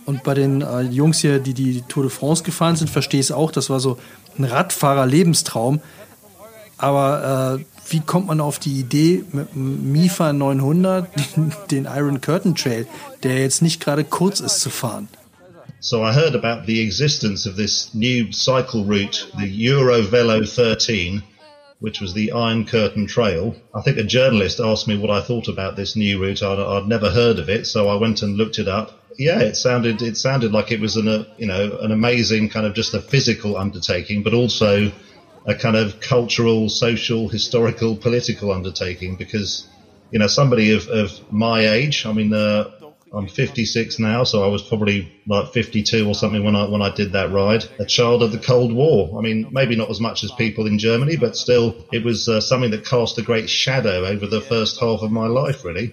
Und 0.07 0.23
bei 0.23 0.35
den 0.35 0.63
äh, 0.63 0.81
Jungs 0.83 1.21
hier, 1.21 1.39
die 1.39 1.55
die 1.55 1.83
Tour 1.83 2.05
de 2.05 2.11
France 2.11 2.43
gefahren 2.43 2.77
sind, 2.77 2.91
verstehe 2.91 3.21
ich 3.21 3.27
es 3.27 3.33
auch. 3.33 3.51
Das 3.51 3.71
war 3.71 3.81
so 3.81 3.99
ein 4.39 4.45
Radfahrer-Lebenstraum. 4.45 5.81
Aber 6.79 7.59
äh, 7.61 7.65
wie 7.91 8.01
kommt 8.01 8.29
man 8.29 8.41
auf 8.41 8.59
die 8.59 8.79
Idee, 8.79 9.25
mit 9.33 9.53
dem 9.55 9.93
Mifa 9.93 10.33
900 10.33 11.09
den 11.71 11.85
Iron 11.85 12.21
Curtain 12.21 12.55
Trail, 12.55 12.87
der 13.23 13.39
jetzt 13.41 13.63
nicht 13.63 13.81
gerade 13.81 14.05
kurz 14.05 14.41
ist, 14.41 14.61
zu 14.61 14.71
fahren? 14.71 15.09
So 15.83 16.05
I 16.05 16.13
heard 16.13 16.35
about 16.35 16.67
the 16.67 16.83
existence 16.83 17.49
of 17.49 17.57
this 17.57 17.91
new 17.95 18.31
cycle 18.33 18.85
route, 18.85 19.27
the 19.39 19.47
Eurovelo 19.47 20.45
13, 20.45 21.23
which 21.81 22.01
was 22.01 22.13
the 22.15 22.33
Iron 22.33 22.67
Curtain 22.67 23.07
Trail. 23.07 23.57
I 23.75 23.81
think 23.81 23.97
a 23.97 24.05
journalist 24.05 24.61
asked 24.61 24.87
me 24.87 24.97
what 24.97 25.11
I 25.11 25.21
thought 25.21 25.49
about 25.49 25.77
this 25.77 25.97
new 25.97 26.21
route. 26.21 26.43
I'd, 26.43 26.59
I'd 26.59 26.87
never 26.87 27.11
heard 27.11 27.39
of 27.39 27.49
it, 27.49 27.67
so 27.67 27.89
I 27.89 27.97
went 27.97 28.23
and 28.23 28.37
looked 28.37 28.59
it 28.59 28.69
up. 28.69 28.93
Yeah, 29.19 29.41
it 29.41 29.57
sounded 29.57 30.03
it 30.03 30.17
sounded 30.17 30.53
like 30.53 30.71
it 30.71 30.81
was 30.81 30.97
an 30.97 31.09
a, 31.09 31.27
you 31.37 31.47
know 31.47 31.79
an 31.81 31.91
amazing 31.91 32.49
kind 32.51 32.67
of 32.67 32.75
just 32.75 32.95
a 32.95 33.01
physical 33.01 33.57
undertaking, 33.57 34.23
but 34.23 34.35
also 34.35 34.93
a 35.47 35.55
kind 35.55 35.77
of 35.77 36.01
cultural, 36.01 36.69
social, 36.69 37.29
historical, 37.29 37.97
political 37.97 38.53
undertaking 38.53 39.17
because 39.17 39.67
you 40.11 40.19
know 40.19 40.27
somebody 40.27 40.73
of, 40.73 40.87
of 40.89 41.33
my 41.33 41.67
age. 41.67 42.05
I 42.07 42.13
mean, 42.13 42.33
uh, 42.33 42.71
I'm 43.13 43.27
56 43.27 43.99
now, 43.99 44.23
so 44.23 44.45
I 44.45 44.47
was 44.47 44.63
probably 44.63 45.11
like 45.27 45.53
52 45.53 46.07
or 46.07 46.15
something 46.15 46.45
when 46.45 46.55
I 46.55 46.65
when 46.65 46.81
I 46.81 46.91
did 46.91 47.13
that 47.13 47.33
ride. 47.33 47.65
A 47.81 47.85
child 47.85 48.23
of 48.23 48.31
the 48.31 48.39
Cold 48.39 48.73
War. 48.73 49.19
I 49.19 49.21
mean, 49.21 49.49
maybe 49.51 49.75
not 49.75 49.91
as 49.91 50.01
much 50.01 50.23
as 50.23 50.31
people 50.33 50.67
in 50.67 50.79
Germany, 50.79 51.17
but 51.17 51.37
still, 51.37 51.75
it 51.93 52.05
was 52.05 52.29
uh, 52.29 52.41
something 52.41 52.71
that 52.71 52.87
cast 52.87 53.19
a 53.19 53.23
great 53.23 53.51
shadow 53.51 54.07
over 54.07 54.27
the 54.27 54.41
first 54.41 54.79
half 54.79 55.03
of 55.03 55.11
my 55.11 55.27
life, 55.27 55.65
really. 55.65 55.93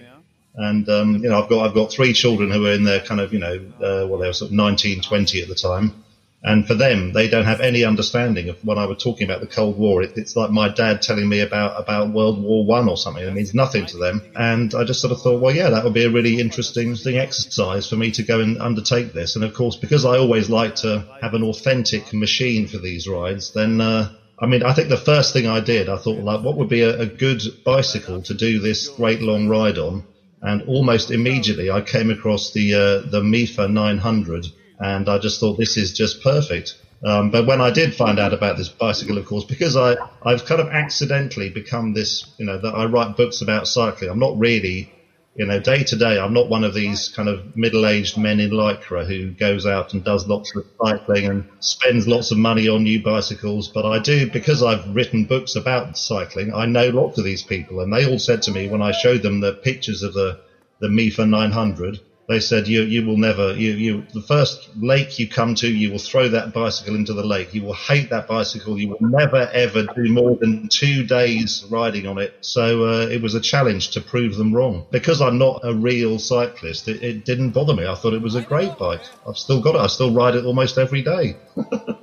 And 0.54 0.88
um, 0.88 1.16
you 1.22 1.28
know, 1.28 1.42
I've 1.42 1.48
got 1.48 1.66
I've 1.66 1.74
got 1.74 1.90
three 1.90 2.12
children 2.12 2.50
who 2.50 2.66
are 2.66 2.72
in 2.72 2.84
their 2.84 3.00
kind 3.00 3.20
of 3.20 3.32
you 3.32 3.40
know, 3.40 3.54
uh, 3.82 4.06
well, 4.06 4.18
they 4.18 4.26
were 4.26 4.32
sort 4.32 4.50
of 4.50 4.56
19, 4.56 5.00
20 5.00 5.42
at 5.42 5.48
the 5.48 5.54
time. 5.54 6.04
And 6.42 6.66
for 6.66 6.74
them, 6.74 7.12
they 7.12 7.28
don't 7.28 7.46
have 7.46 7.60
any 7.60 7.84
understanding 7.84 8.48
of 8.48 8.62
when 8.64 8.78
I 8.78 8.86
was 8.86 9.02
talking 9.02 9.28
about 9.28 9.40
the 9.40 9.48
Cold 9.48 9.76
War. 9.76 10.02
It, 10.02 10.12
it's 10.14 10.36
like 10.36 10.50
my 10.50 10.68
dad 10.68 11.02
telling 11.02 11.28
me 11.28 11.40
about, 11.40 11.80
about 11.80 12.12
World 12.12 12.40
War 12.40 12.64
One 12.64 12.88
or 12.88 12.96
something. 12.96 13.24
It 13.24 13.34
means 13.34 13.54
nothing 13.54 13.86
to 13.86 13.96
them. 13.96 14.22
And 14.36 14.72
I 14.74 14.84
just 14.84 15.00
sort 15.00 15.12
of 15.12 15.20
thought, 15.20 15.40
well, 15.40 15.54
yeah, 15.54 15.70
that 15.70 15.82
would 15.82 15.94
be 15.94 16.04
a 16.04 16.10
really 16.10 16.38
interesting 16.38 16.94
thing 16.94 17.18
exercise 17.18 17.88
for 17.88 17.96
me 17.96 18.12
to 18.12 18.22
go 18.22 18.40
and 18.40 18.58
undertake 18.58 19.12
this. 19.12 19.34
And 19.34 19.44
of 19.44 19.52
course, 19.52 19.76
because 19.76 20.04
I 20.04 20.18
always 20.18 20.48
like 20.48 20.76
to 20.76 21.04
have 21.20 21.34
an 21.34 21.42
authentic 21.42 22.12
machine 22.14 22.68
for 22.68 22.78
these 22.78 23.08
rides, 23.08 23.52
then, 23.52 23.80
uh, 23.80 24.10
I 24.38 24.46
mean, 24.46 24.62
I 24.62 24.72
think 24.74 24.90
the 24.90 24.96
first 24.96 25.32
thing 25.32 25.48
I 25.48 25.58
did, 25.58 25.88
I 25.88 25.96
thought, 25.96 26.22
like, 26.22 26.42
what 26.42 26.56
would 26.56 26.68
be 26.68 26.82
a, 26.82 27.00
a 27.00 27.06
good 27.06 27.42
bicycle 27.64 28.22
to 28.22 28.34
do 28.34 28.60
this 28.60 28.88
great 28.88 29.20
long 29.20 29.48
ride 29.48 29.78
on? 29.78 30.04
And 30.40 30.62
almost 30.62 31.10
immediately, 31.10 31.68
I 31.68 31.80
came 31.80 32.10
across 32.10 32.52
the 32.52 32.74
uh, 32.74 33.10
the 33.10 33.22
Mifa 33.22 33.68
900, 33.68 34.46
and 34.78 35.08
I 35.08 35.18
just 35.18 35.40
thought 35.40 35.58
this 35.58 35.76
is 35.76 35.92
just 35.92 36.22
perfect. 36.22 36.74
Um, 37.04 37.30
but 37.30 37.46
when 37.46 37.60
I 37.60 37.70
did 37.70 37.94
find 37.94 38.18
out 38.18 38.32
about 38.32 38.56
this 38.56 38.68
bicycle, 38.68 39.18
of 39.18 39.26
course, 39.26 39.44
because 39.44 39.76
I, 39.76 39.96
I've 40.22 40.44
kind 40.44 40.60
of 40.60 40.68
accidentally 40.68 41.48
become 41.48 41.94
this, 41.94 42.26
you 42.38 42.46
know, 42.46 42.58
that 42.58 42.74
I 42.74 42.86
write 42.86 43.16
books 43.16 43.40
about 43.40 43.68
cycling. 43.68 44.10
I'm 44.10 44.18
not 44.18 44.36
really, 44.36 44.92
you 45.36 45.46
know, 45.46 45.60
day 45.60 45.84
to 45.84 45.96
day, 45.96 46.18
I'm 46.18 46.32
not 46.32 46.48
one 46.48 46.64
of 46.64 46.74
these 46.74 47.08
kind 47.08 47.28
of 47.28 47.56
middle 47.56 47.86
aged 47.86 48.18
men 48.18 48.40
in 48.40 48.50
Lycra 48.50 49.06
who 49.06 49.30
goes 49.30 49.64
out 49.64 49.92
and 49.92 50.02
does 50.02 50.26
lots 50.26 50.54
of 50.56 50.64
cycling 50.84 51.26
and 51.26 51.48
spends 51.60 52.08
lots 52.08 52.32
of 52.32 52.38
money 52.38 52.66
on 52.68 52.82
new 52.82 53.00
bicycles. 53.00 53.68
But 53.68 53.86
I 53.86 54.00
do, 54.00 54.28
because 54.28 54.64
I've 54.64 54.94
written 54.94 55.26
books 55.26 55.54
about 55.54 55.96
cycling, 55.96 56.52
I 56.52 56.66
know 56.66 56.88
lots 56.88 57.18
of 57.18 57.24
these 57.24 57.44
people. 57.44 57.80
And 57.80 57.92
they 57.92 58.06
all 58.10 58.18
said 58.18 58.42
to 58.42 58.50
me 58.50 58.68
when 58.68 58.82
I 58.82 58.90
showed 58.90 59.22
them 59.22 59.38
the 59.38 59.52
pictures 59.52 60.02
of 60.02 60.14
the, 60.14 60.40
the 60.80 60.88
Mifa 60.88 61.28
900, 61.28 62.00
they 62.28 62.40
said 62.40 62.68
you 62.68 62.82
you 62.82 63.04
will 63.04 63.16
never 63.16 63.54
you 63.54 63.72
you 63.72 64.04
the 64.12 64.20
first 64.20 64.68
lake 64.76 65.18
you 65.18 65.26
come 65.26 65.54
to 65.54 65.66
you 65.66 65.90
will 65.90 65.98
throw 65.98 66.28
that 66.28 66.52
bicycle 66.52 66.94
into 66.94 67.14
the 67.14 67.24
lake 67.24 67.52
you 67.54 67.62
will 67.62 67.74
hate 67.74 68.10
that 68.10 68.28
bicycle 68.28 68.78
you 68.78 68.88
will 68.88 69.00
never 69.00 69.48
ever 69.52 69.82
do 69.96 70.12
more 70.12 70.36
than 70.36 70.68
two 70.68 71.04
days 71.04 71.64
riding 71.70 72.06
on 72.06 72.18
it 72.18 72.34
so 72.40 72.84
uh, 72.84 73.06
it 73.06 73.20
was 73.22 73.34
a 73.34 73.40
challenge 73.40 73.90
to 73.90 74.00
prove 74.00 74.36
them 74.36 74.54
wrong 74.54 74.86
because 74.90 75.20
I'm 75.20 75.38
not 75.38 75.60
a 75.64 75.74
real 75.74 76.18
cyclist 76.18 76.86
it, 76.86 77.02
it 77.02 77.24
didn't 77.24 77.50
bother 77.50 77.74
me 77.74 77.86
I 77.86 77.94
thought 77.94 78.12
it 78.12 78.22
was 78.22 78.34
a 78.34 78.42
great 78.42 78.78
bike 78.78 79.02
I've 79.26 79.38
still 79.38 79.60
got 79.60 79.74
it 79.74 79.80
I 79.80 79.86
still 79.86 80.12
ride 80.12 80.34
it 80.34 80.44
almost 80.44 80.78
every 80.78 81.02
day 81.02 81.36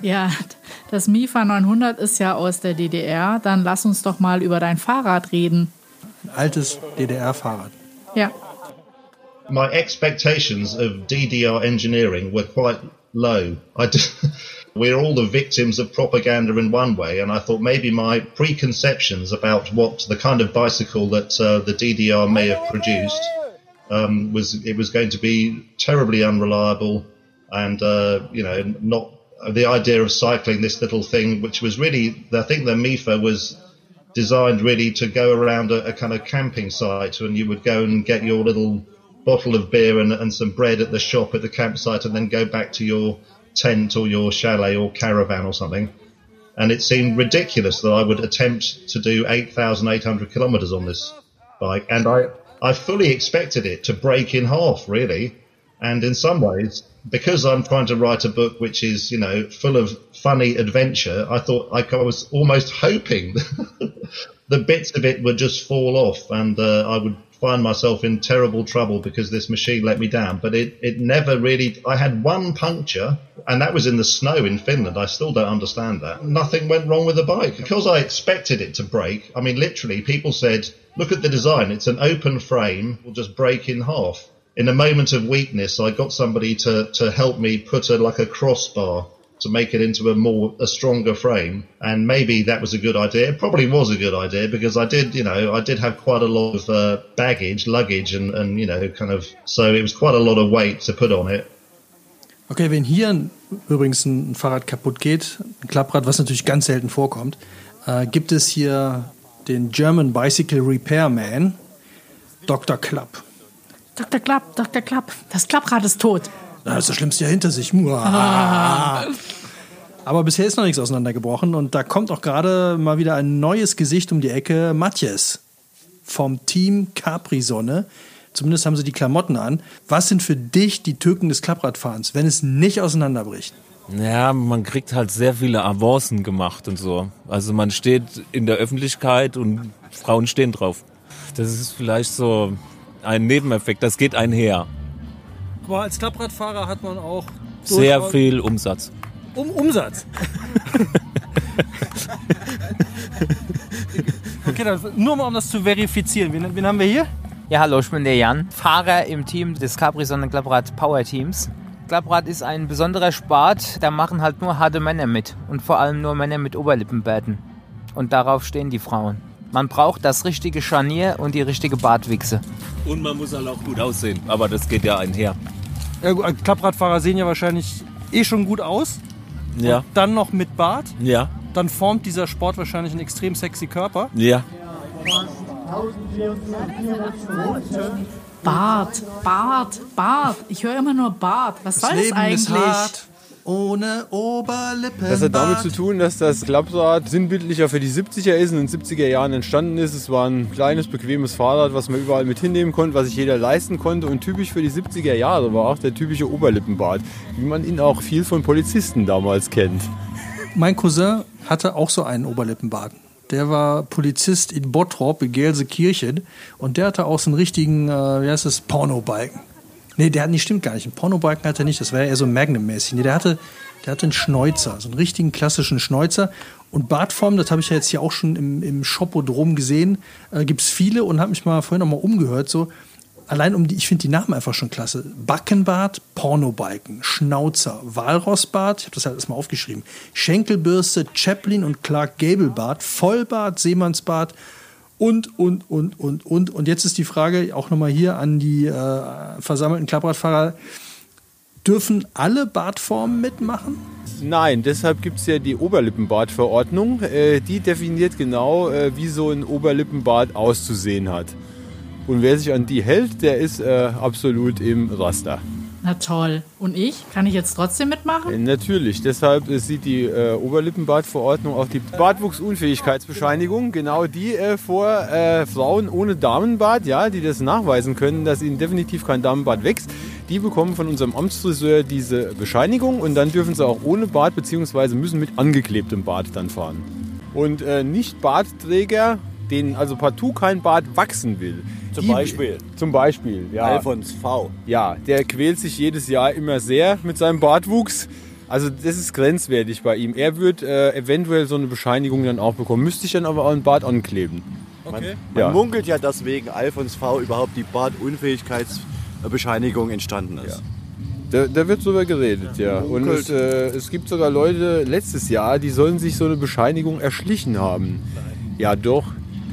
Ja, 0.00 0.30
das 0.90 1.06
Mifa 1.06 1.44
900 1.44 1.98
ist 1.98 2.18
ja 2.18 2.34
aus 2.34 2.60
der 2.60 2.72
DDR. 2.72 3.40
Dann 3.42 3.62
lass 3.62 3.84
uns 3.84 4.00
doch 4.00 4.20
mal 4.20 4.42
über 4.42 4.58
dein 4.58 4.78
Fahrrad 4.78 5.32
reden. 5.32 5.70
Altes 6.34 6.78
DDR-Fahrrad. 6.96 7.70
Ja. 8.14 8.30
My 9.50 9.70
expectations 9.70 10.74
of 10.74 11.06
DDR 11.06 11.64
engineering 11.64 12.32
were 12.32 12.44
quite 12.44 12.78
low. 13.12 13.56
We're 14.74 14.96
all 14.96 15.14
the 15.14 15.26
victims 15.26 15.78
of 15.78 15.92
propaganda 15.92 16.56
in 16.58 16.70
one 16.70 16.96
way, 16.96 17.20
and 17.20 17.30
I 17.30 17.40
thought 17.40 17.60
maybe 17.60 17.90
my 17.90 18.20
preconceptions 18.20 19.32
about 19.32 19.68
what 19.72 20.06
the 20.08 20.16
kind 20.16 20.40
of 20.40 20.54
bicycle 20.54 21.10
that 21.10 21.38
uh, 21.38 21.58
the 21.58 21.74
DDR 21.74 22.32
may 22.32 22.48
have 22.48 22.70
produced 22.70 23.22
um, 23.90 24.32
was 24.32 24.64
it 24.66 24.76
was 24.76 24.88
going 24.88 25.10
to 25.10 25.18
be 25.18 25.68
terribly 25.78 26.24
unreliable, 26.24 27.04
and 27.50 27.82
uh, 27.82 28.28
you 28.32 28.42
know 28.42 28.74
not 28.80 29.12
the 29.52 29.66
idea 29.66 30.00
of 30.00 30.10
cycling 30.10 30.62
this 30.62 30.80
little 30.80 31.02
thing, 31.02 31.42
which 31.42 31.60
was 31.60 31.78
really 31.78 32.24
I 32.32 32.42
think 32.42 32.64
the 32.64 32.74
MIFA 32.74 33.20
was 33.20 33.60
designed 34.14 34.62
really 34.62 34.92
to 34.92 35.06
go 35.06 35.32
around 35.32 35.70
a, 35.70 35.86
a 35.86 35.92
kind 35.92 36.14
of 36.14 36.24
camping 36.24 36.70
site, 36.70 37.20
and 37.20 37.36
you 37.36 37.46
would 37.48 37.62
go 37.62 37.84
and 37.84 38.06
get 38.06 38.22
your 38.22 38.42
little 38.42 38.86
bottle 39.24 39.54
of 39.54 39.70
beer 39.70 40.00
and, 40.00 40.12
and 40.12 40.32
some 40.32 40.50
bread 40.50 40.80
at 40.80 40.90
the 40.90 40.98
shop 40.98 41.34
at 41.34 41.42
the 41.42 41.48
campsite 41.48 42.04
and 42.04 42.14
then 42.14 42.28
go 42.28 42.44
back 42.44 42.72
to 42.72 42.84
your 42.84 43.18
tent 43.54 43.96
or 43.96 44.06
your 44.06 44.32
chalet 44.32 44.76
or 44.76 44.90
caravan 44.90 45.46
or 45.46 45.52
something. 45.52 45.92
And 46.56 46.70
it 46.70 46.82
seemed 46.82 47.16
ridiculous 47.16 47.80
that 47.80 47.92
I 47.92 48.02
would 48.02 48.20
attempt 48.20 48.88
to 48.90 49.00
do 49.00 49.24
8,800 49.26 50.30
kilometers 50.30 50.72
on 50.72 50.84
this 50.84 51.12
bike. 51.60 51.86
And 51.90 52.06
I, 52.06 52.28
I 52.60 52.72
fully 52.72 53.10
expected 53.10 53.64
it 53.64 53.84
to 53.84 53.94
break 53.94 54.34
in 54.34 54.44
half, 54.44 54.88
really. 54.88 55.36
And 55.80 56.04
in 56.04 56.14
some 56.14 56.40
ways, 56.40 56.82
because 57.08 57.44
I'm 57.44 57.64
trying 57.64 57.86
to 57.86 57.96
write 57.96 58.24
a 58.24 58.28
book 58.28 58.60
which 58.60 58.84
is, 58.84 59.10
you 59.10 59.18
know, 59.18 59.48
full 59.48 59.76
of 59.76 59.98
funny 60.14 60.56
adventure, 60.56 61.26
I 61.28 61.40
thought 61.40 61.70
I 61.72 61.96
was 61.96 62.28
almost 62.30 62.70
hoping 62.70 63.34
the 64.48 64.58
bits 64.58 64.96
of 64.96 65.04
it 65.04 65.22
would 65.22 65.38
just 65.38 65.66
fall 65.66 65.96
off 65.96 66.30
and 66.30 66.58
uh, 66.58 66.88
I 66.88 67.02
would 67.02 67.16
find 67.42 67.60
myself 67.60 68.04
in 68.04 68.20
terrible 68.20 68.64
trouble 68.64 69.00
because 69.00 69.28
this 69.28 69.50
machine 69.50 69.82
let 69.82 69.98
me 69.98 70.06
down. 70.06 70.38
But 70.38 70.54
it, 70.54 70.78
it 70.80 71.00
never 71.00 71.38
really, 71.40 71.82
I 71.84 71.96
had 71.96 72.22
one 72.22 72.54
puncture 72.54 73.18
and 73.48 73.60
that 73.60 73.74
was 73.74 73.88
in 73.88 73.96
the 73.96 74.04
snow 74.04 74.36
in 74.36 74.58
Finland. 74.58 74.96
I 74.96 75.06
still 75.06 75.32
don't 75.32 75.48
understand 75.48 76.02
that. 76.02 76.24
Nothing 76.24 76.68
went 76.68 76.86
wrong 76.88 77.04
with 77.04 77.16
the 77.16 77.24
bike 77.24 77.56
because 77.56 77.88
I 77.88 77.98
expected 77.98 78.60
it 78.60 78.74
to 78.74 78.84
break. 78.84 79.32
I 79.34 79.40
mean, 79.40 79.58
literally 79.58 80.02
people 80.02 80.32
said, 80.32 80.70
look 80.96 81.10
at 81.10 81.20
the 81.20 81.28
design. 81.28 81.72
It's 81.72 81.88
an 81.88 81.98
open 81.98 82.38
frame. 82.38 83.00
Will 83.04 83.12
just 83.12 83.34
break 83.34 83.68
in 83.68 83.80
half. 83.80 84.24
In 84.54 84.68
a 84.68 84.74
moment 84.74 85.12
of 85.12 85.26
weakness, 85.26 85.80
I 85.80 85.90
got 85.90 86.12
somebody 86.12 86.54
to, 86.56 86.92
to 86.94 87.10
help 87.10 87.40
me 87.40 87.58
put 87.58 87.90
a, 87.90 87.98
like 87.98 88.20
a 88.20 88.26
crossbar 88.26 89.08
to 89.42 89.50
make 89.50 89.74
it 89.74 89.80
into 89.80 90.10
a 90.10 90.14
more 90.14 90.54
a 90.60 90.66
stronger 90.66 91.14
frame 91.14 91.64
and 91.80 92.06
maybe 92.06 92.42
that 92.42 92.60
was 92.60 92.74
a 92.74 92.78
good 92.78 92.96
idea 92.96 93.30
it 93.30 93.38
probably 93.38 93.68
was 93.68 93.90
a 93.90 93.96
good 93.96 94.14
idea 94.14 94.48
because 94.48 94.76
i 94.76 94.86
did 94.86 95.14
you 95.14 95.24
know 95.24 95.52
i 95.52 95.60
did 95.60 95.78
have 95.78 95.96
quite 95.98 96.22
a 96.22 96.26
lot 96.26 96.54
of 96.54 96.68
uh, 96.68 97.02
baggage 97.16 97.66
luggage 97.66 98.14
and, 98.14 98.34
and 98.34 98.58
you 98.60 98.66
know 98.66 98.88
kind 98.88 99.10
of 99.10 99.26
so 99.44 99.74
it 99.74 99.82
was 99.82 99.94
quite 99.94 100.14
a 100.14 100.24
lot 100.28 100.38
of 100.38 100.50
weight 100.50 100.80
to 100.80 100.92
put 100.92 101.12
on 101.12 101.28
it 101.28 101.46
Okay, 102.50 102.70
wenn 102.70 102.84
hier 102.84 103.08
ein, 103.08 103.30
übrigens 103.70 104.04
ein 104.04 104.34
Fahrrad 104.34 104.66
kaputt 104.66 105.00
geht, 105.00 105.38
ein 105.62 105.68
Klapprad, 105.68 106.04
was 106.04 106.18
natürlich 106.18 106.44
ganz 106.44 106.66
selten 106.66 106.90
vorkommt, 106.90 107.38
äh, 107.86 108.06
gibt 108.06 108.30
es 108.30 108.46
hier 108.46 109.06
den 109.48 109.70
German 109.70 110.12
Bicycle 110.12 110.60
Repairman, 110.60 111.54
Dr. 112.46 112.76
Klapp. 112.76 113.22
Dr. 113.94 114.20
Klapp, 114.20 114.54
Dr. 114.56 114.82
Klapp, 114.82 115.12
das 115.30 115.48
Klapprad 115.48 115.84
ist 115.84 116.00
tot. 116.00 116.22
Na, 116.64 116.74
das 116.74 116.84
ist 116.84 116.90
das 116.90 116.96
Schlimmste 116.96 117.24
ja 117.24 117.30
hinter 117.30 117.50
sich. 117.50 117.72
Aber 120.04 120.24
bisher 120.24 120.46
ist 120.46 120.56
noch 120.56 120.64
nichts 120.64 120.78
auseinandergebrochen 120.78 121.54
und 121.54 121.74
da 121.74 121.82
kommt 121.82 122.10
auch 122.10 122.20
gerade 122.20 122.76
mal 122.78 122.98
wieder 122.98 123.14
ein 123.14 123.40
neues 123.40 123.76
Gesicht 123.76 124.12
um 124.12 124.20
die 124.20 124.30
Ecke. 124.30 124.74
Matthias 124.74 125.40
vom 126.02 126.44
Team 126.46 126.88
Capri-Sonne. 126.94 127.86
Zumindest 128.32 128.66
haben 128.66 128.76
sie 128.76 128.84
die 128.84 128.92
Klamotten 128.92 129.36
an. 129.36 129.60
Was 129.88 130.08
sind 130.08 130.22
für 130.22 130.36
dich 130.36 130.82
die 130.82 130.94
Tücken 130.94 131.28
des 131.28 131.42
Klappradfahrens, 131.42 132.14
wenn 132.14 132.26
es 132.26 132.42
nicht 132.42 132.80
auseinanderbricht? 132.80 133.54
Ja, 133.96 134.32
man 134.32 134.62
kriegt 134.62 134.92
halt 134.92 135.10
sehr 135.10 135.34
viele 135.34 135.64
Avancen 135.64 136.22
gemacht 136.22 136.66
und 136.68 136.78
so. 136.78 137.08
Also 137.28 137.52
man 137.52 137.70
steht 137.70 138.02
in 138.32 138.46
der 138.46 138.56
Öffentlichkeit 138.56 139.36
und 139.36 139.72
Frauen 139.90 140.26
stehen 140.26 140.52
drauf. 140.52 140.84
Das 141.36 141.48
ist 141.48 141.72
vielleicht 141.72 142.12
so 142.12 142.52
ein 143.02 143.26
Nebeneffekt, 143.26 143.82
das 143.82 143.98
geht 143.98 144.14
einher. 144.14 144.66
Aber 145.64 145.82
als 145.82 145.98
Klappradfahrer 145.98 146.66
hat 146.66 146.82
man 146.82 146.98
auch 146.98 147.24
Sehr 147.64 148.02
viel 148.02 148.40
Umsatz. 148.40 148.90
Um 149.34 149.50
Umsatz. 149.50 150.06
okay, 154.46 154.64
dann 154.64 154.80
nur 154.96 155.16
mal 155.16 155.28
um 155.28 155.34
das 155.34 155.48
zu 155.48 155.62
verifizieren. 155.62 156.32
Wen, 156.32 156.54
wen 156.54 156.66
haben 156.66 156.78
wir 156.78 156.86
hier? 156.86 157.06
Ja, 157.48 157.60
hallo, 157.60 157.78
ich 157.78 157.90
bin 157.90 158.04
der 158.04 158.16
Jan, 158.16 158.48
Fahrer 158.50 159.06
im 159.06 159.24
Team 159.24 159.54
des 159.54 159.76
Capri 159.76 160.04
Sonnen 160.04 160.30
Klapprad 160.30 160.74
Power 160.76 161.02
Teams. 161.04 161.50
Klapprad 161.88 162.26
ist 162.26 162.42
ein 162.42 162.68
besonderer 162.68 163.12
Sport, 163.12 163.82
da 163.82 163.90
machen 163.90 164.22
halt 164.22 164.40
nur 164.40 164.58
harte 164.58 164.80
Männer 164.80 165.06
mit 165.06 165.36
und 165.48 165.60
vor 165.60 165.78
allem 165.78 166.00
nur 166.00 166.14
Männer 166.14 166.38
mit 166.38 166.56
Oberlippenbärten. 166.56 167.38
Und 167.94 168.12
darauf 168.12 168.44
stehen 168.44 168.70
die 168.70 168.78
Frauen. 168.78 169.20
Man 169.52 169.68
braucht 169.68 170.04
das 170.04 170.24
richtige 170.24 170.60
Scharnier 170.62 171.16
und 171.18 171.34
die 171.34 171.42
richtige 171.42 171.76
Bartwichse. 171.76 172.40
Und 172.86 173.02
man 173.02 173.16
muss 173.16 173.32
halt 173.32 173.46
auch 173.46 173.62
gut 173.62 173.78
aussehen, 173.78 174.18
aber 174.26 174.48
das 174.48 174.68
geht 174.68 174.82
ja 174.84 174.98
einher. 174.98 175.36
Ja, 176.02 176.12
gut, 176.12 176.24
Klappradfahrer 176.44 177.00
sehen 177.00 177.18
ja 177.18 177.26
wahrscheinlich 177.26 177.84
eh 178.10 178.24
schon 178.24 178.44
gut 178.46 178.60
aus. 178.60 178.98
Ja, 179.58 179.84
Dann 179.94 180.14
noch 180.14 180.32
mit 180.32 180.56
Bart. 180.56 180.86
ja, 181.00 181.28
Dann 181.52 181.68
formt 181.68 182.06
dieser 182.06 182.26
Sport 182.26 182.56
wahrscheinlich 182.56 182.92
einen 182.92 183.00
extrem 183.02 183.34
sexy 183.34 183.66
Körper. 183.66 184.08
ja. 184.14 184.42
Bart, 188.42 189.02
Bart, 189.22 189.80
Bart. 189.94 190.36
Ich 190.48 190.64
höre 190.64 190.76
immer 190.78 190.94
nur 190.94 191.10
Bart. 191.12 191.58
Was 191.64 191.80
soll 191.80 191.90
das 191.96 192.12
eigentlich? 192.12 192.48
Ohne 193.44 194.06
Oberlippen. 194.10 195.08
Das 195.08 195.22
hat 195.22 195.34
damit 195.34 195.58
zu 195.58 195.70
tun, 195.70 195.98
dass 195.98 196.18
das 196.18 196.42
Klapprad 196.42 197.08
sinnbildlicher 197.08 197.68
für 197.68 197.80
die 197.80 197.88
70er 197.88 198.34
ist 198.34 198.52
und 198.52 198.58
in 198.58 198.66
den 198.66 198.80
70er 198.80 199.06
Jahren 199.06 199.32
entstanden 199.32 199.78
ist. 199.78 199.94
Es 199.94 200.08
war 200.10 200.28
ein 200.28 200.50
kleines, 200.50 200.86
bequemes 200.86 201.34
Fahrrad, 201.34 201.74
was 201.74 201.88
man 201.88 202.00
überall 202.00 202.24
mit 202.24 202.38
hinnehmen 202.38 202.72
konnte, 202.72 202.94
was 202.94 203.06
sich 203.06 203.16
jeder 203.16 203.38
leisten 203.38 203.78
konnte. 203.78 204.06
Und 204.06 204.20
typisch 204.20 204.52
für 204.52 204.62
die 204.62 204.70
70er 204.70 205.14
Jahre 205.14 205.52
war 205.52 205.66
auch 205.66 205.78
der 205.78 205.94
typische 205.94 206.30
Oberlippenbart, 206.30 207.00
wie 207.36 207.44
man 207.44 207.64
ihn 207.64 207.80
auch 207.80 208.02
viel 208.02 208.24
von 208.24 208.42
Polizisten 208.42 209.06
damals 209.06 209.50
kennt. 209.50 209.82
Mein 210.54 210.76
Cousin 210.76 211.22
hatte 211.46 211.74
auch 211.74 211.90
so 211.90 212.04
einen 212.04 212.26
Oberlippenbart. 212.26 212.92
Der 213.30 213.48
war 213.48 213.82
Polizist 213.84 214.52
in 214.52 214.70
Bottrop, 214.72 215.22
in 215.22 215.32
Gelsenkirchen. 215.32 216.26
Und 216.58 216.76
der 216.76 216.86
hatte 216.86 217.06
auch 217.06 217.18
so 217.18 217.30
einen 217.30 217.36
richtigen, 217.36 217.88
äh, 217.88 218.22
wie 218.22 218.28
heißt 218.28 218.44
das, 218.44 218.60
Pornobalken. 218.60 219.40
Nee, 219.96 220.10
der 220.10 220.22
hat 220.22 220.30
nicht, 220.30 220.42
stimmt 220.42 220.62
gar 220.62 220.74
nicht. 220.74 220.86
Einen 220.86 220.94
Pornobalken 220.94 221.44
hatte 221.44 221.62
er 221.62 221.64
nicht. 221.64 221.80
Das 221.80 221.90
ja 221.90 222.02
eher 222.02 222.16
so 222.16 222.26
Magnum-mäßig. 222.26 222.94
Nee, 222.94 223.02
der 223.02 223.14
hatte, 223.14 223.38
der 223.84 223.92
hatte 223.92 224.04
einen 224.04 224.12
Schnäuzer, 224.12 224.76
so 224.80 224.88
einen 224.88 224.98
richtigen 224.98 225.32
klassischen 225.32 225.80
Schnäuzer. 225.80 226.30
Und 226.70 226.88
Bartform, 226.88 227.36
das 227.36 227.50
habe 227.50 227.60
ich 227.60 227.68
ja 227.68 227.76
jetzt 227.76 227.88
hier 227.88 228.00
auch 228.00 228.12
schon 228.12 228.36
im, 228.36 228.62
im 228.62 228.84
Shopodrom 228.84 229.54
gesehen, 229.54 229.98
äh, 230.30 230.44
gibt 230.44 230.62
es 230.62 230.70
viele 230.70 231.04
und 231.04 231.20
habe 231.20 231.30
mich 231.30 231.44
mal 231.44 231.60
vorhin 231.60 231.80
noch 231.80 231.94
mal 231.94 232.02
umgehört. 232.02 232.48
So, 232.48 232.68
allein 233.26 233.54
um 233.54 233.66
die, 233.66 233.74
ich 233.74 233.88
finde 233.88 234.02
die 234.02 234.08
Namen 234.08 234.32
einfach 234.32 234.54
schon 234.54 234.70
klasse. 234.70 235.04
Backenbart, 235.26 236.00
Pornobalken, 236.14 237.02
Schnauzer, 237.02 237.80
Walrossbart, 237.82 238.80
ich 238.80 238.86
habe 238.86 238.94
das 238.94 239.04
halt 239.04 239.16
erstmal 239.16 239.38
aufgeschrieben, 239.38 239.82
Schenkelbürste, 240.14 241.06
Chaplin 241.12 241.64
und 241.64 241.82
Clark 241.82 242.18
Gable 242.18 242.50
Bart, 242.50 242.82
Vollbart, 242.82 243.58
Seemannsbart 243.58 244.34
und, 245.02 245.36
und, 245.36 245.68
und, 245.68 245.98
und, 245.98 246.24
und. 246.24 246.50
Und 246.50 246.68
jetzt 246.68 246.84
ist 246.84 246.96
die 246.96 247.02
Frage 247.02 247.56
auch 247.56 247.70
nochmal 247.70 247.90
hier 247.90 248.18
an 248.18 248.38
die 248.38 248.66
äh, 248.66 249.02
versammelten 249.40 249.86
Klappradfahrer. 249.86 250.54
Dürfen 251.66 252.06
alle 252.14 252.46
Bartformen 252.46 253.20
mitmachen? 253.20 253.78
Nein, 254.20 254.62
deshalb 254.62 255.02
gibt 255.02 255.18
es 255.18 255.26
ja 255.26 255.40
die 255.40 255.56
Oberlippenbartverordnung. 255.56 257.02
Äh, 257.02 257.40
die 257.40 257.58
definiert 257.58 258.16
genau, 258.16 258.70
äh, 258.70 258.96
wie 258.96 259.08
so 259.08 259.30
ein 259.30 259.42
Oberlippenbart 259.42 260.36
auszusehen 260.36 261.08
hat. 261.08 261.26
Und 262.06 262.22
wer 262.22 262.38
sich 262.38 262.52
an 262.52 262.66
die 262.66 262.84
hält, 262.84 263.22
der 263.22 263.38
ist 263.38 263.58
äh, 263.58 263.90
absolut 264.00 264.60
im 264.60 264.88
Raster. 264.88 265.40
Na 265.84 265.94
toll. 265.94 266.42
Und 266.60 266.76
ich? 266.76 267.04
Kann 267.12 267.26
ich 267.26 267.34
jetzt 267.34 267.54
trotzdem 267.54 267.88
mitmachen? 267.88 268.32
Äh, 268.32 268.38
Natürlich, 268.38 269.02
deshalb 269.02 269.50
äh, 269.50 269.58
sieht 269.58 269.84
die 269.84 270.04
äh, 270.04 270.34
Oberlippenbadverordnung 270.34 271.54
auch 271.54 271.66
die 271.66 271.80
Bartwuchsunfähigkeitsbescheinigung, 271.80 273.72
genau 273.72 274.06
die 274.06 274.36
äh, 274.36 274.58
vor 274.58 274.86
äh, 274.88 275.44
Frauen 275.44 275.88
ohne 275.88 276.14
Damenbart, 276.14 276.86
ja, 276.86 277.10
die 277.10 277.20
das 277.20 277.40
nachweisen 277.40 277.96
können, 277.96 278.24
dass 278.24 278.42
ihnen 278.42 278.58
definitiv 278.58 279.04
kein 279.04 279.22
Damenbart 279.22 279.64
wächst. 279.64 279.90
Die 280.28 280.38
bekommen 280.38 280.76
von 280.76 280.86
unserem 280.86 281.16
Amtsfriseur 281.16 281.82
diese 281.82 282.32
Bescheinigung 282.34 283.00
und 283.00 283.16
dann 283.16 283.32
dürfen 283.32 283.54
sie 283.56 283.66
auch 283.66 283.80
ohne 283.82 284.06
Bart 284.06 284.36
bzw. 284.36 284.94
müssen 284.94 285.18
mit 285.18 285.30
angeklebtem 285.36 286.04
Bart 286.04 286.28
dann 286.34 286.48
fahren. 286.48 286.76
Und 287.34 287.60
äh, 287.60 287.82
nicht 287.82 288.20
Bartträger, 288.20 289.18
denen 289.50 289.74
also 289.74 289.96
partout 289.96 290.34
kein 290.34 290.62
Bart 290.62 290.84
wachsen 290.94 291.40
will. 291.40 291.64
Zum 291.92 292.06
die- 292.06 292.12
Beispiel? 292.12 292.58
Zum 292.76 292.92
Beispiel, 292.92 293.46
ja. 293.52 293.64
Alfons 293.64 294.12
V. 294.12 294.50
Ja, 294.66 294.96
der 295.06 295.24
quält 295.24 295.58
sich 295.58 295.76
jedes 295.78 296.06
Jahr 296.08 296.32
immer 296.32 296.60
sehr 296.60 296.98
mit 297.02 297.18
seinem 297.18 297.40
Bartwuchs. 297.40 298.08
Also 298.48 298.68
das 298.70 298.96
ist 298.98 299.12
grenzwertig 299.14 299.82
bei 299.82 299.96
ihm. 299.96 300.14
Er 300.14 300.36
wird 300.36 300.62
äh, 300.62 300.92
eventuell 300.94 301.46
so 301.46 301.54
eine 301.54 301.66
Bescheinigung 301.68 302.24
dann 302.24 302.38
auch 302.38 302.54
bekommen. 302.54 302.82
Müsste 302.84 303.06
ich 303.06 303.12
dann 303.12 303.24
aber 303.26 303.44
auch 303.46 303.52
ein 303.52 303.62
Bart 303.62 303.82
ankleben. 303.84 304.42
Man, 304.84 304.94
man 305.02 305.04
Ja. 305.36 305.48
munkelt 305.50 305.86
ja, 305.86 305.96
dass 305.98 306.24
wegen 306.24 306.48
Alfons 306.50 306.94
V 306.96 307.20
überhaupt 307.20 307.56
die 307.56 307.62
Bartunfähigkeitsbescheinigung 307.72 309.90
entstanden 309.90 310.38
ist. 310.38 310.62
Da, 311.30 311.46
da 311.46 311.66
wird 311.66 311.84
drüber 311.84 312.04
geredet, 312.04 312.58
ja. 312.58 312.78
Und 312.80 313.08
es, 313.08 313.30
äh, 313.30 313.68
es 313.68 313.88
gibt 313.90 314.08
sogar 314.08 314.28
Leute 314.30 314.82
letztes 314.82 315.30
Jahr, 315.30 315.58
die 315.58 315.70
sollen 315.70 315.98
sich 315.98 316.16
so 316.16 316.26
eine 316.26 316.36
Bescheinigung 316.36 317.00
erschlichen 317.00 317.58
haben. 317.58 318.00
Ja, 318.58 318.76
doch. 318.76 319.04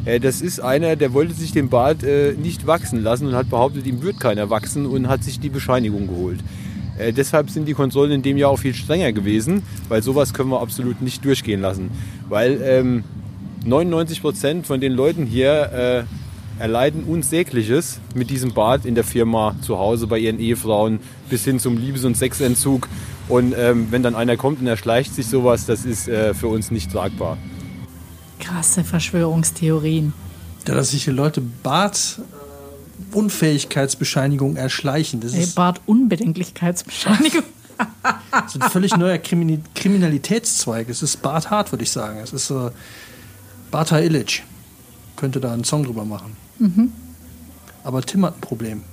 Äh, 0.10 0.20
das 0.20 0.42
ist 0.42 0.60
einer, 0.60 0.96
der 0.96 1.14
wollte 1.14 1.34
sich 1.34 1.52
den 1.52 1.70
Bart 1.70 2.04
äh, 2.04 2.34
nicht 2.34 2.66
wachsen 2.66 3.04
lassen 3.04 3.28
und 3.28 3.36
hat 3.36 3.50
behauptet, 3.50 3.86
ihm 3.86 4.02
wird 4.02 4.20
keiner 4.20 4.50
wachsen 4.50 4.86
und 4.86 5.08
hat 5.08 5.24
sich 5.24 5.40
die 5.40 5.50
Bescheinigung 5.50 6.08
geholt. 6.08 6.40
Äh, 6.98 7.14
deshalb 7.14 7.50
sind 7.50 7.68
die 7.68 7.74
Kontrollen 7.74 8.12
in 8.12 8.22
dem 8.22 8.38
Jahr 8.38 8.50
auch 8.50 8.60
viel 8.60 8.74
strenger 8.74 9.12
gewesen, 9.14 9.62
weil 9.88 10.02
sowas 10.02 10.34
können 10.34 10.50
wir 10.50 10.62
absolut 10.62 11.02
nicht 11.02 11.24
durchgehen 11.24 11.62
lassen. 11.62 11.92
Weil 12.28 12.60
ähm, 12.64 13.04
99 13.66 14.22
Prozent 14.22 14.68
von 14.68 14.82
den 14.82 14.94
Leuten 14.94 15.26
hier 15.26 16.08
äh, 16.58 16.62
erleiden 16.62 17.04
Unsägliches 17.04 18.00
mit 18.16 18.30
diesem 18.30 18.54
Bart 18.54 18.86
in 18.86 18.96
der 18.96 19.04
Firma, 19.04 19.56
zu 19.62 19.78
Hause 19.78 20.08
bei 20.08 20.18
ihren 20.18 20.40
Ehefrauen, 20.40 21.00
bis 21.30 21.46
hin 21.46 21.60
zum 21.60 21.78
Liebes- 21.78 22.04
und 22.04 22.18
Sexentzug. 22.18 22.88
Und 23.28 23.54
ähm, 23.56 23.88
wenn 23.92 24.02
dann 24.02 24.16
einer 24.16 24.38
kommt 24.38 24.60
und 24.60 24.68
erschleicht 24.68 25.14
sich 25.14 25.28
sowas, 25.28 25.68
das 25.68 25.86
ist 25.86 26.08
äh, 26.08 26.34
für 26.34 26.48
uns 26.48 26.72
nicht 26.72 26.92
tragbar. 26.92 27.38
Krasse 28.40 28.84
Verschwörungstheorien. 28.84 30.14
Ja, 30.68 30.76
dass 30.76 30.92
sich 30.92 31.06
die 31.06 31.12
Leute 31.12 31.42
Bart 31.42 32.20
äh, 32.20 33.16
Unfähigkeitsbescheinigung 33.16 34.56
erschleichen. 34.56 35.20
Das 35.20 35.34
Ey, 35.34 35.44
ist 35.44 35.56
Bart-Unbedenklichkeitsbescheinigung. 35.56 37.44
so 38.48 38.60
ein 38.60 38.70
völlig 38.70 38.96
neuer 38.96 39.18
Krimi 39.18 39.60
Kriminalitätszweig. 39.74 40.90
Es 40.90 41.02
ist 41.02 41.22
Bart 41.22 41.50
Hart, 41.50 41.72
würde 41.72 41.84
ich 41.84 41.92
sagen. 41.92 42.20
Es 42.20 42.34
ist 42.34 42.50
äh, 42.52 42.70
Bata 43.72 44.00
Illich. 44.00 44.44
Könnte 45.16 45.40
da 45.40 45.54
einen 45.54 45.64
Song 45.64 45.84
drüber 45.84 46.06
machen. 46.06 46.36
Mhm. 46.60 46.92
Aber 47.84 48.02
Tim 48.02 48.26
hat 48.26 48.38
ein 48.38 48.42
Problem. 48.42 48.84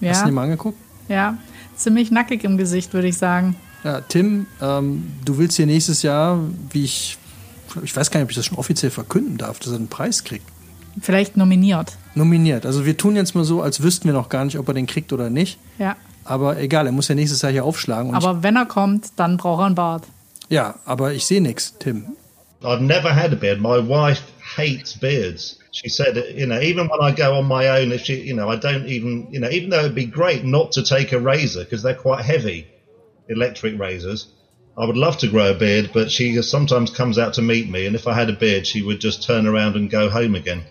Ja. 0.00 0.10
Hast 0.10 0.24
du 0.24 0.28
ihn 0.28 0.34
mal 0.34 0.44
angeguckt? 0.44 0.78
Ja, 1.08 1.38
ziemlich 1.76 2.10
nackig 2.10 2.44
im 2.44 2.56
Gesicht, 2.56 2.92
würde 2.92 3.08
ich 3.08 3.16
sagen. 3.16 3.56
Ja, 3.84 4.00
Tim, 4.00 4.46
ähm, 4.60 5.12
du 5.24 5.38
willst 5.38 5.56
hier 5.56 5.66
nächstes 5.66 6.02
Jahr, 6.02 6.40
wie 6.70 6.84
ich, 6.84 7.18
ich 7.82 7.94
weiß 7.96 8.10
gar 8.10 8.20
nicht, 8.20 8.24
ob 8.26 8.30
ich 8.30 8.36
das 8.36 8.46
schon 8.46 8.58
offiziell 8.58 8.90
verkünden 8.90 9.36
darf, 9.38 9.58
dass 9.58 9.70
er 9.72 9.76
einen 9.76 9.88
Preis 9.88 10.24
kriegt. 10.24 10.46
Vielleicht 11.00 11.36
nominiert. 11.36 11.92
Nominiert. 12.14 12.64
Also 12.64 12.86
wir 12.86 12.96
tun 12.96 13.16
jetzt 13.16 13.34
mal 13.34 13.44
so, 13.44 13.60
als 13.62 13.82
wüssten 13.82 14.06
wir 14.06 14.14
noch 14.14 14.28
gar 14.30 14.44
nicht, 14.44 14.58
ob 14.58 14.66
er 14.68 14.74
den 14.74 14.86
kriegt 14.86 15.12
oder 15.12 15.28
nicht. 15.30 15.58
Ja. 15.78 15.96
Aber 16.24 16.58
egal, 16.58 16.86
er 16.86 16.92
muss 16.92 17.08
ja 17.08 17.14
nächstes 17.14 17.42
Jahr 17.42 17.52
hier 17.52 17.64
aufschlagen. 17.64 18.10
Und 18.10 18.16
Aber 18.16 18.42
wenn 18.42 18.56
er 18.56 18.66
kommt, 18.66 19.08
dann 19.16 19.36
braucht 19.36 19.60
er 19.60 19.66
einen 19.66 19.74
Bart. 19.74 20.04
ja, 20.48 20.76
aber 20.84 21.12
ich 21.12 21.26
sehe 21.26 21.40
nichts, 21.42 21.74
Tim. 21.78 22.04
I've 22.62 22.80
never 22.80 23.14
had 23.14 23.32
a 23.32 23.36
beard. 23.36 23.60
My 23.60 23.78
wife 23.86 24.22
hates 24.56 24.98
beards. 24.98 25.58
She 25.72 25.90
said, 25.90 26.16
you 26.34 26.46
know, 26.46 26.58
even 26.58 26.88
when 26.88 27.00
I 27.02 27.14
go 27.14 27.34
on 27.34 27.46
my 27.46 27.68
own, 27.68 27.92
if 27.92 28.04
she, 28.06 28.14
you 28.14 28.34
know, 28.34 28.50
I 28.50 28.56
don't 28.56 28.86
even, 28.88 29.26
you 29.30 29.38
know, 29.40 29.50
even 29.50 29.68
though 29.68 29.80
it'd 29.80 29.94
be 29.94 30.06
great 30.06 30.42
not 30.44 30.72
to 30.72 30.82
take 30.82 31.12
a 31.12 31.18
razor 31.20 31.64
because 31.64 31.82
they're 31.82 31.94
quite 31.94 32.24
heavy, 32.24 32.66
electric 33.28 33.78
razors. 33.78 34.28
I 34.78 34.84
would 34.86 34.96
love 34.96 35.16
to 35.18 35.28
grow 35.28 35.50
a 35.50 35.54
beard, 35.54 35.90
but 35.94 36.10
she 36.10 36.40
sometimes 36.42 36.92
comes 36.92 37.18
out 37.18 37.32
to 37.34 37.42
meet 37.42 37.70
me, 37.70 37.86
and 37.86 37.96
if 37.96 38.06
I 38.06 38.12
had 38.14 38.28
a 38.28 38.32
beard, 38.34 38.66
she 38.66 38.82
would 38.84 39.02
just 39.02 39.22
turn 39.26 39.46
around 39.46 39.74
and 39.74 39.90
go 39.90 40.10
home 40.10 40.34
again. 40.36 40.62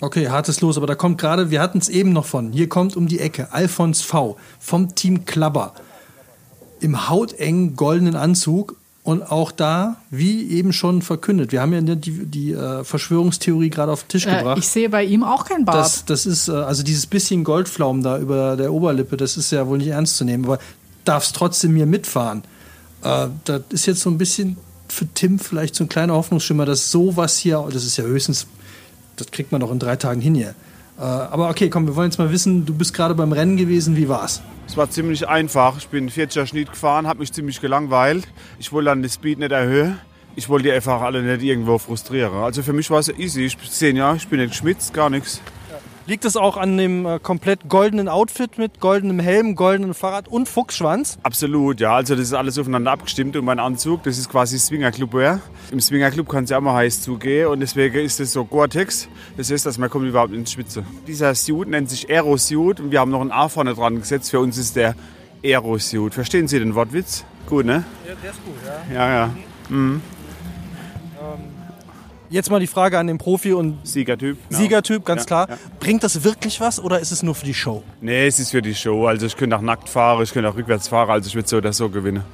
Okay, 0.00 0.28
hartes 0.28 0.60
Los, 0.60 0.76
aber 0.76 0.86
da 0.86 0.94
kommt 0.94 1.18
gerade, 1.18 1.50
wir 1.50 1.60
hatten 1.62 1.78
es 1.78 1.88
eben 1.88 2.12
noch 2.12 2.26
von, 2.26 2.52
hier 2.52 2.68
kommt 2.68 2.94
um 2.96 3.06
die 3.08 3.20
Ecke 3.20 3.52
Alfons 3.52 4.02
V 4.02 4.36
vom 4.58 4.94
Team 4.94 5.24
Klabber 5.24 5.72
im 6.80 7.08
hautengen 7.08 7.74
goldenen 7.76 8.16
Anzug 8.16 8.76
und 9.02 9.22
auch 9.22 9.50
da, 9.52 9.96
wie 10.10 10.50
eben 10.50 10.74
schon 10.74 11.00
verkündet, 11.00 11.52
wir 11.52 11.62
haben 11.62 11.72
ja 11.72 11.80
die, 11.94 12.26
die 12.26 12.52
äh, 12.52 12.84
Verschwörungstheorie 12.84 13.70
gerade 13.70 13.92
auf 13.92 14.02
den 14.02 14.08
Tisch 14.08 14.26
Äh, 14.26 14.38
gebracht. 14.38 14.58
ich 14.58 14.68
sehe 14.68 14.90
bei 14.90 15.04
ihm 15.04 15.22
auch 15.24 15.46
keinen 15.46 15.64
Bart. 15.64 15.78
Das, 15.78 16.04
das 16.04 16.26
ist, 16.26 16.48
äh, 16.48 16.52
also 16.52 16.82
dieses 16.82 17.06
bisschen 17.06 17.44
Goldflaum 17.44 18.02
da 18.02 18.18
über 18.18 18.56
der 18.56 18.72
Oberlippe, 18.74 19.16
das 19.16 19.38
ist 19.38 19.52
ja 19.52 19.66
wohl 19.66 19.78
nicht 19.78 19.88
ernst 19.88 20.18
zu 20.18 20.24
nehmen, 20.24 20.44
aber 20.44 20.58
darfst 21.06 21.34
trotzdem 21.36 21.72
mir 21.72 21.86
mitfahren. 21.86 22.42
Äh, 23.04 23.28
das 23.44 23.62
ist 23.70 23.86
jetzt 23.86 24.00
so 24.00 24.10
ein 24.10 24.18
bisschen 24.18 24.56
für 24.88 25.06
Tim 25.12 25.38
vielleicht 25.38 25.74
so 25.74 25.84
ein 25.84 25.88
kleiner 25.88 26.14
Hoffnungsschimmer, 26.14 26.66
dass 26.66 26.90
sowas 26.90 27.38
hier, 27.38 27.66
das 27.70 27.84
ist 27.84 27.96
ja 27.96 28.04
höchstens, 28.04 28.46
das 29.16 29.30
kriegt 29.30 29.52
man 29.52 29.60
doch 29.60 29.70
in 29.70 29.78
drei 29.78 29.96
Tagen 29.96 30.20
hin 30.20 30.34
hier. 30.34 30.54
Äh, 30.98 31.02
aber 31.02 31.48
okay, 31.48 31.68
komm, 31.68 31.86
wir 31.86 31.96
wollen 31.96 32.10
jetzt 32.10 32.18
mal 32.18 32.30
wissen, 32.30 32.66
du 32.66 32.74
bist 32.74 32.94
gerade 32.94 33.14
beim 33.14 33.32
Rennen 33.32 33.56
gewesen, 33.56 33.96
wie 33.96 34.08
war's? 34.08 34.42
Es 34.66 34.76
war 34.76 34.88
ziemlich 34.90 35.28
einfach. 35.28 35.76
Ich 35.76 35.88
bin 35.88 36.08
40er 36.08 36.46
Schnitt 36.46 36.70
gefahren, 36.70 37.06
habe 37.06 37.20
mich 37.20 37.32
ziemlich 37.32 37.60
gelangweilt. 37.60 38.26
Ich 38.58 38.72
wollte 38.72 38.86
dann 38.86 39.02
die 39.02 39.08
Speed 39.08 39.38
nicht 39.38 39.52
erhöhen. 39.52 39.98
Ich 40.36 40.48
wollte 40.48 40.64
die 40.64 40.72
einfach 40.72 41.00
alle 41.00 41.22
nicht 41.22 41.44
irgendwo 41.44 41.78
frustrieren. 41.78 42.34
Also 42.34 42.62
für 42.62 42.72
mich 42.72 42.90
war 42.90 42.98
es 42.98 43.08
easy. 43.08 43.42
Ich 43.42 43.56
bin 43.56 43.68
10 43.68 43.96
Jahre, 43.96 44.16
ich 44.16 44.26
bin 44.26 44.40
nicht 44.40 44.50
geschmitzt, 44.50 44.92
gar 44.92 45.10
nichts. 45.10 45.40
Liegt 46.06 46.26
es 46.26 46.36
auch 46.36 46.58
an 46.58 46.76
dem 46.76 47.06
äh, 47.06 47.18
komplett 47.18 47.66
goldenen 47.66 48.08
Outfit 48.08 48.58
mit 48.58 48.78
goldenem 48.78 49.20
Helm, 49.20 49.54
goldenem 49.54 49.94
Fahrrad 49.94 50.28
und 50.28 50.50
Fuchsschwanz? 50.50 51.18
Absolut, 51.22 51.80
ja. 51.80 51.94
Also 51.94 52.14
das 52.14 52.24
ist 52.24 52.34
alles 52.34 52.58
aufeinander 52.58 52.90
abgestimmt 52.92 53.36
und 53.36 53.44
mein 53.46 53.58
Anzug, 53.58 54.02
das 54.02 54.18
ist 54.18 54.28
quasi 54.28 54.58
Swinger 54.58 54.92
Club 54.92 55.14
Wear. 55.14 55.40
Im 55.70 55.80
Swinger 55.80 56.10
Club 56.10 56.28
kann 56.28 56.44
es 56.44 56.50
ja 56.50 56.58
auch 56.58 56.60
mal 56.60 56.74
heiß 56.74 57.00
zugehen 57.00 57.48
und 57.48 57.60
deswegen 57.60 58.00
ist 58.00 58.20
es 58.20 58.34
so 58.34 58.44
Gore-Tex. 58.44 59.08
Das 59.38 59.50
heißt, 59.50 59.64
dass 59.64 59.78
man 59.78 59.88
kommt 59.88 60.06
überhaupt 60.06 60.34
in 60.34 60.44
die 60.44 60.50
Spitze. 60.50 60.84
Dieser 61.06 61.34
Suit 61.34 61.68
nennt 61.68 61.88
sich 61.88 62.10
Aero-Suit 62.10 62.80
und 62.80 62.90
wir 62.90 63.00
haben 63.00 63.10
noch 63.10 63.22
ein 63.22 63.32
A 63.32 63.48
vorne 63.48 63.72
dran 63.72 63.98
gesetzt. 63.98 64.30
Für 64.30 64.40
uns 64.40 64.58
ist 64.58 64.76
der 64.76 64.94
Aero-Suit. 65.42 66.12
Verstehen 66.12 66.48
Sie 66.48 66.58
den 66.58 66.74
Wortwitz? 66.74 67.24
Gut, 67.46 67.64
ne? 67.64 67.84
Ja, 68.06 68.14
der 68.22 68.30
ist 68.30 68.44
gut, 68.44 68.56
ja. 68.90 68.94
Ja, 68.94 69.10
ja. 69.10 69.34
Mhm. 69.70 70.02
Jetzt 72.30 72.50
mal 72.50 72.58
die 72.60 72.66
Frage 72.66 72.98
an 72.98 73.06
den 73.06 73.18
Profi 73.18 73.52
und 73.52 73.78
Siegertyp. 73.86 74.36
genau. 74.48 74.60
Siegertyp, 74.60 75.04
ganz 75.04 75.22
Ja, 75.22 75.26
klar. 75.26 75.46
ja. 75.50 75.56
Bringt 75.78 76.02
das 76.02 76.24
wirklich 76.24 76.60
was 76.60 76.80
oder 76.82 76.98
ist 76.98 77.12
es 77.12 77.22
nur 77.22 77.34
für 77.34 77.44
die 77.46 77.54
Show? 77.54 77.82
Nee, 78.00 78.26
es 78.26 78.40
ist 78.40 78.50
für 78.50 78.62
die 78.62 78.74
Show. 78.74 79.06
Also 79.06 79.26
ich 79.26 79.36
könnte 79.36 79.56
auch 79.56 79.60
nackt 79.60 79.88
fahren, 79.88 80.22
ich 80.22 80.32
könnte 80.32 80.48
auch 80.48 80.56
rückwärts 80.56 80.88
fahren. 80.88 81.10
Also 81.10 81.28
ich 81.28 81.34
würde 81.34 81.48
so 81.48 81.58
oder 81.58 81.72
so 81.72 81.88
gewinnen. 81.88 82.24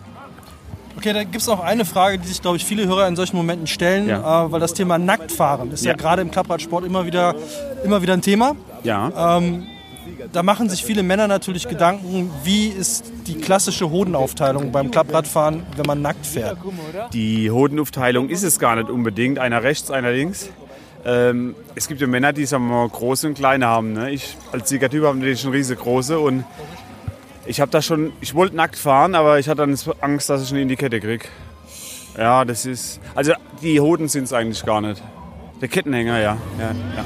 Okay, 0.97 1.13
da 1.13 1.23
gibt 1.25 1.37
es 1.37 1.47
noch 1.47 1.61
eine 1.61 1.85
Frage, 1.85 2.19
die 2.19 2.29
sich, 2.29 2.43
glaube 2.43 2.57
ich, 2.59 2.65
viele 2.65 2.87
Hörer 2.87 3.09
in 3.09 3.17
solchen 3.17 3.37
Momenten 3.37 3.67
stellen, 3.67 4.09
Ja. 4.09 4.45
äh, 4.47 4.53
weil 4.53 4.61
das 4.61 4.75
Thema 4.75 4.99
Nacktfahren 4.99 5.71
ist 5.73 5.85
ja, 5.85 5.95
gerade 5.95 6.21
im 6.23 6.31
Klappradsport 6.31 6.85
immer 6.85 7.07
wieder, 7.07 7.35
immer 7.85 8.03
wieder 8.03 8.13
ein 8.13 8.21
Thema. 8.23 8.55
Ja. 8.83 9.39
Ähm, 9.39 9.67
da 10.33 10.43
machen 10.43 10.69
sich 10.69 10.85
viele 10.85 11.03
Männer 11.03 11.29
natürlich 11.29 11.69
Gedanken, 11.69 12.31
wie 12.45 12.69
ist 12.69 13.13
die 13.27 13.35
klassische 13.35 13.91
Hodenaufteilung 13.91 14.73
beim 14.73 14.91
Klappradfahren, 14.91 15.65
wenn 15.77 15.87
man 15.87 16.03
nackt 16.03 16.27
fährt. 16.27 16.59
Die 17.13 17.51
Hodenaufteilung 17.51 18.29
ist 18.29 18.43
es 18.43 18.59
gar 18.59 18.77
nicht 18.77 18.91
unbedingt. 18.91 19.39
Einer 19.39 19.63
rechts, 19.63 19.91
einer 19.91 20.11
links. 20.13 20.51
Ähm, 21.05 21.55
es 21.75 21.89
gibt 21.89 22.01
ja 22.01 22.07
Männer, 22.07 22.33
die 22.33 22.45
sagen 22.45 22.69
wir, 22.69 22.89
große 22.89 23.27
und 23.27 23.35
kleine 23.35 23.67
haben. 23.67 23.93
Ne? 23.93 24.11
Ich 24.11 24.37
als 24.53 24.69
Siegertyp 24.69 25.05
habe 25.05 25.17
natürlich 25.17 25.41
schon 25.41 25.53
riesengroße 25.53 26.19
und 26.19 26.45
ich 27.47 27.61
habe 27.61 27.71
da 27.71 27.81
schon, 27.81 28.13
ich 28.21 28.35
wollte 28.35 28.55
nackt 28.55 28.77
fahren, 28.77 29.15
aber 29.15 29.39
ich 29.39 29.49
hatte 29.49 29.67
dann 29.67 29.77
Angst, 30.01 30.29
dass 30.29 30.43
ich 30.43 30.53
ihn 30.53 30.59
in 30.59 30.69
die 30.69 30.77
Kette 30.77 31.01
kriege. 31.01 31.27
Ja, 32.19 32.45
das 32.45 32.67
ist, 32.67 33.01
also 33.15 33.33
die 33.63 33.81
Hoden 33.81 34.09
sind 34.09 34.25
es 34.25 34.33
eigentlich 34.33 34.65
gar 34.65 34.81
nicht. 34.81 35.03
Der 35.61 35.69
Kettenhänger, 35.69 36.19
ja. 36.19 36.37
ja, 36.59 36.75
ja. 36.97 37.05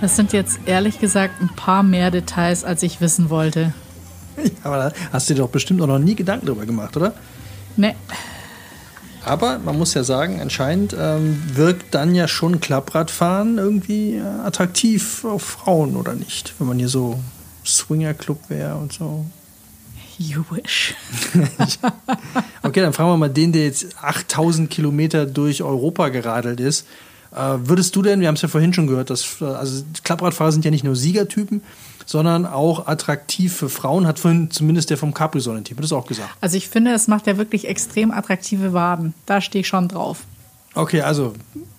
Das 0.00 0.14
sind 0.14 0.32
jetzt 0.32 0.60
ehrlich 0.66 1.00
gesagt 1.00 1.40
ein 1.40 1.48
paar 1.48 1.82
mehr 1.82 2.10
Details, 2.10 2.64
als 2.64 2.82
ich 2.82 3.00
wissen 3.00 3.30
wollte. 3.30 3.72
Aber 4.62 4.76
da 4.76 4.92
hast 5.12 5.28
du 5.28 5.34
dir 5.34 5.42
doch 5.42 5.48
bestimmt 5.48 5.80
auch 5.82 5.86
noch 5.86 5.98
nie 5.98 6.14
Gedanken 6.14 6.46
drüber 6.46 6.66
gemacht, 6.66 6.96
oder? 6.96 7.14
Nee. 7.76 7.94
Aber 9.24 9.58
man 9.58 9.76
muss 9.76 9.94
ja 9.94 10.04
sagen, 10.04 10.40
anscheinend 10.40 10.96
ähm, 10.98 11.42
wirkt 11.54 11.94
dann 11.94 12.14
ja 12.14 12.28
schon 12.28 12.60
Klappradfahren 12.60 13.58
irgendwie 13.58 14.14
äh, 14.14 14.22
attraktiv 14.22 15.24
auf 15.24 15.42
Frauen, 15.42 15.96
oder 15.96 16.14
nicht? 16.14 16.54
Wenn 16.58 16.68
man 16.68 16.78
hier 16.78 16.88
so 16.88 17.18
Swingerclub 17.66 18.48
wäre 18.48 18.76
und 18.76 18.92
so. 18.92 19.26
You 20.18 20.44
wish. 20.50 20.94
Okay, 22.60 22.80
dann 22.80 22.92
fragen 22.92 23.10
wir 23.10 23.16
mal 23.16 23.30
den, 23.30 23.52
der 23.52 23.64
jetzt 23.64 23.96
8000 24.02 24.68
Kilometer 24.68 25.24
durch 25.26 25.62
Europa 25.62 26.08
geradelt 26.10 26.60
ist. 26.60 26.86
Äh, 27.34 27.58
würdest 27.64 27.94
du 27.96 28.02
denn, 28.02 28.20
wir 28.20 28.28
haben 28.28 28.36
es 28.36 28.42
ja 28.42 28.48
vorhin 28.48 28.72
schon 28.72 28.86
gehört, 28.86 29.10
dass, 29.10 29.40
äh, 29.40 29.44
also 29.44 29.84
Klappradfahrer 30.02 30.52
sind 30.52 30.64
ja 30.64 30.70
nicht 30.70 30.84
nur 30.84 30.96
Siegertypen, 30.96 31.62
sondern 32.06 32.46
auch 32.46 32.86
attraktiv 32.86 33.54
für 33.54 33.68
Frauen, 33.68 34.06
hat 34.06 34.18
vorhin 34.18 34.50
zumindest 34.50 34.90
der 34.90 34.96
vom 34.96 35.12
Capri-Sonne-Team 35.12 35.76
das 35.80 35.92
auch 35.92 36.06
gesagt. 36.06 36.30
Also 36.40 36.56
ich 36.56 36.68
finde, 36.68 36.92
es 36.92 37.06
macht 37.06 37.26
ja 37.26 37.36
wirklich 37.36 37.68
extrem 37.68 38.10
attraktive 38.10 38.72
Waden. 38.72 39.12
Da 39.26 39.40
stehe 39.40 39.60
ich 39.60 39.68
schon 39.68 39.88
drauf. 39.88 40.20
Okay, 40.74 41.02
also 41.02 41.34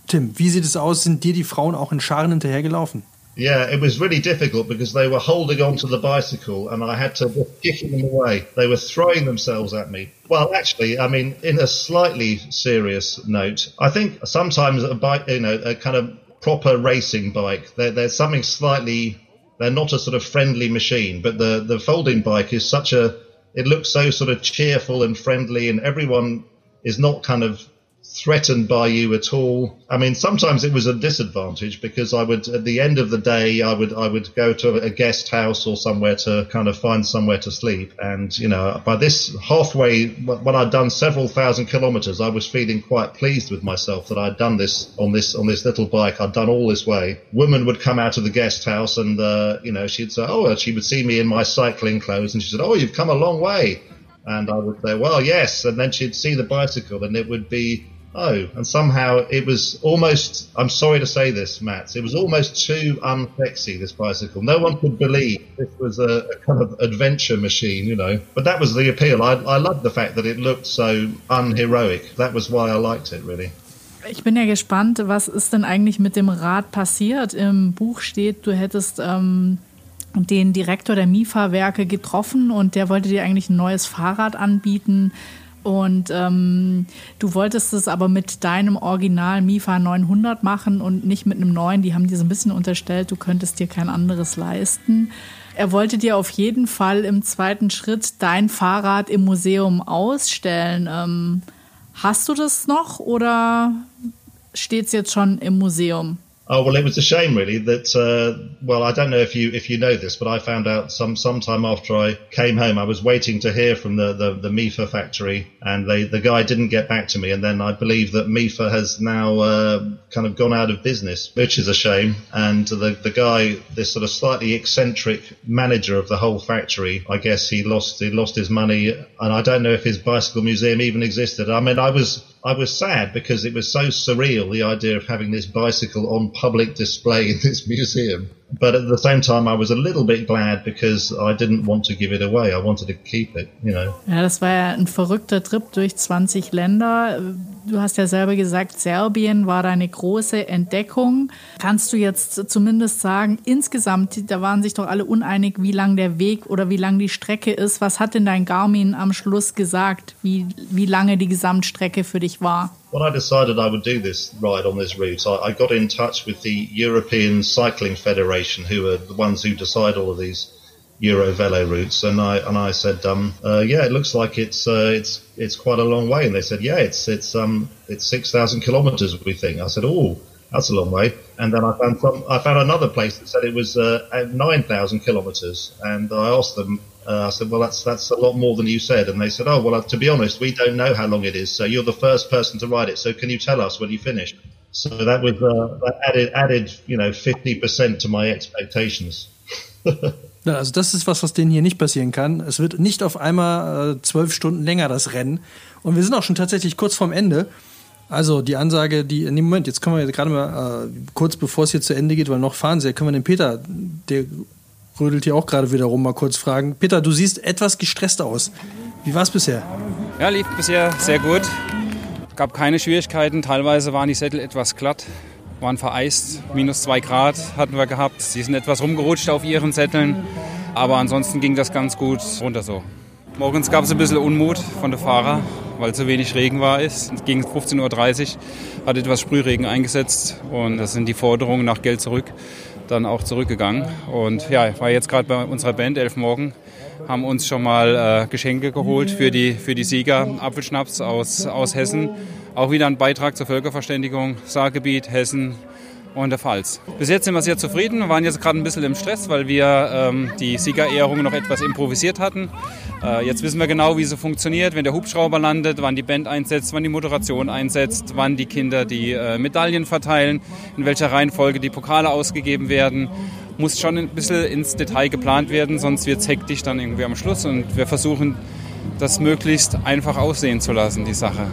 Tim, 0.08 0.38
wie 0.38 0.50
sieht 0.50 0.66
es 0.66 0.78
aus? 0.78 1.04
Sind 1.04 1.24
dir 1.24 1.34
die 1.34 1.44
Frauen 1.44 1.74
auch 1.74 1.92
in 1.92 2.00
Scharen 2.00 2.32
hinterhergelaufen? 2.32 3.04
Yeah, 3.40 3.70
it 3.70 3.80
was 3.80 4.02
really 4.02 4.20
difficult 4.20 4.68
because 4.68 4.92
they 4.92 5.08
were 5.08 5.18
holding 5.18 5.62
onto 5.62 5.88
the 5.88 5.98
bicycle 5.98 6.68
and 6.68 6.84
I 6.84 6.98
had 6.98 7.16
to 7.16 7.48
kick 7.64 7.80
them 7.80 8.04
away. 8.04 8.46
They 8.58 8.68
were 8.68 8.76
throwing 8.76 9.24
themselves 9.24 9.74
at 9.74 9.90
me. 9.90 10.12
Well, 10.28 10.54
actually, 10.54 11.00
I 11.00 11.08
mean, 11.08 11.38
in 11.42 11.58
a 11.58 11.66
slightly 11.66 12.38
serious 12.50 13.26
note, 13.26 13.72
I 13.80 13.92
think 13.92 14.20
sometimes 14.28 14.84
a 14.84 14.94
bike, 14.94 15.30
you 15.30 15.40
know, 15.40 15.54
a 15.54 15.74
kind 15.74 15.96
of 15.96 16.42
proper 16.42 16.78
racing 16.78 17.32
bike, 17.32 17.76
there, 17.76 17.92
there's 17.92 18.16
something 18.16 18.44
slightly, 18.44 19.18
they're 19.58 19.72
not 19.72 19.94
a 19.94 20.00
sort 20.00 20.16
of 20.16 20.24
friendly 20.24 20.68
machine, 20.68 21.22
but 21.22 21.38
the, 21.38 21.64
the 21.66 21.80
folding 21.80 22.22
bike 22.22 22.52
is 22.52 22.70
such 22.70 22.92
a, 22.92 23.18
it 23.56 23.66
looks 23.66 23.88
so 23.88 24.10
sort 24.10 24.30
of 24.30 24.42
cheerful 24.42 25.02
and 25.02 25.18
friendly 25.18 25.70
and 25.70 25.80
everyone 25.80 26.44
is 26.84 27.00
not 27.00 27.24
kind 27.24 27.44
of 27.44 27.66
threatened 28.24 28.68
by 28.68 28.88
you 28.88 29.14
at 29.14 29.34
all. 29.34 29.80
I 29.90 29.98
mean, 29.98 30.16
sometimes 30.16 30.64
it 30.64 30.74
was 30.74 30.88
a 30.88 30.94
disadvantage 30.94 31.82
because 31.82 32.14
I 32.14 32.24
would, 32.24 32.48
at 32.48 32.64
the 32.64 32.80
end 32.80 33.00
of 33.00 33.10
the 33.10 33.18
day, 33.18 33.62
I 33.62 33.74
would, 33.74 33.94
I 33.94 34.08
would 34.08 34.34
go 34.36 34.54
to 34.54 34.76
a 34.76 34.90
guest 34.90 35.30
house 35.30 35.66
or 35.66 35.78
somewhere 35.78 36.16
to 36.18 36.48
kind 36.52 36.68
of 36.68 36.78
find 36.78 37.06
somewhere 37.06 37.40
to 37.40 37.52
sleep. 37.52 37.94
And, 38.00 38.38
you 38.38 38.48
know, 38.48 38.82
by 38.86 38.96
this 38.98 39.36
halfway, 39.40 40.08
when 40.08 40.56
I'd 40.56 40.72
done 40.72 40.90
several 40.90 41.28
thousand 41.28 41.68
kilometers, 41.68 42.22
I 42.22 42.30
was 42.30 42.46
feeling 42.46 42.82
quite 42.82 43.14
pleased 43.14 43.52
with 43.52 43.64
myself 43.64 44.08
that 44.10 44.18
I'd 44.18 44.38
done 44.38 44.58
this 44.58 44.94
on 44.98 45.12
this, 45.12 45.36
on 45.36 45.48
this 45.48 45.66
little 45.66 45.86
bike. 45.86 46.20
I'd 46.20 46.34
done 46.34 46.50
all 46.50 46.68
this 46.68 46.86
way. 46.86 47.22
Woman 47.32 47.66
would 47.66 47.80
come 47.80 48.00
out 48.00 48.18
of 48.18 48.24
the 48.24 48.30
guest 48.30 48.66
house 48.66 48.98
and, 48.98 49.20
uh, 49.20 49.58
you 49.64 49.72
know, 49.72 49.88
she'd 49.88 50.12
say, 50.12 50.26
oh, 50.28 50.56
she 50.56 50.74
would 50.74 50.86
see 50.86 51.04
me 51.04 51.20
in 51.20 51.28
my 51.28 51.44
cycling 51.44 52.00
clothes 52.00 52.34
and 52.34 52.44
she 52.44 52.50
said, 52.50 52.62
oh, 52.62 52.76
you've 52.76 52.94
come 52.94 53.10
a 53.10 53.14
long 53.14 53.40
way. 53.40 53.82
And 54.26 54.50
I 54.50 54.56
would 54.58 54.82
say, 54.82 54.96
well, 54.96 55.24
yes. 55.24 55.66
And 55.66 55.80
then 55.80 55.92
she'd 55.92 56.16
see 56.16 56.36
the 56.36 56.44
bicycle 56.44 57.04
and 57.04 57.16
it 57.16 57.28
would 57.28 57.50
be, 57.50 57.88
oh, 58.16 58.48
and 58.56 58.66
somehow 58.66 59.18
it 59.30 59.46
was 59.46 59.80
almost, 59.82 60.50
I'm 60.56 60.70
sorry 60.70 61.00
to 61.00 61.06
say 61.06 61.32
this, 61.32 61.62
Matt, 61.62 61.96
it 61.96 62.02
was 62.02 62.16
almost 62.16 62.66
too 62.66 63.00
unsexy, 63.04 63.80
this 63.80 63.92
bicycle. 63.92 64.42
No 64.42 64.60
one 64.60 64.78
could 64.78 64.98
believe 64.98 65.46
this 65.58 65.70
was 65.80 66.00
a, 66.00 66.28
a 66.28 66.38
kind 66.38 66.62
of 66.62 66.80
adventure 66.80 67.38
machine, 67.38 67.86
you 67.86 67.96
know. 67.96 68.20
But 68.36 68.46
that 68.46 68.60
was 68.60 68.74
the 68.74 68.90
appeal. 68.90 69.22
I, 69.24 69.34
I 69.34 69.58
loved 69.58 69.84
the 69.84 69.92
fact 69.92 70.16
that 70.16 70.26
it 70.26 70.38
looked 70.38 70.66
so 70.66 71.12
unheroic. 71.30 72.16
That 72.16 72.34
was 72.34 72.50
why 72.50 72.70
I 72.70 72.76
liked 72.76 73.14
it, 73.14 73.24
really. 73.24 73.52
Ich 74.10 74.24
bin 74.24 74.36
ja 74.38 74.46
gespannt, 74.46 75.02
was 75.06 75.28
ist 75.28 75.52
denn 75.52 75.66
eigentlich 75.66 76.00
mit 76.00 76.16
dem 76.16 76.30
Rad 76.30 76.72
passiert? 76.72 77.34
Im 77.34 77.74
Buch 77.74 78.00
steht, 78.00 78.48
du 78.48 78.54
hättest 78.54 79.00
ähm, 79.00 79.58
den 80.16 80.54
Direktor 80.54 80.96
der 80.96 81.06
MIFA-Werke 81.06 81.86
getroffen 81.86 82.50
und 82.50 82.76
der 82.76 82.90
wollte 82.90 83.10
dir 83.10 83.24
eigentlich 83.24 83.50
ein 83.50 83.58
neues 83.58 83.86
Fahrrad 83.86 84.36
anbieten. 84.36 85.12
Und 85.70 86.10
ähm, 86.12 86.88
du 87.20 87.34
wolltest 87.34 87.74
es 87.74 87.88
aber 87.88 88.08
mit 88.08 88.44
deinem 88.44 88.76
Original 88.76 89.42
Mifa 89.42 89.78
900 89.78 90.42
machen 90.44 90.82
und 90.82 91.06
nicht 91.06 91.26
mit 91.26 91.38
einem 91.38 91.54
neuen. 91.54 91.82
Die 91.82 91.94
haben 91.94 92.08
dir 92.08 92.18
so 92.18 92.24
ein 92.24 92.30
bisschen 92.30 92.52
unterstellt, 92.52 93.12
du 93.12 93.16
könntest 93.16 93.60
dir 93.60 93.68
kein 93.68 93.90
anderes 93.90 94.36
leisten. 94.36 95.12
Er 95.56 95.72
wollte 95.72 95.98
dir 95.98 96.18
auf 96.18 96.30
jeden 96.32 96.68
Fall 96.68 97.06
im 97.06 97.22
zweiten 97.22 97.70
Schritt 97.70 98.22
dein 98.22 98.50
Fahrrad 98.50 99.10
im 99.10 99.26
Museum 99.26 99.82
ausstellen. 99.82 100.90
Ähm, 100.92 101.42
hast 101.94 102.28
du 102.30 102.34
das 102.34 102.66
noch 102.66 103.00
oder 103.00 103.74
steht 104.54 104.88
es 104.88 104.92
jetzt 104.92 105.12
schon 105.12 105.38
im 105.38 105.60
Museum? 105.60 106.18
Oh 106.52 106.64
well, 106.64 106.76
it 106.76 106.84
was 106.84 106.98
a 106.98 107.02
shame 107.04 107.38
really 107.38 107.60
that. 107.60 107.96
Uh, 107.96 108.34
well, 108.64 108.82
I 108.82 108.92
don't 108.92 109.12
know 109.12 109.20
if 109.20 109.36
you 109.36 109.52
if 109.52 109.70
you 109.70 109.78
know 109.78 109.96
this, 109.96 110.16
but 110.16 110.28
I 110.28 110.40
found 110.40 110.68
out 110.68 110.92
some 110.92 111.16
sometime 111.16 111.64
after 111.64 111.96
I 111.96 112.18
came 112.32 112.58
home. 112.58 112.80
I 112.80 112.86
was 112.86 113.04
waiting 113.04 113.40
to 113.42 113.54
hear 113.54 113.76
from 113.76 113.98
the 113.98 114.14
the, 114.14 114.34
the 114.34 114.50
MIFA 114.50 114.90
factory, 114.90 115.48
and 115.62 115.88
they 115.88 116.06
the 116.06 116.20
guy 116.20 116.42
didn't 116.42 116.70
get 116.70 116.88
back 116.88 117.10
to 117.10 117.20
me. 117.20 117.30
And 117.30 117.44
then 117.44 117.62
I 117.62 117.74
believe 117.74 118.14
that 118.14 118.26
MIFA 118.26 118.72
has 118.72 119.00
now 119.00 119.38
uh, 119.38 119.84
kind 120.10 120.26
of 120.26 120.36
gone 120.36 120.52
out 120.52 120.72
of 120.72 120.82
business, 120.82 121.30
which 121.36 121.60
is 121.60 121.68
a 121.68 121.74
shame. 121.76 122.16
And 122.34 122.68
the 122.68 122.98
the 123.00 123.12
guy, 123.12 123.58
this 123.76 123.92
sort 123.94 124.02
of 124.02 124.10
slightly 124.10 124.56
eccentric 124.56 125.22
manager 125.46 126.00
of 126.00 126.08
the 126.08 126.18
whole 126.18 126.40
factory, 126.40 127.06
I 127.08 127.20
guess 127.20 127.48
he 127.48 127.62
lost 127.62 128.00
he 128.00 128.10
lost 128.10 128.36
his 128.36 128.50
money, 128.50 128.90
and 128.90 129.34
I 129.34 129.44
don't 129.44 129.62
know 129.62 129.74
if 129.74 129.84
his 129.84 130.00
bicycle 130.00 130.42
museum 130.42 130.82
even 130.82 131.04
existed. 131.04 131.48
I 131.48 131.60
mean, 131.60 131.78
I 131.78 131.92
was 131.92 132.24
I 132.44 132.54
was 132.54 132.78
sad 132.78 133.14
because 133.14 133.44
it 133.44 133.54
was 133.54 133.72
so 133.72 133.88
surreal 133.88 134.52
the 134.52 134.64
idea 134.64 134.96
of 134.96 135.06
having 135.08 135.32
this 135.32 135.46
bicycle 135.46 136.16
on 136.16 136.32
public 136.32 136.76
display 136.76 137.30
in 137.30 137.40
this 137.44 137.68
museum. 137.68 138.30
But 138.52 138.74
at 138.74 138.88
the 138.88 138.98
same 138.98 139.22
time, 139.22 139.48
I 139.48 139.58
was 139.58 139.70
a 139.70 139.76
little 139.76 140.04
bit 140.04 140.26
glad 140.26 140.64
because 140.64 141.14
I 141.14 141.34
didn't 141.34 141.66
want 141.66 141.86
to 141.86 141.96
give 141.96 142.12
it 142.12 142.22
away. 142.22 142.52
I 142.52 142.58
wanted 142.58 142.88
to 142.88 142.94
keep 142.94 143.36
it, 143.36 143.50
you 143.62 143.72
know. 143.72 143.94
Ja, 144.08 144.22
das 144.22 144.42
war 144.42 144.50
ja 144.50 144.70
ein 144.72 144.88
verrückter 144.88 145.44
Trip 145.44 145.72
durch 145.72 145.96
20 145.96 146.52
Länder. 146.52 147.20
Du 147.68 147.80
hast 147.80 147.98
ja 147.98 148.08
selber 148.08 148.36
gesagt, 148.36 148.80
Serbien 148.80 149.46
war 149.46 149.62
deine 149.62 149.88
große 149.88 150.48
Entdeckung. 150.48 151.32
Kannst 151.60 151.94
du 151.94 151.98
jetzt 151.98 152.50
zumindest 152.50 153.02
sagen, 153.02 153.38
insgesamt, 153.46 154.32
da 154.32 154.42
waren 154.42 154.64
sich 154.64 154.74
doch 154.74 154.88
alle 154.88 155.06
uneinig, 155.06 155.56
wie 155.60 155.72
lang 155.72 155.96
der 155.96 156.18
Weg 156.18 156.48
oder 156.48 156.70
wie 156.70 156.78
lang 156.78 156.98
die 156.98 157.10
Strecke 157.10 157.52
ist. 157.52 157.82
Was 157.82 158.00
hat 158.00 158.16
denn 158.16 158.26
dein 158.26 158.46
Garmin 158.46 158.96
am 158.96 159.14
Schluss 159.14 159.54
gesagt, 159.54 160.16
wie, 160.24 160.48
wie 160.72 160.88
lange 160.88 161.18
die 161.18 161.28
Gesamtstrecke 161.28 162.04
für 162.04 162.20
dich 162.20 162.42
war? 162.42 162.74
When 162.92 163.04
I 163.04 163.10
decided 163.10 163.60
I 163.60 163.68
would 163.68 163.84
do 163.84 164.00
this 164.00 164.34
ride 164.40 164.66
on 164.66 164.78
this 164.78 164.98
route, 164.98 165.28
I, 165.28 165.36
I, 165.36 165.52
got 165.52 165.72
in 165.72 165.88
touch 165.88 166.26
with 166.26 166.42
the 166.42 166.52
European 166.52 167.44
Cycling 167.44 167.96
Federation, 167.96 168.66
who 168.66 168.88
are 168.88 168.98
the 168.98 169.14
ones 169.14 169.44
who 169.44 169.54
decide 169.54 169.96
all 169.96 170.12
of 170.12 170.18
these 170.18 170.52
Euro 171.00 171.32
Velo 171.32 171.66
routes, 171.66 172.04
and 172.04 172.20
I 172.20 172.38
and 172.38 172.58
I 172.58 172.72
said, 172.72 173.06
um, 173.06 173.34
uh, 173.44 173.60
yeah, 173.60 173.86
it 173.86 173.92
looks 173.92 174.14
like 174.16 174.38
it's 174.38 174.68
uh, 174.68 174.92
it's 174.94 175.22
it's 175.38 175.56
quite 175.56 175.80
a 175.80 175.84
long 175.84 176.10
way, 176.10 176.26
and 176.26 176.36
they 176.36 176.42
said, 176.42 176.62
yeah, 176.62 176.78
it's 176.78 177.08
it's 177.08 177.36
um 177.36 177.70
it's 177.88 178.06
six 178.06 178.32
thousand 178.32 178.62
kilometres, 178.62 179.24
we 179.24 179.34
think. 179.34 179.60
I 179.60 179.68
said, 179.68 179.86
oh. 179.86 180.18
That's 180.52 180.72
a 180.72 180.74
long 180.74 180.90
way, 180.90 181.14
and 181.38 181.54
then 181.54 181.64
I 181.64 181.78
found 181.78 182.00
some. 182.00 182.24
I 182.28 182.40
found 182.40 182.58
another 182.58 182.88
place 182.88 183.20
that 183.20 183.28
said 183.28 183.44
it 183.44 183.54
was 183.54 183.78
uh, 183.78 184.28
nine 184.34 184.64
thousand 184.64 185.02
kilometres, 185.02 185.78
and 185.84 186.12
I 186.12 186.30
asked 186.30 186.56
them 186.56 186.82
uh, 187.10 187.28
I 187.28 187.30
said, 187.32 187.50
well, 187.50 187.60
that's 187.60 187.84
that's 187.84 188.12
a 188.12 188.16
lot 188.16 188.34
more 188.38 188.56
than 188.56 188.68
you 188.68 188.80
said. 188.80 189.10
And 189.10 189.20
they 189.20 189.30
said, 189.30 189.48
oh, 189.48 189.62
well, 189.62 189.74
uh, 189.74 189.82
to 189.82 189.98
be 189.98 190.10
honest, 190.10 190.40
we 190.40 190.54
don't 190.54 190.78
know 190.78 190.94
how 190.94 191.08
long 191.08 191.26
it 191.26 191.36
is. 191.36 191.52
So 191.52 191.66
you're 191.66 191.84
the 191.84 192.00
first 192.08 192.30
person 192.30 192.60
to 192.60 192.68
ride 192.68 192.90
it. 192.90 193.00
So 193.00 193.14
can 193.14 193.30
you 193.30 193.40
tell 193.40 193.62
us 193.62 193.80
when 193.80 193.90
you 193.90 193.98
finish? 193.98 194.36
So 194.72 194.90
that 194.90 195.24
was 195.24 195.42
uh, 195.42 195.80
that 195.84 196.00
added 196.08 196.32
added 196.36 196.72
you 196.86 196.98
know 196.98 197.10
50% 197.10 198.00
to 198.00 198.08
my 198.08 198.30
expectations. 198.30 199.28
Ja, 200.46 200.56
also 200.56 200.72
das 200.72 200.94
ist 200.94 201.06
was, 201.06 201.22
was 201.22 201.34
denen 201.34 201.52
hier 201.52 201.62
nicht 201.62 201.78
passieren 201.78 202.14
kann. 202.14 202.40
Es 202.40 202.60
wird 202.60 202.80
nicht 202.80 203.04
auf 203.04 203.18
einmal 203.18 203.98
äh, 203.98 204.02
zwölf 204.02 204.34
Stunden 204.34 204.64
länger 204.64 204.88
das 204.88 205.12
Rennen. 205.12 205.42
Und 205.84 205.98
wir 205.98 206.04
sind 206.04 206.14
auch 206.14 206.24
schon 206.24 206.36
tatsächlich 206.36 206.78
kurz 206.78 206.96
vorm 206.96 207.12
Ende. 207.12 207.48
Also 208.08 208.42
die 208.42 208.56
Ansage, 208.56 209.04
die 209.04 209.26
dem 209.26 209.36
Moment, 209.36 209.68
jetzt 209.68 209.82
können 209.82 209.98
wir 209.98 210.06
gerade 210.08 210.30
mal 210.30 210.86
äh, 210.86 210.90
kurz 211.14 211.36
bevor 211.36 211.66
es 211.66 211.72
hier 211.72 211.82
zu 211.82 211.94
Ende 211.94 212.16
geht, 212.16 212.30
weil 212.30 212.40
noch 212.40 212.54
fahren 212.54 212.80
sie, 212.80 212.94
können 212.94 213.10
wir 213.10 213.20
den 213.20 213.26
Peter, 213.26 213.60
der 214.08 214.26
rödelt 215.00 215.24
hier 215.24 215.36
auch 215.36 215.46
gerade 215.46 215.72
wieder 215.72 215.86
rum, 215.86 216.04
mal 216.04 216.14
kurz 216.14 216.38
fragen. 216.38 216.76
Peter, 216.76 217.02
du 217.02 217.12
siehst 217.12 217.44
etwas 217.44 217.78
gestresst 217.78 218.22
aus. 218.22 218.52
Wie 219.06 219.14
war 219.14 219.22
es 219.22 219.32
bisher? 219.32 219.64
Ja, 220.20 220.30
lief 220.30 220.48
bisher 220.58 220.92
sehr 221.00 221.20
gut. 221.20 221.42
Gab 222.36 222.54
keine 222.54 222.80
Schwierigkeiten. 222.80 223.42
Teilweise 223.42 223.94
waren 223.94 224.08
die 224.08 224.14
Sättel 224.14 224.40
etwas 224.40 224.76
glatt, 224.76 225.06
waren 225.60 225.78
vereist. 225.78 226.42
Minus 226.54 226.82
zwei 226.82 227.00
Grad 227.00 227.36
hatten 227.58 227.76
wir 227.76 227.88
gehabt. 227.88 228.22
Sie 228.22 228.44
sind 228.44 228.54
etwas 228.54 228.82
rumgerutscht 228.82 229.30
auf 229.30 229.44
ihren 229.44 229.72
Sätteln. 229.72 230.28
Aber 230.76 230.98
ansonsten 230.98 231.42
ging 231.42 231.56
das 231.56 231.72
ganz 231.72 231.98
gut 231.98 232.22
runter 232.42 232.64
so. 232.64 232.84
Morgens 233.38 233.72
gab 233.72 233.86
es 233.86 233.92
ein 233.92 233.98
bisschen 233.98 234.18
Unmut 234.18 234.58
von 234.58 234.92
der 234.92 235.00
Fahrer, 235.00 235.40
weil 235.80 235.96
zu 235.96 236.08
wenig 236.08 236.36
Regen 236.36 236.60
war. 236.60 236.82
Es 236.82 237.12
ging 237.26 237.46
15.30 237.46 238.36
Uhr, 238.36 238.40
hat 238.86 238.98
etwas 238.98 239.22
Sprühregen 239.22 239.66
eingesetzt 239.66 240.42
und 240.52 240.78
das 240.78 240.92
sind 240.92 241.06
die 241.06 241.14
Forderungen 241.14 241.64
nach 241.64 241.82
Geld 241.82 242.02
zurück 242.02 242.26
dann 242.90 243.06
auch 243.06 243.24
zurückgegangen. 243.24 243.86
Und 244.12 244.50
ja, 244.50 244.68
ich 244.70 244.80
war 244.80 244.90
jetzt 244.90 245.10
gerade 245.10 245.28
bei 245.28 245.44
unserer 245.44 245.74
Band, 245.74 245.98
Elf 245.98 246.16
Morgen, 246.16 246.54
haben 247.08 247.24
uns 247.24 247.48
schon 247.48 247.64
mal 247.64 248.24
äh, 248.24 248.28
Geschenke 248.28 248.72
geholt 248.72 249.12
für 249.12 249.32
die, 249.32 249.54
für 249.54 249.76
die 249.76 249.84
Sieger, 249.84 250.28
Apfelschnaps 250.40 251.02
aus, 251.02 251.46
aus 251.46 251.76
Hessen. 251.76 252.10
Auch 252.56 252.72
wieder 252.72 252.88
ein 252.88 252.98
Beitrag 252.98 253.38
zur 253.38 253.46
Völkerverständigung, 253.46 254.38
Saargebiet, 254.46 255.10
Hessen, 255.10 255.56
und 256.24 256.30
der 256.30 256.40
Pfalz. 256.40 256.82
Bis 256.98 257.10
jetzt 257.10 257.26
sind 257.26 257.34
wir 257.34 257.42
sehr 257.42 257.58
zufrieden. 257.58 258.00
Wir 258.00 258.10
waren 258.10 258.24
jetzt 258.24 258.42
gerade 258.42 258.58
ein 258.58 258.64
bisschen 258.64 258.84
im 258.84 258.96
Stress, 258.96 259.30
weil 259.30 259.48
wir 259.48 259.90
ähm, 259.92 260.32
die 260.40 260.58
Siegerehrung 260.58 261.24
noch 261.24 261.34
etwas 261.34 261.62
improvisiert 261.62 262.20
hatten. 262.20 262.50
Äh, 263.04 263.26
jetzt 263.26 263.44
wissen 263.44 263.60
wir 263.60 263.68
genau, 263.68 263.98
wie 263.98 264.04
sie 264.04 264.18
funktioniert, 264.18 264.76
wenn 264.76 264.84
der 264.84 264.94
Hubschrauber 264.94 265.40
landet, 265.40 265.82
wann 265.82 265.96
die 265.96 266.04
Band 266.04 266.28
einsetzt, 266.28 266.74
wann 266.74 266.84
die 266.84 266.90
Moderation 266.90 267.50
einsetzt, 267.50 268.14
wann 268.16 268.36
die 268.36 268.46
Kinder 268.46 268.86
die 268.86 269.14
äh, 269.14 269.38
Medaillen 269.38 269.86
verteilen, 269.86 270.42
in 270.78 270.86
welcher 270.86 271.12
Reihenfolge 271.12 271.60
die 271.60 271.70
Pokale 271.70 272.10
ausgegeben 272.10 272.70
werden. 272.70 273.10
Muss 273.58 273.80
schon 273.80 273.98
ein 273.98 274.10
bisschen 274.10 274.46
ins 274.46 274.76
Detail 274.76 275.10
geplant 275.10 275.50
werden, 275.50 275.80
sonst 275.80 276.06
wird 276.06 276.20
es 276.20 276.28
hektisch 276.28 276.64
dann 276.64 276.80
irgendwie 276.80 277.04
am 277.04 277.16
Schluss. 277.16 277.46
Und 277.46 277.76
wir 277.76 277.88
versuchen, 277.88 278.36
das 279.00 279.20
möglichst 279.20 279.78
einfach 279.86 280.18
aussehen 280.18 280.62
zu 280.62 280.74
lassen, 280.74 281.06
die 281.06 281.14
Sache. 281.14 281.48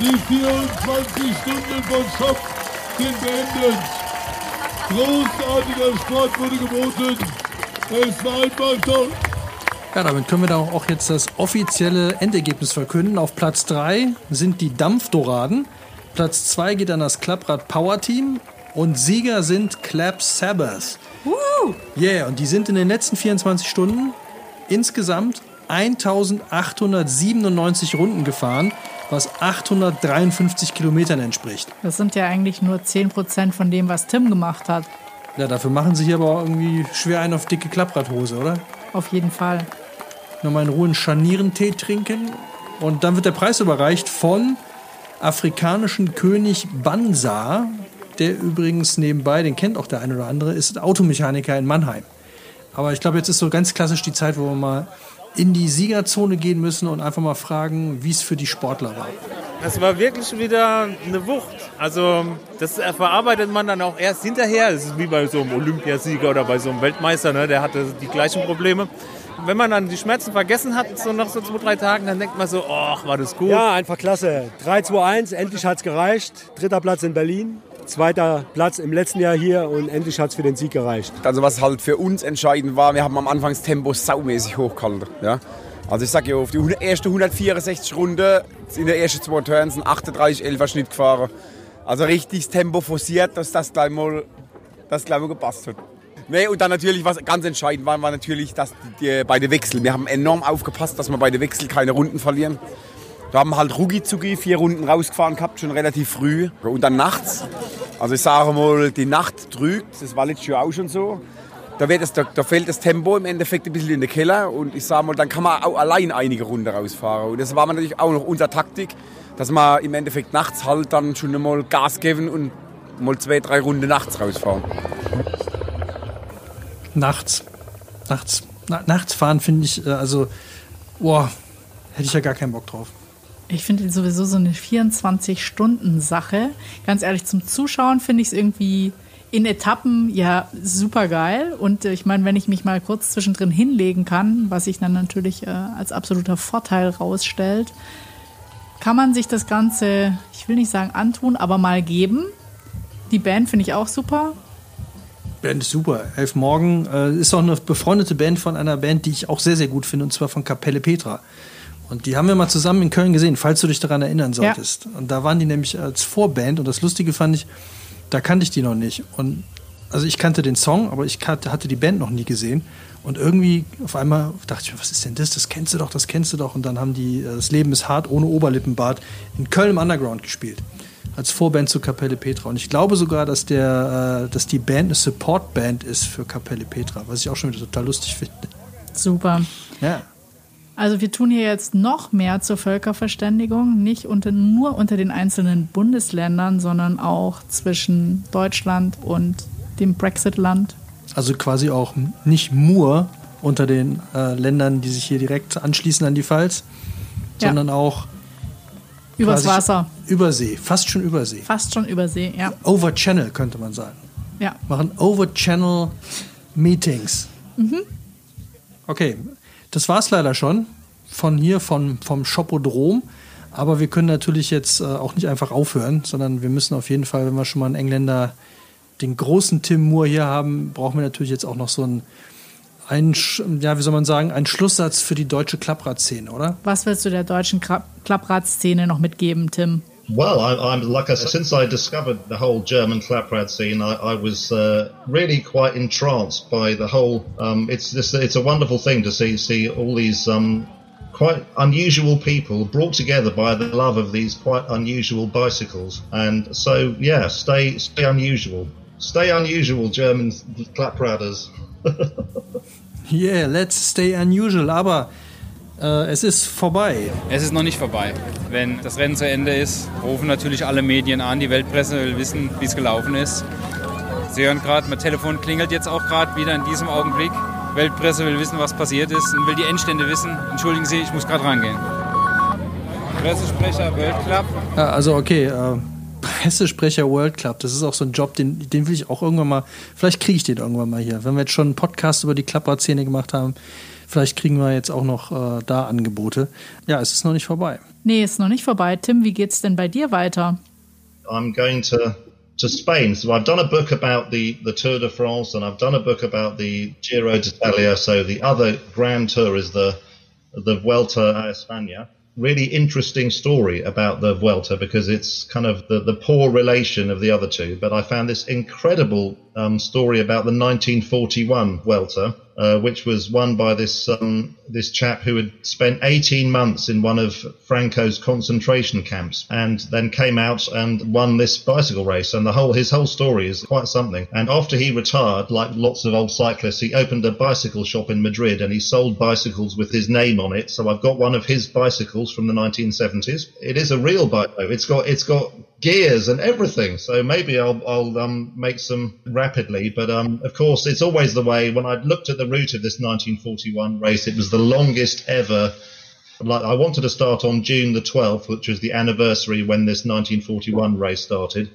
Die 0.00 0.16
24 0.16 1.36
Stunden 1.42 1.82
von 1.82 2.04
Schock 2.16 2.38
sind 2.96 3.20
beendet. 3.20 3.82
Großartiger 4.88 5.98
Sport 5.98 6.38
wurde 6.38 6.56
geboten. 6.56 7.18
Es 7.90 8.24
war 8.24 8.42
einfach 8.42 8.80
toll. 8.82 9.10
Ja, 9.96 10.04
damit 10.04 10.28
können 10.28 10.42
wir 10.42 10.48
da 10.48 10.58
auch 10.58 10.88
jetzt 10.88 11.10
das 11.10 11.26
offizielle 11.36 12.14
Endergebnis 12.20 12.72
verkünden. 12.72 13.18
Auf 13.18 13.34
Platz 13.34 13.66
3 13.66 14.10
sind 14.30 14.60
die 14.60 14.72
Dampfdoraden. 14.72 15.66
Platz 16.14 16.46
2 16.46 16.76
geht 16.76 16.92
an 16.92 17.00
das 17.00 17.18
Klapprad 17.18 17.66
Power 17.66 18.00
Team. 18.00 18.38
Und 18.74 18.96
Sieger 18.96 19.42
sind 19.42 19.82
Clap 19.82 20.22
Sabbath. 20.22 21.00
Yeah, 21.96 22.28
und 22.28 22.38
die 22.38 22.46
sind 22.46 22.68
in 22.68 22.76
den 22.76 22.86
letzten 22.86 23.16
24 23.16 23.68
Stunden 23.68 24.14
insgesamt 24.68 25.42
1897 25.66 27.96
Runden 27.96 28.22
gefahren, 28.22 28.72
was 29.10 29.40
853 29.40 30.74
Kilometern 30.74 31.20
entspricht. 31.20 31.68
Das 31.82 31.96
sind 31.96 32.14
ja 32.14 32.26
eigentlich 32.26 32.62
nur 32.62 32.76
10% 32.78 33.52
von 33.52 33.70
dem, 33.70 33.88
was 33.88 34.06
Tim 34.06 34.28
gemacht 34.28 34.68
hat. 34.68 34.84
Ja, 35.36 35.46
dafür 35.46 35.70
machen 35.70 35.94
sie 35.94 36.04
hier 36.04 36.16
aber 36.16 36.30
auch 36.30 36.42
irgendwie 36.42 36.84
schwer 36.92 37.20
einen 37.20 37.34
auf 37.34 37.46
dicke 37.46 37.68
Klappradhose, 37.68 38.36
oder? 38.36 38.54
Auf 38.92 39.12
jeden 39.12 39.30
Fall. 39.30 39.64
Nochmal 40.42 40.64
in 40.64 40.70
Ruhe 40.70 40.86
einen 40.86 40.94
Scharnierentee 40.94 41.70
trinken. 41.70 42.30
Und 42.80 43.04
dann 43.04 43.14
wird 43.14 43.24
der 43.24 43.32
Preis 43.32 43.60
überreicht 43.60 44.08
von 44.08 44.56
afrikanischen 45.20 46.14
König 46.14 46.66
Bansa, 46.72 47.66
der 48.18 48.38
übrigens 48.38 48.98
nebenbei, 48.98 49.42
den 49.42 49.56
kennt 49.56 49.76
auch 49.76 49.86
der 49.86 50.00
eine 50.00 50.14
oder 50.14 50.26
andere, 50.26 50.52
ist 50.52 50.78
Automechaniker 50.78 51.56
in 51.56 51.66
Mannheim. 51.66 52.02
Aber 52.74 52.92
ich 52.92 53.00
glaube, 53.00 53.18
jetzt 53.18 53.28
ist 53.28 53.38
so 53.38 53.50
ganz 53.50 53.74
klassisch 53.74 54.02
die 54.02 54.12
Zeit, 54.12 54.38
wo 54.38 54.46
wir 54.46 54.54
mal 54.54 54.86
in 55.38 55.52
die 55.52 55.68
Siegerzone 55.68 56.36
gehen 56.36 56.60
müssen 56.60 56.88
und 56.88 57.00
einfach 57.00 57.22
mal 57.22 57.34
fragen, 57.34 58.02
wie 58.02 58.10
es 58.10 58.22
für 58.22 58.36
die 58.36 58.46
Sportler 58.46 58.96
war. 58.96 59.08
Das 59.62 59.80
war 59.80 59.98
wirklich 59.98 60.38
wieder 60.38 60.88
eine 61.06 61.26
Wucht. 61.26 61.56
Also 61.78 62.24
das 62.60 62.74
verarbeitet 62.74 63.50
man 63.50 63.66
dann 63.66 63.80
auch 63.82 63.98
erst 63.98 64.22
hinterher. 64.22 64.72
Das 64.72 64.84
ist 64.84 64.98
wie 64.98 65.06
bei 65.06 65.26
so 65.26 65.40
einem 65.40 65.52
Olympiasieger 65.52 66.30
oder 66.30 66.44
bei 66.44 66.58
so 66.58 66.70
einem 66.70 66.80
Weltmeister, 66.80 67.32
ne? 67.32 67.48
der 67.48 67.62
hatte 67.62 67.86
die 68.00 68.06
gleichen 68.06 68.42
Probleme. 68.42 68.88
Wenn 69.46 69.56
man 69.56 69.70
dann 69.70 69.88
die 69.88 69.96
Schmerzen 69.96 70.32
vergessen 70.32 70.74
hat, 70.74 70.98
so 70.98 71.12
nach 71.12 71.28
so 71.28 71.40
zwei, 71.40 71.58
drei 71.58 71.76
Tagen, 71.76 72.06
dann 72.06 72.18
denkt 72.18 72.36
man 72.36 72.48
so, 72.48 72.64
ach, 72.68 73.06
war 73.06 73.16
das 73.16 73.36
gut. 73.36 73.50
Ja, 73.50 73.72
einfach 73.72 73.96
klasse. 73.96 74.50
3-2-1, 74.64 75.34
endlich 75.34 75.64
hat 75.64 75.78
es 75.78 75.82
gereicht. 75.84 76.32
Dritter 76.56 76.80
Platz 76.80 77.04
in 77.04 77.14
Berlin, 77.14 77.62
zweiter 77.88 78.44
Platz 78.54 78.78
im 78.78 78.92
letzten 78.92 79.20
Jahr 79.20 79.36
hier 79.36 79.68
und 79.68 79.88
endlich 79.88 80.20
hat 80.20 80.30
es 80.30 80.36
für 80.36 80.42
den 80.42 80.56
Sieg 80.56 80.70
gereicht. 80.70 81.12
Also 81.24 81.42
was 81.42 81.60
halt 81.60 81.82
für 81.82 81.96
uns 81.96 82.22
entscheidend 82.22 82.76
war, 82.76 82.94
wir 82.94 83.02
haben 83.02 83.18
am 83.18 83.26
Anfang 83.26 83.50
das 83.50 83.62
Tempo 83.62 83.92
saumäßig 83.92 84.56
hochgehalten. 84.56 85.08
Ja? 85.22 85.40
Also 85.90 86.04
ich 86.04 86.10
sage 86.10 86.30
ja, 86.30 86.36
auf 86.36 86.50
die 86.50 86.58
erste 86.80 87.08
164 87.08 87.96
Runde 87.96 88.44
in 88.76 88.86
der 88.86 88.98
ersten 88.98 89.22
zwei 89.22 89.40
Turns 89.40 89.76
ein 89.76 89.86
38 89.86 90.44
11 90.44 90.70
Schnitt 90.70 90.90
gefahren. 90.90 91.30
Also 91.84 92.04
richtig 92.04 92.44
das 92.44 92.50
Tempo 92.50 92.82
forciert, 92.82 93.36
dass 93.36 93.52
das 93.52 93.72
gleich 93.72 93.90
mal, 93.90 94.24
das 94.90 95.04
gleich 95.04 95.20
mal 95.20 95.28
gepasst 95.28 95.66
hat. 95.66 95.76
Nee, 96.28 96.46
und 96.46 96.60
dann 96.60 96.70
natürlich, 96.70 97.02
was 97.06 97.16
ganz 97.24 97.46
entscheidend 97.46 97.86
war, 97.86 98.00
war 98.02 98.10
natürlich, 98.10 98.52
dass 98.52 98.74
die, 99.00 99.06
die, 99.06 99.24
bei 99.24 99.38
den 99.38 99.50
Wechseln, 99.50 99.82
wir 99.82 99.94
haben 99.94 100.06
enorm 100.06 100.42
aufgepasst, 100.42 100.98
dass 100.98 101.08
wir 101.08 101.16
bei 101.16 101.30
den 101.30 101.40
Wechseln 101.40 101.68
keine 101.68 101.92
Runden 101.92 102.18
verlieren. 102.18 102.58
Da 103.30 103.40
haben 103.40 103.54
halt 103.56 103.76
Rugi 103.76 104.02
Zugi 104.02 104.36
vier 104.36 104.56
Runden 104.56 104.88
rausgefahren 104.88 105.36
gehabt, 105.36 105.60
schon 105.60 105.70
relativ 105.70 106.08
früh. 106.08 106.48
Und 106.62 106.82
dann 106.82 106.96
nachts, 106.96 107.44
also 107.98 108.14
ich 108.14 108.22
sage 108.22 108.52
mal, 108.52 108.90
die 108.90 109.04
Nacht 109.04 109.50
trügt, 109.50 110.00
das 110.00 110.16
war 110.16 110.24
letztes 110.24 110.46
Jahr 110.46 110.62
auch 110.62 110.72
schon 110.72 110.88
so. 110.88 111.20
Da, 111.78 111.88
wird 111.88 112.02
es, 112.02 112.12
da, 112.12 112.24
da 112.24 112.42
fällt 112.42 112.68
das 112.68 112.80
Tempo 112.80 113.16
im 113.16 113.26
Endeffekt 113.26 113.66
ein 113.66 113.72
bisschen 113.72 113.90
in 113.90 114.00
den 114.00 114.10
Keller 114.10 114.50
und 114.50 114.74
ich 114.74 114.84
sage 114.84 115.06
mal, 115.06 115.14
dann 115.14 115.28
kann 115.28 115.42
man 115.42 115.62
auch 115.62 115.76
allein 115.76 116.10
einige 116.10 116.44
Runden 116.44 116.68
rausfahren. 116.68 117.32
Und 117.32 117.40
das 117.40 117.54
war 117.54 117.66
natürlich 117.66 118.00
auch 118.00 118.10
noch 118.10 118.24
unsere 118.24 118.50
Taktik, 118.50 118.88
dass 119.36 119.50
wir 119.50 119.80
im 119.82 119.94
Endeffekt 119.94 120.32
nachts 120.32 120.64
halt 120.64 120.92
dann 120.92 121.14
schon 121.14 121.30
mal 121.40 121.62
Gas 121.62 122.00
geben 122.00 122.28
und 122.28 122.50
mal 122.98 123.16
zwei, 123.18 123.40
drei 123.40 123.60
Runden 123.60 123.86
nachts 123.86 124.20
rausfahren. 124.20 124.64
Nachts. 126.94 127.44
Nachts. 128.08 128.42
Na, 128.68 128.82
nachts 128.86 129.14
fahren 129.14 129.38
finde 129.38 129.66
ich, 129.66 129.86
äh, 129.86 129.90
also, 129.90 130.26
boah, 130.98 131.30
hätte 131.92 132.06
ich 132.06 132.12
ja 132.12 132.20
gar 132.20 132.34
keinen 132.34 132.52
Bock 132.52 132.66
drauf. 132.66 132.88
Ich 133.48 133.64
finde 133.64 133.90
sowieso 133.90 134.26
so 134.26 134.36
eine 134.36 134.52
24-Stunden-Sache. 134.52 136.50
Ganz 136.86 137.02
ehrlich, 137.02 137.24
zum 137.24 137.46
Zuschauen 137.46 138.00
finde 138.00 138.20
ich 138.20 138.28
es 138.28 138.32
irgendwie 138.34 138.92
in 139.30 139.46
Etappen 139.46 140.10
ja 140.14 140.48
super 140.62 141.08
geil. 141.08 141.54
Und 141.58 141.84
äh, 141.84 141.92
ich 141.92 142.06
meine, 142.06 142.24
wenn 142.24 142.36
ich 142.36 142.48
mich 142.48 142.64
mal 142.64 142.80
kurz 142.80 143.10
zwischendrin 143.10 143.50
hinlegen 143.50 144.04
kann, 144.04 144.46
was 144.48 144.66
sich 144.66 144.78
dann 144.78 144.92
natürlich 144.92 145.46
äh, 145.46 145.50
als 145.50 145.92
absoluter 145.92 146.36
Vorteil 146.36 146.90
rausstellt, 146.90 147.72
kann 148.80 148.96
man 148.96 149.14
sich 149.14 149.28
das 149.28 149.46
Ganze, 149.46 150.16
ich 150.32 150.48
will 150.48 150.56
nicht 150.56 150.70
sagen 150.70 150.90
antun, 150.92 151.36
aber 151.36 151.58
mal 151.58 151.82
geben. 151.82 152.24
Die 153.10 153.18
Band 153.18 153.48
finde 153.48 153.62
ich 153.62 153.72
auch 153.72 153.88
super. 153.88 154.34
Band 155.40 155.62
ist 155.62 155.70
super. 155.70 156.04
Elf 156.16 156.34
Morgen 156.34 156.86
äh, 156.86 157.12
ist 157.12 157.32
auch 157.32 157.38
eine 157.40 157.56
befreundete 157.56 158.14
Band 158.14 158.38
von 158.38 158.56
einer 158.56 158.76
Band, 158.76 159.06
die 159.06 159.10
ich 159.10 159.28
auch 159.28 159.40
sehr, 159.40 159.56
sehr 159.56 159.68
gut 159.68 159.86
finde, 159.86 160.04
und 160.04 160.12
zwar 160.12 160.28
von 160.28 160.44
Kapelle 160.44 160.80
Petra. 160.80 161.20
Und 161.90 162.06
die 162.06 162.16
haben 162.16 162.28
wir 162.28 162.34
mal 162.34 162.48
zusammen 162.48 162.82
in 162.82 162.90
Köln 162.90 163.12
gesehen, 163.12 163.36
falls 163.36 163.60
du 163.60 163.66
dich 163.66 163.80
daran 163.80 164.02
erinnern 164.02 164.32
solltest. 164.32 164.86
Und 164.94 165.10
da 165.10 165.24
waren 165.24 165.38
die 165.38 165.46
nämlich 165.46 165.78
als 165.78 166.02
Vorband. 166.02 166.58
Und 166.58 166.68
das 166.68 166.82
Lustige 166.82 167.12
fand 167.12 167.34
ich, 167.34 167.46
da 168.10 168.20
kannte 168.20 168.44
ich 168.44 168.50
die 168.50 168.62
noch 168.62 168.74
nicht. 168.74 169.04
Und 169.16 169.44
also 169.90 170.06
ich 170.06 170.18
kannte 170.18 170.42
den 170.42 170.54
Song, 170.54 170.90
aber 170.90 171.06
ich 171.06 171.18
hatte 171.26 171.66
die 171.66 171.76
Band 171.76 171.98
noch 171.98 172.10
nie 172.10 172.24
gesehen. 172.24 172.62
Und 173.02 173.16
irgendwie 173.16 173.64
auf 173.82 173.96
einmal 173.96 174.34
dachte 174.46 174.64
ich 174.64 174.72
mir, 174.72 174.78
was 174.78 174.90
ist 174.90 175.04
denn 175.04 175.14
das? 175.14 175.30
Das 175.30 175.48
kennst 175.48 175.72
du 175.72 175.78
doch, 175.78 175.88
das 175.88 176.06
kennst 176.08 176.32
du 176.32 176.36
doch. 176.36 176.54
Und 176.54 176.66
dann 176.66 176.78
haben 176.78 176.92
die 176.92 177.20
äh, 177.20 177.36
Das 177.36 177.50
Leben 177.50 177.72
ist 177.72 177.88
hart 177.88 178.10
ohne 178.10 178.26
Oberlippenbart 178.26 179.00
in 179.38 179.48
Köln 179.48 179.70
im 179.70 179.78
Underground 179.78 180.22
gespielt. 180.22 180.58
Als 181.16 181.30
Vorband 181.30 181.68
zu 181.68 181.80
Kapelle 181.80 182.16
Petra. 182.16 182.50
Und 182.50 182.56
ich 182.56 182.68
glaube 182.68 182.96
sogar, 182.96 183.24
dass, 183.24 183.46
der, 183.46 184.26
äh, 184.26 184.32
dass 184.32 184.46
die 184.46 184.58
Band 184.58 184.88
eine 184.88 184.94
Supportband 184.94 185.84
ist 185.84 186.04
für 186.04 186.24
Kapelle 186.24 186.66
Petra, 186.66 187.02
was 187.06 187.20
ich 187.20 187.30
auch 187.30 187.36
schon 187.36 187.50
wieder 187.50 187.60
total 187.60 187.86
lustig 187.86 188.14
finde. 188.14 188.34
Super. 188.92 189.40
Ja. 189.80 190.02
Also 190.78 191.00
wir 191.00 191.10
tun 191.10 191.32
hier 191.32 191.42
jetzt 191.42 191.74
noch 191.74 192.12
mehr 192.12 192.40
zur 192.40 192.56
Völkerverständigung, 192.56 193.82
nicht 193.82 194.04
unter, 194.06 194.30
nur 194.30 194.78
unter 194.78 194.96
den 194.96 195.10
einzelnen 195.10 195.66
Bundesländern, 195.66 196.60
sondern 196.60 197.00
auch 197.00 197.40
zwischen 197.48 198.22
Deutschland 198.30 198.96
und 199.02 199.34
dem 199.80 199.94
Brexit-Land. 199.94 200.76
Also 201.16 201.34
quasi 201.34 201.68
auch 201.70 201.94
nicht 202.24 202.52
nur 202.52 203.08
unter 203.42 203.66
den 203.66 203.98
äh, 204.14 204.34
Ländern, 204.34 204.80
die 204.80 204.88
sich 204.88 205.02
hier 205.02 205.18
direkt 205.18 205.60
anschließen 205.60 206.06
an 206.06 206.14
die 206.14 206.22
Pfalz, 206.22 206.62
Ja. 207.40 207.48
sondern 207.48 207.70
auch 207.70 208.06
Übers 209.16 209.46
Wasser. 209.46 209.86
Übersee, 210.06 210.56
fast 210.56 210.88
schon 210.88 211.02
Übersee. 211.02 211.42
Fast 211.42 211.74
schon 211.74 211.86
Übersee, 211.86 212.32
ja. 212.38 212.52
Over 212.62 212.94
Channel 212.94 213.30
könnte 213.30 213.58
man 213.58 213.72
sagen. 213.72 213.96
Ja. 214.38 214.54
Machen 214.68 214.92
Over 214.96 215.34
Channel 215.34 215.88
Meetings. 216.54 217.26
Mhm. 217.56 217.80
Okay, 218.86 219.16
das 219.70 219.88
war's 219.88 220.10
leider 220.10 220.34
schon 220.34 220.66
von 221.10 221.38
hier, 221.38 221.60
von, 221.60 221.98
vom 222.04 222.24
Shopodrom. 222.24 223.02
Aber 223.50 223.80
wir 223.80 223.88
können 223.88 224.08
natürlich 224.08 224.50
jetzt 224.50 224.80
äh, 224.80 224.84
auch 224.84 225.14
nicht 225.14 225.26
einfach 225.26 225.50
aufhören, 225.50 226.02
sondern 226.04 226.42
wir 226.42 226.50
müssen 226.50 226.74
auf 226.74 226.90
jeden 226.90 227.04
Fall, 227.04 227.26
wenn 227.26 227.34
wir 227.34 227.44
schon 227.44 227.60
mal 227.60 227.66
einen 227.66 227.74
Engländer, 227.74 228.34
den 229.00 229.16
großen 229.16 229.62
Tim 229.62 229.88
Moore 229.88 230.08
hier 230.08 230.24
haben, 230.24 230.72
brauchen 230.72 230.98
wir 230.98 231.02
natürlich 231.02 231.30
jetzt 231.30 231.44
auch 231.44 231.54
noch 231.54 231.68
so 231.68 231.82
einen, 231.84 232.02
einen 232.88 233.14
ja, 233.60 233.78
wie 233.78 233.82
soll 233.82 233.92
man 233.92 234.04
sagen, 234.04 234.32
einen 234.32 234.46
Schlusssatz 234.46 235.00
für 235.00 235.14
die 235.14 235.24
deutsche 235.24 235.56
Klappradszene, 235.56 236.30
oder? 236.30 236.56
Was 236.64 236.84
willst 236.84 237.04
du 237.04 237.10
der 237.10 237.24
deutschen 237.24 237.60
Klappradszene 237.60 238.86
noch 238.86 238.98
mitgeben, 238.98 239.50
Tim? 239.50 239.82
Well, 240.10 240.40
I, 240.40 240.72
I'm 240.72 240.82
like 240.82 241.10
I 241.10 241.14
said, 241.14 241.28
since 241.28 241.52
I 241.52 241.66
discovered 241.66 242.28
the 242.28 242.36
whole 242.36 242.62
German 242.62 243.00
claprad 243.00 243.50
scene, 243.50 243.82
I, 243.82 243.94
I 243.94 244.14
was 244.14 244.50
uh, 244.50 244.92
really 245.06 245.40
quite 245.40 245.74
entranced 245.74 246.50
by 246.50 246.74
the 246.74 246.86
whole. 246.86 247.26
Um, 247.38 247.68
it's 247.70 247.90
this, 247.90 248.14
it's 248.14 248.36
a 248.36 248.42
wonderful 248.42 248.78
thing 248.78 249.02
to 249.02 249.12
see 249.12 249.36
see 249.36 249.68
all 249.68 249.94
these 249.94 250.26
um, 250.26 250.66
quite 251.12 251.44
unusual 251.58 252.16
people 252.16 252.64
brought 252.64 252.94
together 252.94 253.30
by 253.30 253.54
the 253.54 253.66
love 253.66 253.98
of 253.98 254.12
these 254.12 254.34
quite 254.34 254.64
unusual 254.70 255.26
bicycles. 255.26 256.00
And 256.10 256.56
so, 256.56 256.94
yeah, 256.98 257.28
stay 257.28 257.76
stay 257.76 258.04
unusual, 258.04 258.66
stay 258.98 259.30
unusual, 259.30 259.88
German 259.88 260.32
clapraders. 260.74 261.50
Yeah, 263.10 263.46
let's 263.46 263.74
stay 263.74 264.12
unusual. 264.12 264.70
Aber 264.70 265.08
es 265.86 266.24
ist 266.24 266.46
vorbei. 266.46 267.10
Es 267.30 267.42
ist 267.42 267.52
noch 267.52 267.62
nicht 267.62 267.78
vorbei. 267.78 268.12
Wenn 268.50 268.80
das 268.82 268.98
Rennen 268.98 269.16
zu 269.16 269.28
Ende 269.28 269.54
ist, 269.54 269.88
rufen 270.02 270.26
natürlich 270.26 270.66
alle 270.66 270.82
Medien 270.82 271.20
an. 271.20 271.38
Die 271.40 271.50
Weltpresse 271.50 272.00
will 272.04 272.18
wissen, 272.18 272.50
wie 272.58 272.64
es 272.64 272.74
gelaufen 272.74 273.14
ist. 273.14 273.44
Sie 274.32 274.44
hören 274.44 274.60
gerade, 274.60 274.88
mein 274.88 274.98
Telefon 274.98 275.40
klingelt 275.40 275.70
jetzt 275.70 275.88
auch 275.88 276.04
gerade 276.06 276.34
wieder 276.36 276.54
in 276.54 276.64
diesem 276.64 276.88
Augenblick. 276.88 277.30
Weltpresse 277.74 278.26
will 278.26 278.38
wissen, 278.38 278.58
was 278.58 278.74
passiert 278.74 279.10
ist 279.10 279.34
und 279.34 279.46
will 279.46 279.54
die 279.54 279.62
Endstände 279.62 280.08
wissen. 280.08 280.36
Entschuldigen 280.50 280.84
Sie, 280.84 280.96
ich 280.96 281.12
muss 281.12 281.26
gerade 281.26 281.44
rangehen. 281.44 281.76
Pressesprecher 283.22 283.96
World 283.96 284.24
Club. 284.24 284.44
Also 284.76 285.14
okay, 285.14 285.44
äh, 285.44 285.76
Pressesprecher 286.20 287.08
World 287.08 287.36
Club, 287.36 287.60
das 287.60 287.72
ist 287.72 287.82
auch 287.82 287.94
so 287.94 288.04
ein 288.04 288.12
Job, 288.12 288.34
den, 288.34 288.68
den 288.70 288.86
will 288.86 288.94
ich 288.94 289.10
auch 289.10 289.22
irgendwann 289.22 289.48
mal, 289.48 289.64
vielleicht 289.94 290.20
kriege 290.20 290.36
ich 290.36 290.44
den 290.44 290.58
irgendwann 290.58 290.90
mal 290.90 291.00
hier. 291.00 291.24
Wenn 291.24 291.34
wir 291.34 291.40
jetzt 291.40 291.52
schon 291.52 291.68
einen 291.68 291.74
Podcast 291.74 292.24
über 292.24 292.34
die 292.34 292.42
Klapperszene 292.42 293.04
gemacht 293.04 293.32
haben, 293.32 293.54
Vielleicht 294.08 294.36
kriegen 294.36 294.58
wir 294.58 294.72
jetzt 294.72 294.90
auch 294.90 295.04
noch 295.04 295.32
äh, 295.32 295.62
da 295.66 295.84
Angebote. 295.84 296.48
Ja, 296.86 296.98
es 296.98 297.12
ist 297.12 297.26
noch 297.26 297.34
nicht 297.34 297.44
vorbei. 297.44 297.78
Nee, 298.04 298.24
ist 298.24 298.38
noch 298.38 298.48
nicht 298.48 298.64
vorbei. 298.64 298.96
Tim, 298.96 299.22
wie 299.22 299.34
geht's 299.34 299.60
denn 299.60 299.76
bei 299.76 299.86
dir 299.86 300.10
weiter? 300.10 300.58
I'm 301.28 301.54
going 301.54 301.82
to 301.82 302.14
to 302.58 302.68
Spain. 302.68 303.14
So 303.14 303.32
I've 303.32 303.44
done 303.44 303.60
a 303.60 303.68
book 303.68 303.92
about 303.92 304.30
the, 304.30 304.56
the 304.64 304.72
Tour 304.72 304.98
de 304.98 305.10
France 305.10 305.54
and 305.54 305.62
I've 305.62 305.76
done 305.76 305.94
a 305.94 306.00
book 306.00 306.22
about 306.22 306.56
the 306.56 306.94
Giro 307.02 307.38
d'Italia. 307.38 307.98
So 307.98 308.24
the 308.24 308.42
other 308.42 308.78
Grand 308.94 309.28
Tour 309.28 309.56
is 309.56 309.72
the 309.72 309.98
the 310.54 310.80
Vuelta 310.80 311.20
a 311.20 311.50
España. 311.50 312.08
Really 312.38 312.64
interesting 312.64 313.28
story 313.30 313.82
about 313.82 314.22
the 314.22 314.34
Vuelta 314.34 314.78
because 314.78 315.08
it's 315.08 315.44
kind 315.44 315.66
of 315.66 315.86
the, 315.88 316.00
the 316.00 316.14
poor 316.14 316.50
relation 316.50 317.10
of 317.10 317.20
the 317.20 317.30
other 317.30 317.48
two. 317.48 317.76
But 317.78 317.92
I 317.92 318.00
found 318.00 318.30
this 318.30 318.48
incredible 318.48 319.36
um, 319.58 319.78
story 319.78 320.20
about 320.20 320.44
the 320.44 320.56
1941 320.56 321.82
welter, 321.84 322.34
uh, 322.56 322.78
which 322.78 323.04
was 323.04 323.30
won 323.30 323.56
by 323.56 323.74
this 323.74 324.08
um, 324.08 324.56
this 324.68 324.90
chap 324.90 325.22
who 325.22 325.36
had 325.36 325.52
spent 325.62 326.00
18 326.02 326.50
months 326.50 326.88
in 326.88 327.02
one 327.02 327.18
of 327.18 327.34
Franco's 327.66 328.18
concentration 328.18 329.02
camps 329.02 329.46
and 329.50 329.80
then 329.90 330.10
came 330.10 330.38
out 330.38 330.66
and 330.68 331.12
won 331.12 331.36
this 331.36 331.58
bicycle 331.58 332.04
race. 332.04 332.34
And 332.34 332.46
the 332.46 332.52
whole 332.52 332.72
his 332.72 332.90
whole 332.90 333.06
story 333.06 333.48
is 333.48 333.64
quite 333.64 333.88
something. 333.88 334.28
And 334.32 334.48
after 334.48 334.76
he 334.76 334.92
retired, 334.92 335.50
like 335.50 335.70
lots 335.74 336.04
of 336.04 336.14
old 336.14 336.30
cyclists, 336.30 336.80
he 336.80 336.94
opened 336.94 337.24
a 337.24 337.32
bicycle 337.32 337.84
shop 337.84 338.10
in 338.10 338.22
Madrid 338.22 338.60
and 338.60 338.72
he 338.72 338.80
sold 338.80 339.18
bicycles 339.18 339.76
with 339.76 339.90
his 339.90 340.08
name 340.08 340.38
on 340.38 340.56
it. 340.56 340.70
So 340.70 340.88
I've 340.88 341.02
got 341.02 341.18
one 341.18 341.34
of 341.34 341.46
his 341.46 341.66
bicycles 341.66 342.32
from 342.32 342.46
the 342.46 342.54
1970s. 342.54 343.42
It 343.60 343.76
is 343.76 343.90
a 343.90 343.98
real 343.98 344.28
bike 344.28 344.50
though. 344.56 344.70
It's 344.70 344.86
got 344.86 345.08
it's 345.08 345.24
got 345.24 345.52
gears 345.80 346.28
and 346.28 346.40
everything. 346.40 346.98
So 346.98 347.22
maybe 347.22 347.58
I'll, 347.58 347.80
I'll 347.86 348.18
um, 348.18 348.52
make 348.56 348.78
some 348.78 349.20
rapidly. 349.26 349.90
But 349.90 350.10
um, 350.10 350.40
of 350.44 350.54
course, 350.54 350.86
it's 350.86 351.02
always 351.02 351.34
the 351.34 351.42
way. 351.42 351.70
When 351.70 351.86
I 351.86 351.94
looked 352.02 352.28
at 352.28 352.38
the 352.38 352.46
route 352.46 352.74
of 352.74 352.82
this 352.82 353.00
1941 353.00 354.00
race, 354.00 354.26
it 354.26 354.36
was 354.36 354.50
the 354.50 354.58
longest 354.58 355.28
ever. 355.28 355.72
Like 356.40 356.62
I 356.62 356.74
wanted 356.74 357.02
to 357.02 357.10
start 357.10 357.44
on 357.44 357.62
June 357.62 357.92
the 357.92 358.00
12th, 358.00 358.48
which 358.48 358.68
was 358.68 358.80
the 358.80 358.92
anniversary 358.92 359.62
when 359.62 359.86
this 359.86 360.04
1941 360.04 360.98
race 360.98 361.20
started. 361.20 361.70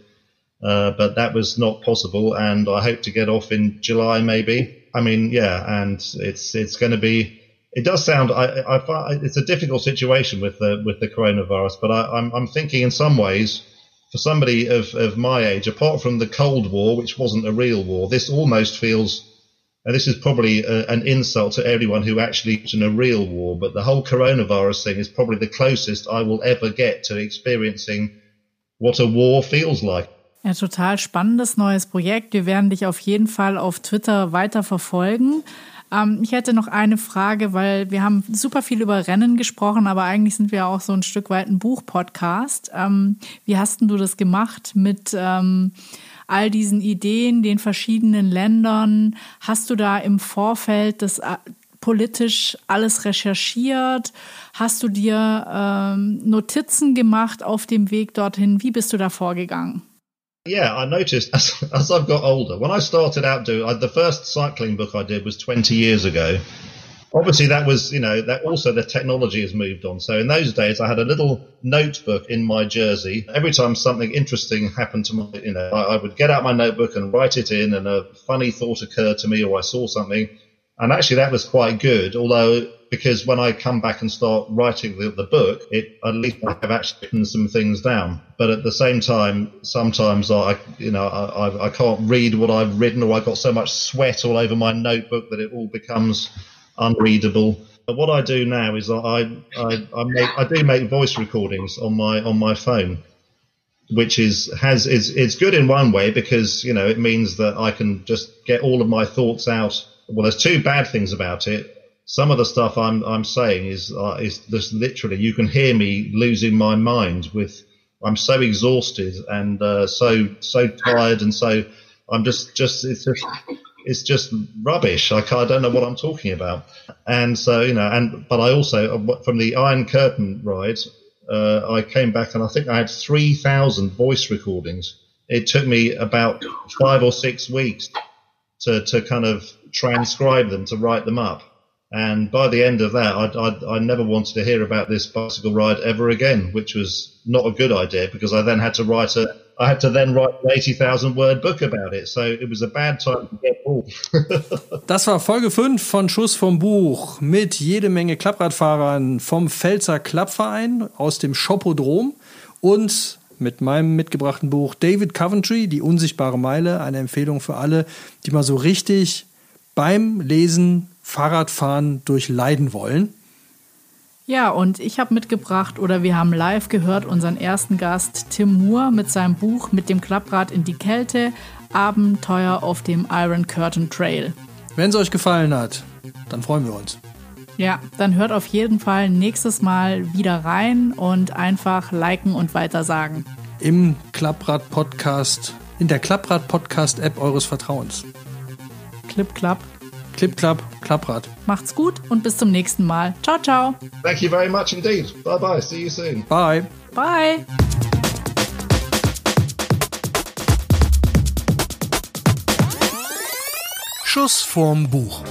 Uh, 0.62 0.92
but 0.92 1.16
that 1.16 1.34
was 1.34 1.58
not 1.60 1.82
possible, 1.82 2.34
and 2.36 2.70
I 2.70 2.82
hope 2.82 3.02
to 3.02 3.12
get 3.12 3.28
off 3.28 3.52
in 3.52 3.80
July, 3.82 4.22
maybe. 4.22 4.86
I 4.96 5.02
mean, 5.02 5.30
yeah, 5.30 5.82
and 5.82 5.96
it's 5.96 6.56
it's 6.56 6.78
going 6.78 6.94
to 6.94 6.98
be. 6.98 7.42
It 7.74 7.84
does 7.84 8.06
sound. 8.06 8.32
I, 8.32 8.64
I 8.66 8.86
find 8.86 9.26
it's 9.26 9.36
a 9.36 9.44
difficult 9.44 9.82
situation 9.82 10.40
with 10.40 10.60
the 10.60 10.82
with 10.86 11.02
the 11.02 11.10
coronavirus, 11.10 11.74
but 11.82 11.92
I, 11.92 12.18
I'm 12.18 12.32
I'm 12.34 12.48
thinking 12.48 12.84
in 12.84 12.92
some 12.92 13.18
ways 13.18 13.64
for 14.14 14.20
somebody 14.20 14.68
of, 14.68 14.94
of 14.94 15.18
my 15.18 15.44
age, 15.44 15.68
apart 15.68 16.00
from 16.00 16.20
the 16.20 16.28
Cold 16.28 16.72
War, 16.72 16.96
which 16.96 17.18
wasn't 17.18 17.48
a 17.48 17.52
real 17.52 17.84
war, 17.84 18.08
this 18.08 18.30
almost 18.30 18.78
feels, 18.78 19.28
and 19.86 19.96
this 19.96 20.06
is 20.06 20.22
probably 20.22 20.64
a, 20.64 20.86
an 20.86 21.08
insult 21.08 21.54
to 21.54 21.66
everyone 21.66 22.04
who 22.04 22.20
actually 22.20 22.58
is 22.58 22.76
in 22.76 22.84
a 22.84 22.92
real 22.92 23.26
war, 23.26 23.58
but 23.58 23.74
the 23.74 23.82
whole 23.82 24.04
coronavirus 24.04 24.84
thing 24.84 24.98
is 24.98 25.10
probably 25.10 25.38
the 25.38 25.48
closest 25.48 26.08
I 26.08 26.22
will 26.22 26.44
ever 26.44 26.70
get 26.70 27.06
to 27.06 27.18
experiencing 27.18 28.22
what 28.78 29.00
a 29.00 29.08
war 29.08 29.42
feels 29.42 29.82
like. 29.82 30.10
Ja, 30.44 30.54
total 30.54 31.00
spannendes 31.00 31.58
neues 31.58 31.88
Projekt. 31.88 32.34
Wir 32.34 32.46
werden 32.46 32.70
dich 32.70 32.86
auf 32.86 33.00
jeden 33.00 33.28
Fall 33.28 33.58
auf 33.58 33.80
Twitter 33.80 34.32
weiter 34.32 34.62
verfolgen. 34.62 35.44
Ähm, 35.94 36.20
ich 36.24 36.32
hätte 36.32 36.54
noch 36.54 36.68
eine 36.68 36.98
Frage, 36.98 37.54
weil 37.54 37.92
wir 37.92 38.04
haben 38.04 38.24
super 38.32 38.62
viel 38.62 38.82
über 38.82 39.08
Rennen 39.08 39.38
gesprochen, 39.38 39.88
aber 39.88 40.04
eigentlich 40.04 40.36
sind 40.36 40.52
wir 40.52 40.66
auch 40.66 40.82
so 40.82 40.94
ein 40.94 41.04
Stück 41.04 41.30
weit 41.30 41.48
ein 41.48 41.60
Buch-Podcast. 41.60 42.72
Ähm, 42.74 43.18
wie 43.46 43.58
hast 43.58 43.82
denn 43.82 43.88
du 43.88 43.98
das 43.98 44.18
gemacht 44.18 44.72
mit 44.76 45.16
ähm, 45.16 45.72
all 46.28 46.50
diesen 46.50 46.82
Ideen, 46.82 47.44
den 47.44 47.60
verschiedenen 47.60 48.30
Ländern? 48.30 49.16
Hast 49.40 49.70
du 49.70 49.76
da 49.76 49.98
im 49.98 50.20
Vorfeld 50.20 51.02
das 51.02 51.20
äh, 51.20 51.38
politisch 51.80 52.58
alles 52.68 53.06
recherchiert? 53.06 54.14
Hast 54.54 54.82
du 54.82 54.88
dir 54.88 55.46
ähm, 55.50 56.22
Notizen 56.24 56.96
gemacht 56.96 57.44
auf 57.44 57.68
dem 57.68 57.92
Weg 57.92 58.14
dorthin? 58.14 58.64
Wie 58.64 58.72
bist 58.72 58.94
du 58.94 58.98
da 58.98 59.10
vorgegangen? 59.10 59.84
Yeah, 60.46 60.74
I 60.76 60.86
noticed 60.86 61.30
as, 61.34 61.54
as 61.74 61.92
I've 61.92 62.06
got 62.08 62.24
older, 62.24 62.58
when 62.58 62.72
I 62.72 62.80
started 62.80 63.24
out 63.24 63.46
doing 63.46 63.80
the 63.80 63.88
first 63.88 64.26
cycling 64.26 64.76
book 64.76 64.94
I 64.94 65.04
did 65.04 65.24
was 65.24 65.38
20 65.38 65.76
years 65.76 66.06
ago. 66.06 66.38
Obviously, 67.16 67.48
that 67.48 67.68
was, 67.68 67.92
you 67.92 68.00
know, 68.00 68.24
that 68.24 68.42
also 68.42 68.72
the 68.74 68.84
technology 68.84 69.42
has 69.42 69.54
moved 69.54 69.86
on. 69.86 70.00
So 70.00 70.18
in 70.18 70.26
those 70.28 70.52
days, 70.52 70.80
I 70.80 70.88
had 70.88 70.98
a 70.98 71.04
little 71.06 71.44
notebook 71.62 72.24
in 72.28 72.44
my 72.44 72.66
jersey. 72.66 73.24
Every 73.32 73.52
time 73.52 73.76
something 73.76 74.12
interesting 74.12 74.72
happened 74.76 75.06
to 75.06 75.14
me, 75.16 75.30
you 75.44 75.54
know, 75.54 75.70
I, 75.70 75.94
I 75.94 75.98
would 75.98 76.16
get 76.16 76.32
out 76.32 76.42
my 76.44 76.54
notebook 76.54 76.96
and 76.96 77.14
write 77.14 77.38
it 77.38 77.52
in, 77.52 77.74
and 77.74 77.88
a 77.88 78.04
funny 78.26 78.50
thought 78.50 78.82
occurred 78.82 79.20
to 79.20 79.28
me, 79.28 79.44
or 79.44 79.60
I 79.60 79.62
saw 79.62 79.86
something. 79.86 80.28
And 80.80 80.92
actually, 80.92 81.18
that 81.18 81.32
was 81.32 81.46
quite 81.46 81.80
good. 81.80 82.16
Although, 82.16 82.68
because 82.90 83.26
when 83.26 83.40
I 83.40 83.52
come 83.52 83.80
back 83.80 84.02
and 84.02 84.12
start 84.12 84.48
writing 84.50 84.98
the, 84.98 85.12
the 85.12 85.26
book, 85.26 85.62
it 85.72 85.98
at 86.04 86.16
least 86.16 86.38
I 86.46 86.58
have 86.62 86.72
actually 86.72 87.08
written 87.08 87.26
some 87.26 87.48
things 87.48 87.82
down. 87.82 88.22
But 88.38 88.50
at 88.50 88.64
the 88.64 88.72
same 88.72 89.00
time, 89.00 89.52
sometimes 89.62 90.32
I, 90.32 90.58
you 90.80 90.92
know, 90.92 91.08
I, 91.08 91.68
I, 91.68 91.70
can't 91.70 92.10
read 92.10 92.36
what 92.36 92.50
I've 92.50 92.80
written, 92.80 93.04
or 93.04 93.14
I've 93.14 93.26
got 93.26 93.38
so 93.38 93.52
much 93.52 93.72
sweat 93.72 94.26
all 94.26 94.38
over 94.38 94.56
my 94.56 94.74
notebook 94.74 95.30
that 95.30 95.40
it 95.40 95.52
all 95.54 95.68
becomes 95.68 96.30
unreadable. 96.78 97.60
But 97.86 97.98
what 97.98 98.10
I 98.10 98.22
do 98.22 98.46
now 98.46 98.76
is 98.76 98.90
I, 98.90 99.30
I, 99.58 99.88
I 99.96 100.04
make, 100.06 100.30
I 100.38 100.48
do 100.48 100.64
make 100.64 100.90
voice 100.90 101.18
recordings 101.18 101.78
on 101.78 101.96
my 101.96 102.22
on 102.22 102.40
my 102.40 102.56
phone 102.56 103.04
which 103.92 104.18
is 104.20 104.52
has 104.60 104.88
is 104.88 105.16
it's 105.16 105.36
good 105.36 105.54
in 105.54 105.68
one 105.68 105.92
way 105.92 106.12
because 106.12 106.64
you 106.64 106.74
know 106.74 106.88
it 106.88 106.98
means 106.98 107.38
that 107.38 107.58
I 107.58 107.72
can 107.72 108.06
just 108.06 108.46
get 108.46 108.62
all 108.62 108.82
of 108.82 108.88
my 108.88 109.06
thoughts 109.06 109.48
out. 109.48 109.86
Well, 110.14 110.24
there's 110.24 110.42
two 110.42 110.62
bad 110.62 110.88
things 110.88 111.14
about 111.14 111.48
it. 111.48 111.66
Some 112.06 112.32
of 112.32 112.38
the 112.38 112.46
stuff 112.46 112.78
I'm 112.78 113.04
I'm 113.04 113.24
saying 113.24 113.68
is 113.68 113.92
uh, 113.92 114.18
is 114.22 114.40
just 114.50 114.74
literally 114.74 115.18
you 115.18 115.34
can 115.34 115.48
hear 115.48 115.74
me 115.74 116.12
losing 116.14 116.56
my 116.56 116.76
mind 116.76 117.30
with 117.34 117.64
I'm 118.04 118.18
so 118.18 118.42
exhausted 118.42 119.16
and 119.30 119.62
uh, 119.62 119.88
so 119.88 120.30
so 120.40 120.68
tired 120.68 121.22
and 121.22 121.34
so 121.34 121.64
I'm 122.10 122.24
just 122.24 122.56
just 122.56 122.84
it's 122.86 123.06
just 123.06 123.26
it's 123.86 124.04
just 124.04 124.34
rubbish. 124.62 125.12
I, 125.12 125.20
I 125.20 125.46
don't 125.46 125.62
know 125.62 125.70
what 125.70 125.84
I'm 125.84 125.96
talking 125.96 126.34
about. 126.34 126.66
And 127.08 127.40
so 127.40 127.62
you 127.62 127.74
know 127.74 127.90
and 127.90 128.28
but 128.30 128.40
I 128.42 128.52
also 128.52 128.98
uh, 128.98 129.22
from 129.24 129.38
the 129.38 129.56
Iron 129.56 129.86
Curtain 129.86 130.42
ride 130.44 130.78
uh, 131.30 131.72
I 131.72 131.82
came 131.82 132.12
back 132.12 132.36
and 132.36 132.44
I 132.44 132.48
think 132.48 132.68
I 132.68 132.78
had 132.78 132.90
3,000 132.90 133.92
voice 133.92 134.30
recordings. 134.30 134.96
It 135.30 135.48
took 135.48 135.66
me 135.66 135.94
about 135.94 136.44
five 136.82 137.02
or 137.02 137.12
six 137.12 137.50
weeks 137.50 137.90
to, 138.62 138.84
to 138.86 139.02
kind 139.02 139.26
of 139.26 139.44
transcribe 139.74 140.50
them, 140.50 140.66
to 140.66 140.78
write 140.78 141.06
them 141.06 141.18
up. 141.18 141.42
And 141.92 142.32
by 142.32 142.48
the 142.48 142.64
end 142.64 142.82
of 142.82 142.94
that, 142.94 143.16
I, 143.16 143.26
I, 143.28 143.76
I 143.76 143.80
never 143.80 144.04
wanted 144.04 144.34
to 144.34 144.44
hear 144.44 144.64
about 144.64 144.90
this 144.90 145.06
bicycle 145.06 145.54
ride 145.54 145.80
ever 145.82 146.10
again, 146.10 146.50
which 146.52 146.74
was 146.74 147.20
not 147.24 147.46
a 147.46 147.52
good 147.52 147.72
idea 147.72 148.10
because 148.12 148.34
I 148.34 148.42
then 148.42 148.60
had 148.60 148.74
to 148.76 148.84
write 148.84 149.16
a, 149.16 149.36
I 149.60 149.68
had 149.68 149.80
to 149.82 149.92
then 149.92 150.16
write 150.16 150.34
an 150.44 150.50
80,000 150.50 151.16
word 151.16 151.44
book 151.44 151.62
about 151.62 151.94
it. 151.94 152.08
So 152.08 152.22
it 152.24 152.50
was 152.50 152.64
a 152.64 152.68
bad 152.68 153.00
time 153.00 153.28
to 153.28 153.38
get 153.44 153.64
bored. 153.64 153.94
Das 154.88 155.06
war 155.06 155.20
Folge 155.20 155.52
5 155.52 155.80
von 155.80 156.10
Schuss 156.10 156.36
vom 156.36 156.58
Buch 156.58 157.22
mit 157.22 157.60
jede 157.60 157.90
Menge 157.90 158.18
Klappradfahrern 158.18 159.20
vom 159.20 159.48
Pfälzer 159.48 160.00
Klappverein 160.00 160.90
aus 160.98 161.20
dem 161.20 161.36
Schopodrom 161.36 162.16
und 162.60 163.20
mit 163.38 163.62
meinem 163.62 163.96
mitgebrachten 163.96 164.50
Buch 164.50 164.74
David 164.74 165.14
Coventry, 165.14 165.68
Die 165.68 165.82
unsichtbare 165.82 166.40
Meile, 166.40 166.82
eine 166.82 166.98
Empfehlung 166.98 167.40
für 167.40 167.56
alle, 167.56 167.86
die 168.26 168.32
mal 168.32 168.44
so 168.44 168.56
richtig 168.56 169.28
beim 169.76 170.22
Lesen 170.22 170.90
Fahrradfahren 171.02 172.04
durchleiden 172.06 172.74
wollen. 172.74 173.14
Ja, 174.26 174.50
und 174.50 174.80
ich 174.80 175.00
habe 175.00 175.14
mitgebracht 175.14 175.80
oder 175.80 176.02
wir 176.02 176.16
haben 176.16 176.32
live 176.32 176.70
gehört 176.70 177.06
unseren 177.06 177.36
ersten 177.36 177.78
Gast 177.78 178.28
Tim 178.30 178.54
Moore 178.54 178.92
mit 178.92 179.12
seinem 179.12 179.36
Buch 179.36 179.74
Mit 179.74 179.90
dem 179.90 180.00
Klapprad 180.00 180.50
in 180.50 180.64
die 180.64 180.76
Kälte, 180.76 181.34
Abenteuer 181.74 182.64
auf 182.64 182.84
dem 182.84 183.06
Iron 183.12 183.48
Curtain 183.48 183.90
Trail. 183.90 184.32
Wenn 184.78 184.92
es 184.92 184.96
euch 184.96 185.12
gefallen 185.12 185.54
hat, 185.54 185.84
dann 186.30 186.42
freuen 186.42 186.66
wir 186.66 186.74
uns. 186.74 187.00
Ja, 187.58 187.80
dann 187.98 188.16
hört 188.16 188.32
auf 188.32 188.48
jeden 188.48 188.80
Fall 188.80 189.10
nächstes 189.10 189.62
Mal 189.62 190.12
wieder 190.14 190.46
rein 190.46 190.94
und 190.94 191.36
einfach 191.36 191.92
liken 191.92 192.34
und 192.34 192.54
weitersagen. 192.54 193.26
Im 193.60 193.96
Klapprad 194.14 194.70
Podcast, 194.70 195.54
in 195.80 195.88
der 195.90 196.00
Klapprad 196.00 196.48
Podcast 196.48 197.00
App 197.00 197.22
eures 197.22 197.46
Vertrauens. 197.46 198.06
Clip 199.14 199.34
Klapp. 199.36 199.60
Clip 200.18 200.36
Klapp, 200.36 200.64
Klapprad. 200.82 201.28
Macht's 201.46 201.76
gut 201.76 202.02
und 202.10 202.24
bis 202.24 202.38
zum 202.38 202.50
nächsten 202.52 202.86
Mal. 202.86 203.14
Ciao, 203.22 203.38
ciao. 203.40 203.76
Thank 204.04 204.22
you 204.22 204.30
very 204.30 204.50
much 204.50 204.74
indeed. 204.74 205.14
Bye 205.24 205.38
bye. 205.40 205.62
See 205.62 205.84
you 205.84 205.90
soon. 205.90 206.24
Bye. 206.28 206.66
Bye. 206.96 207.46
Schuss 214.04 214.42
vorm 214.42 214.90
Buch. 214.90 215.24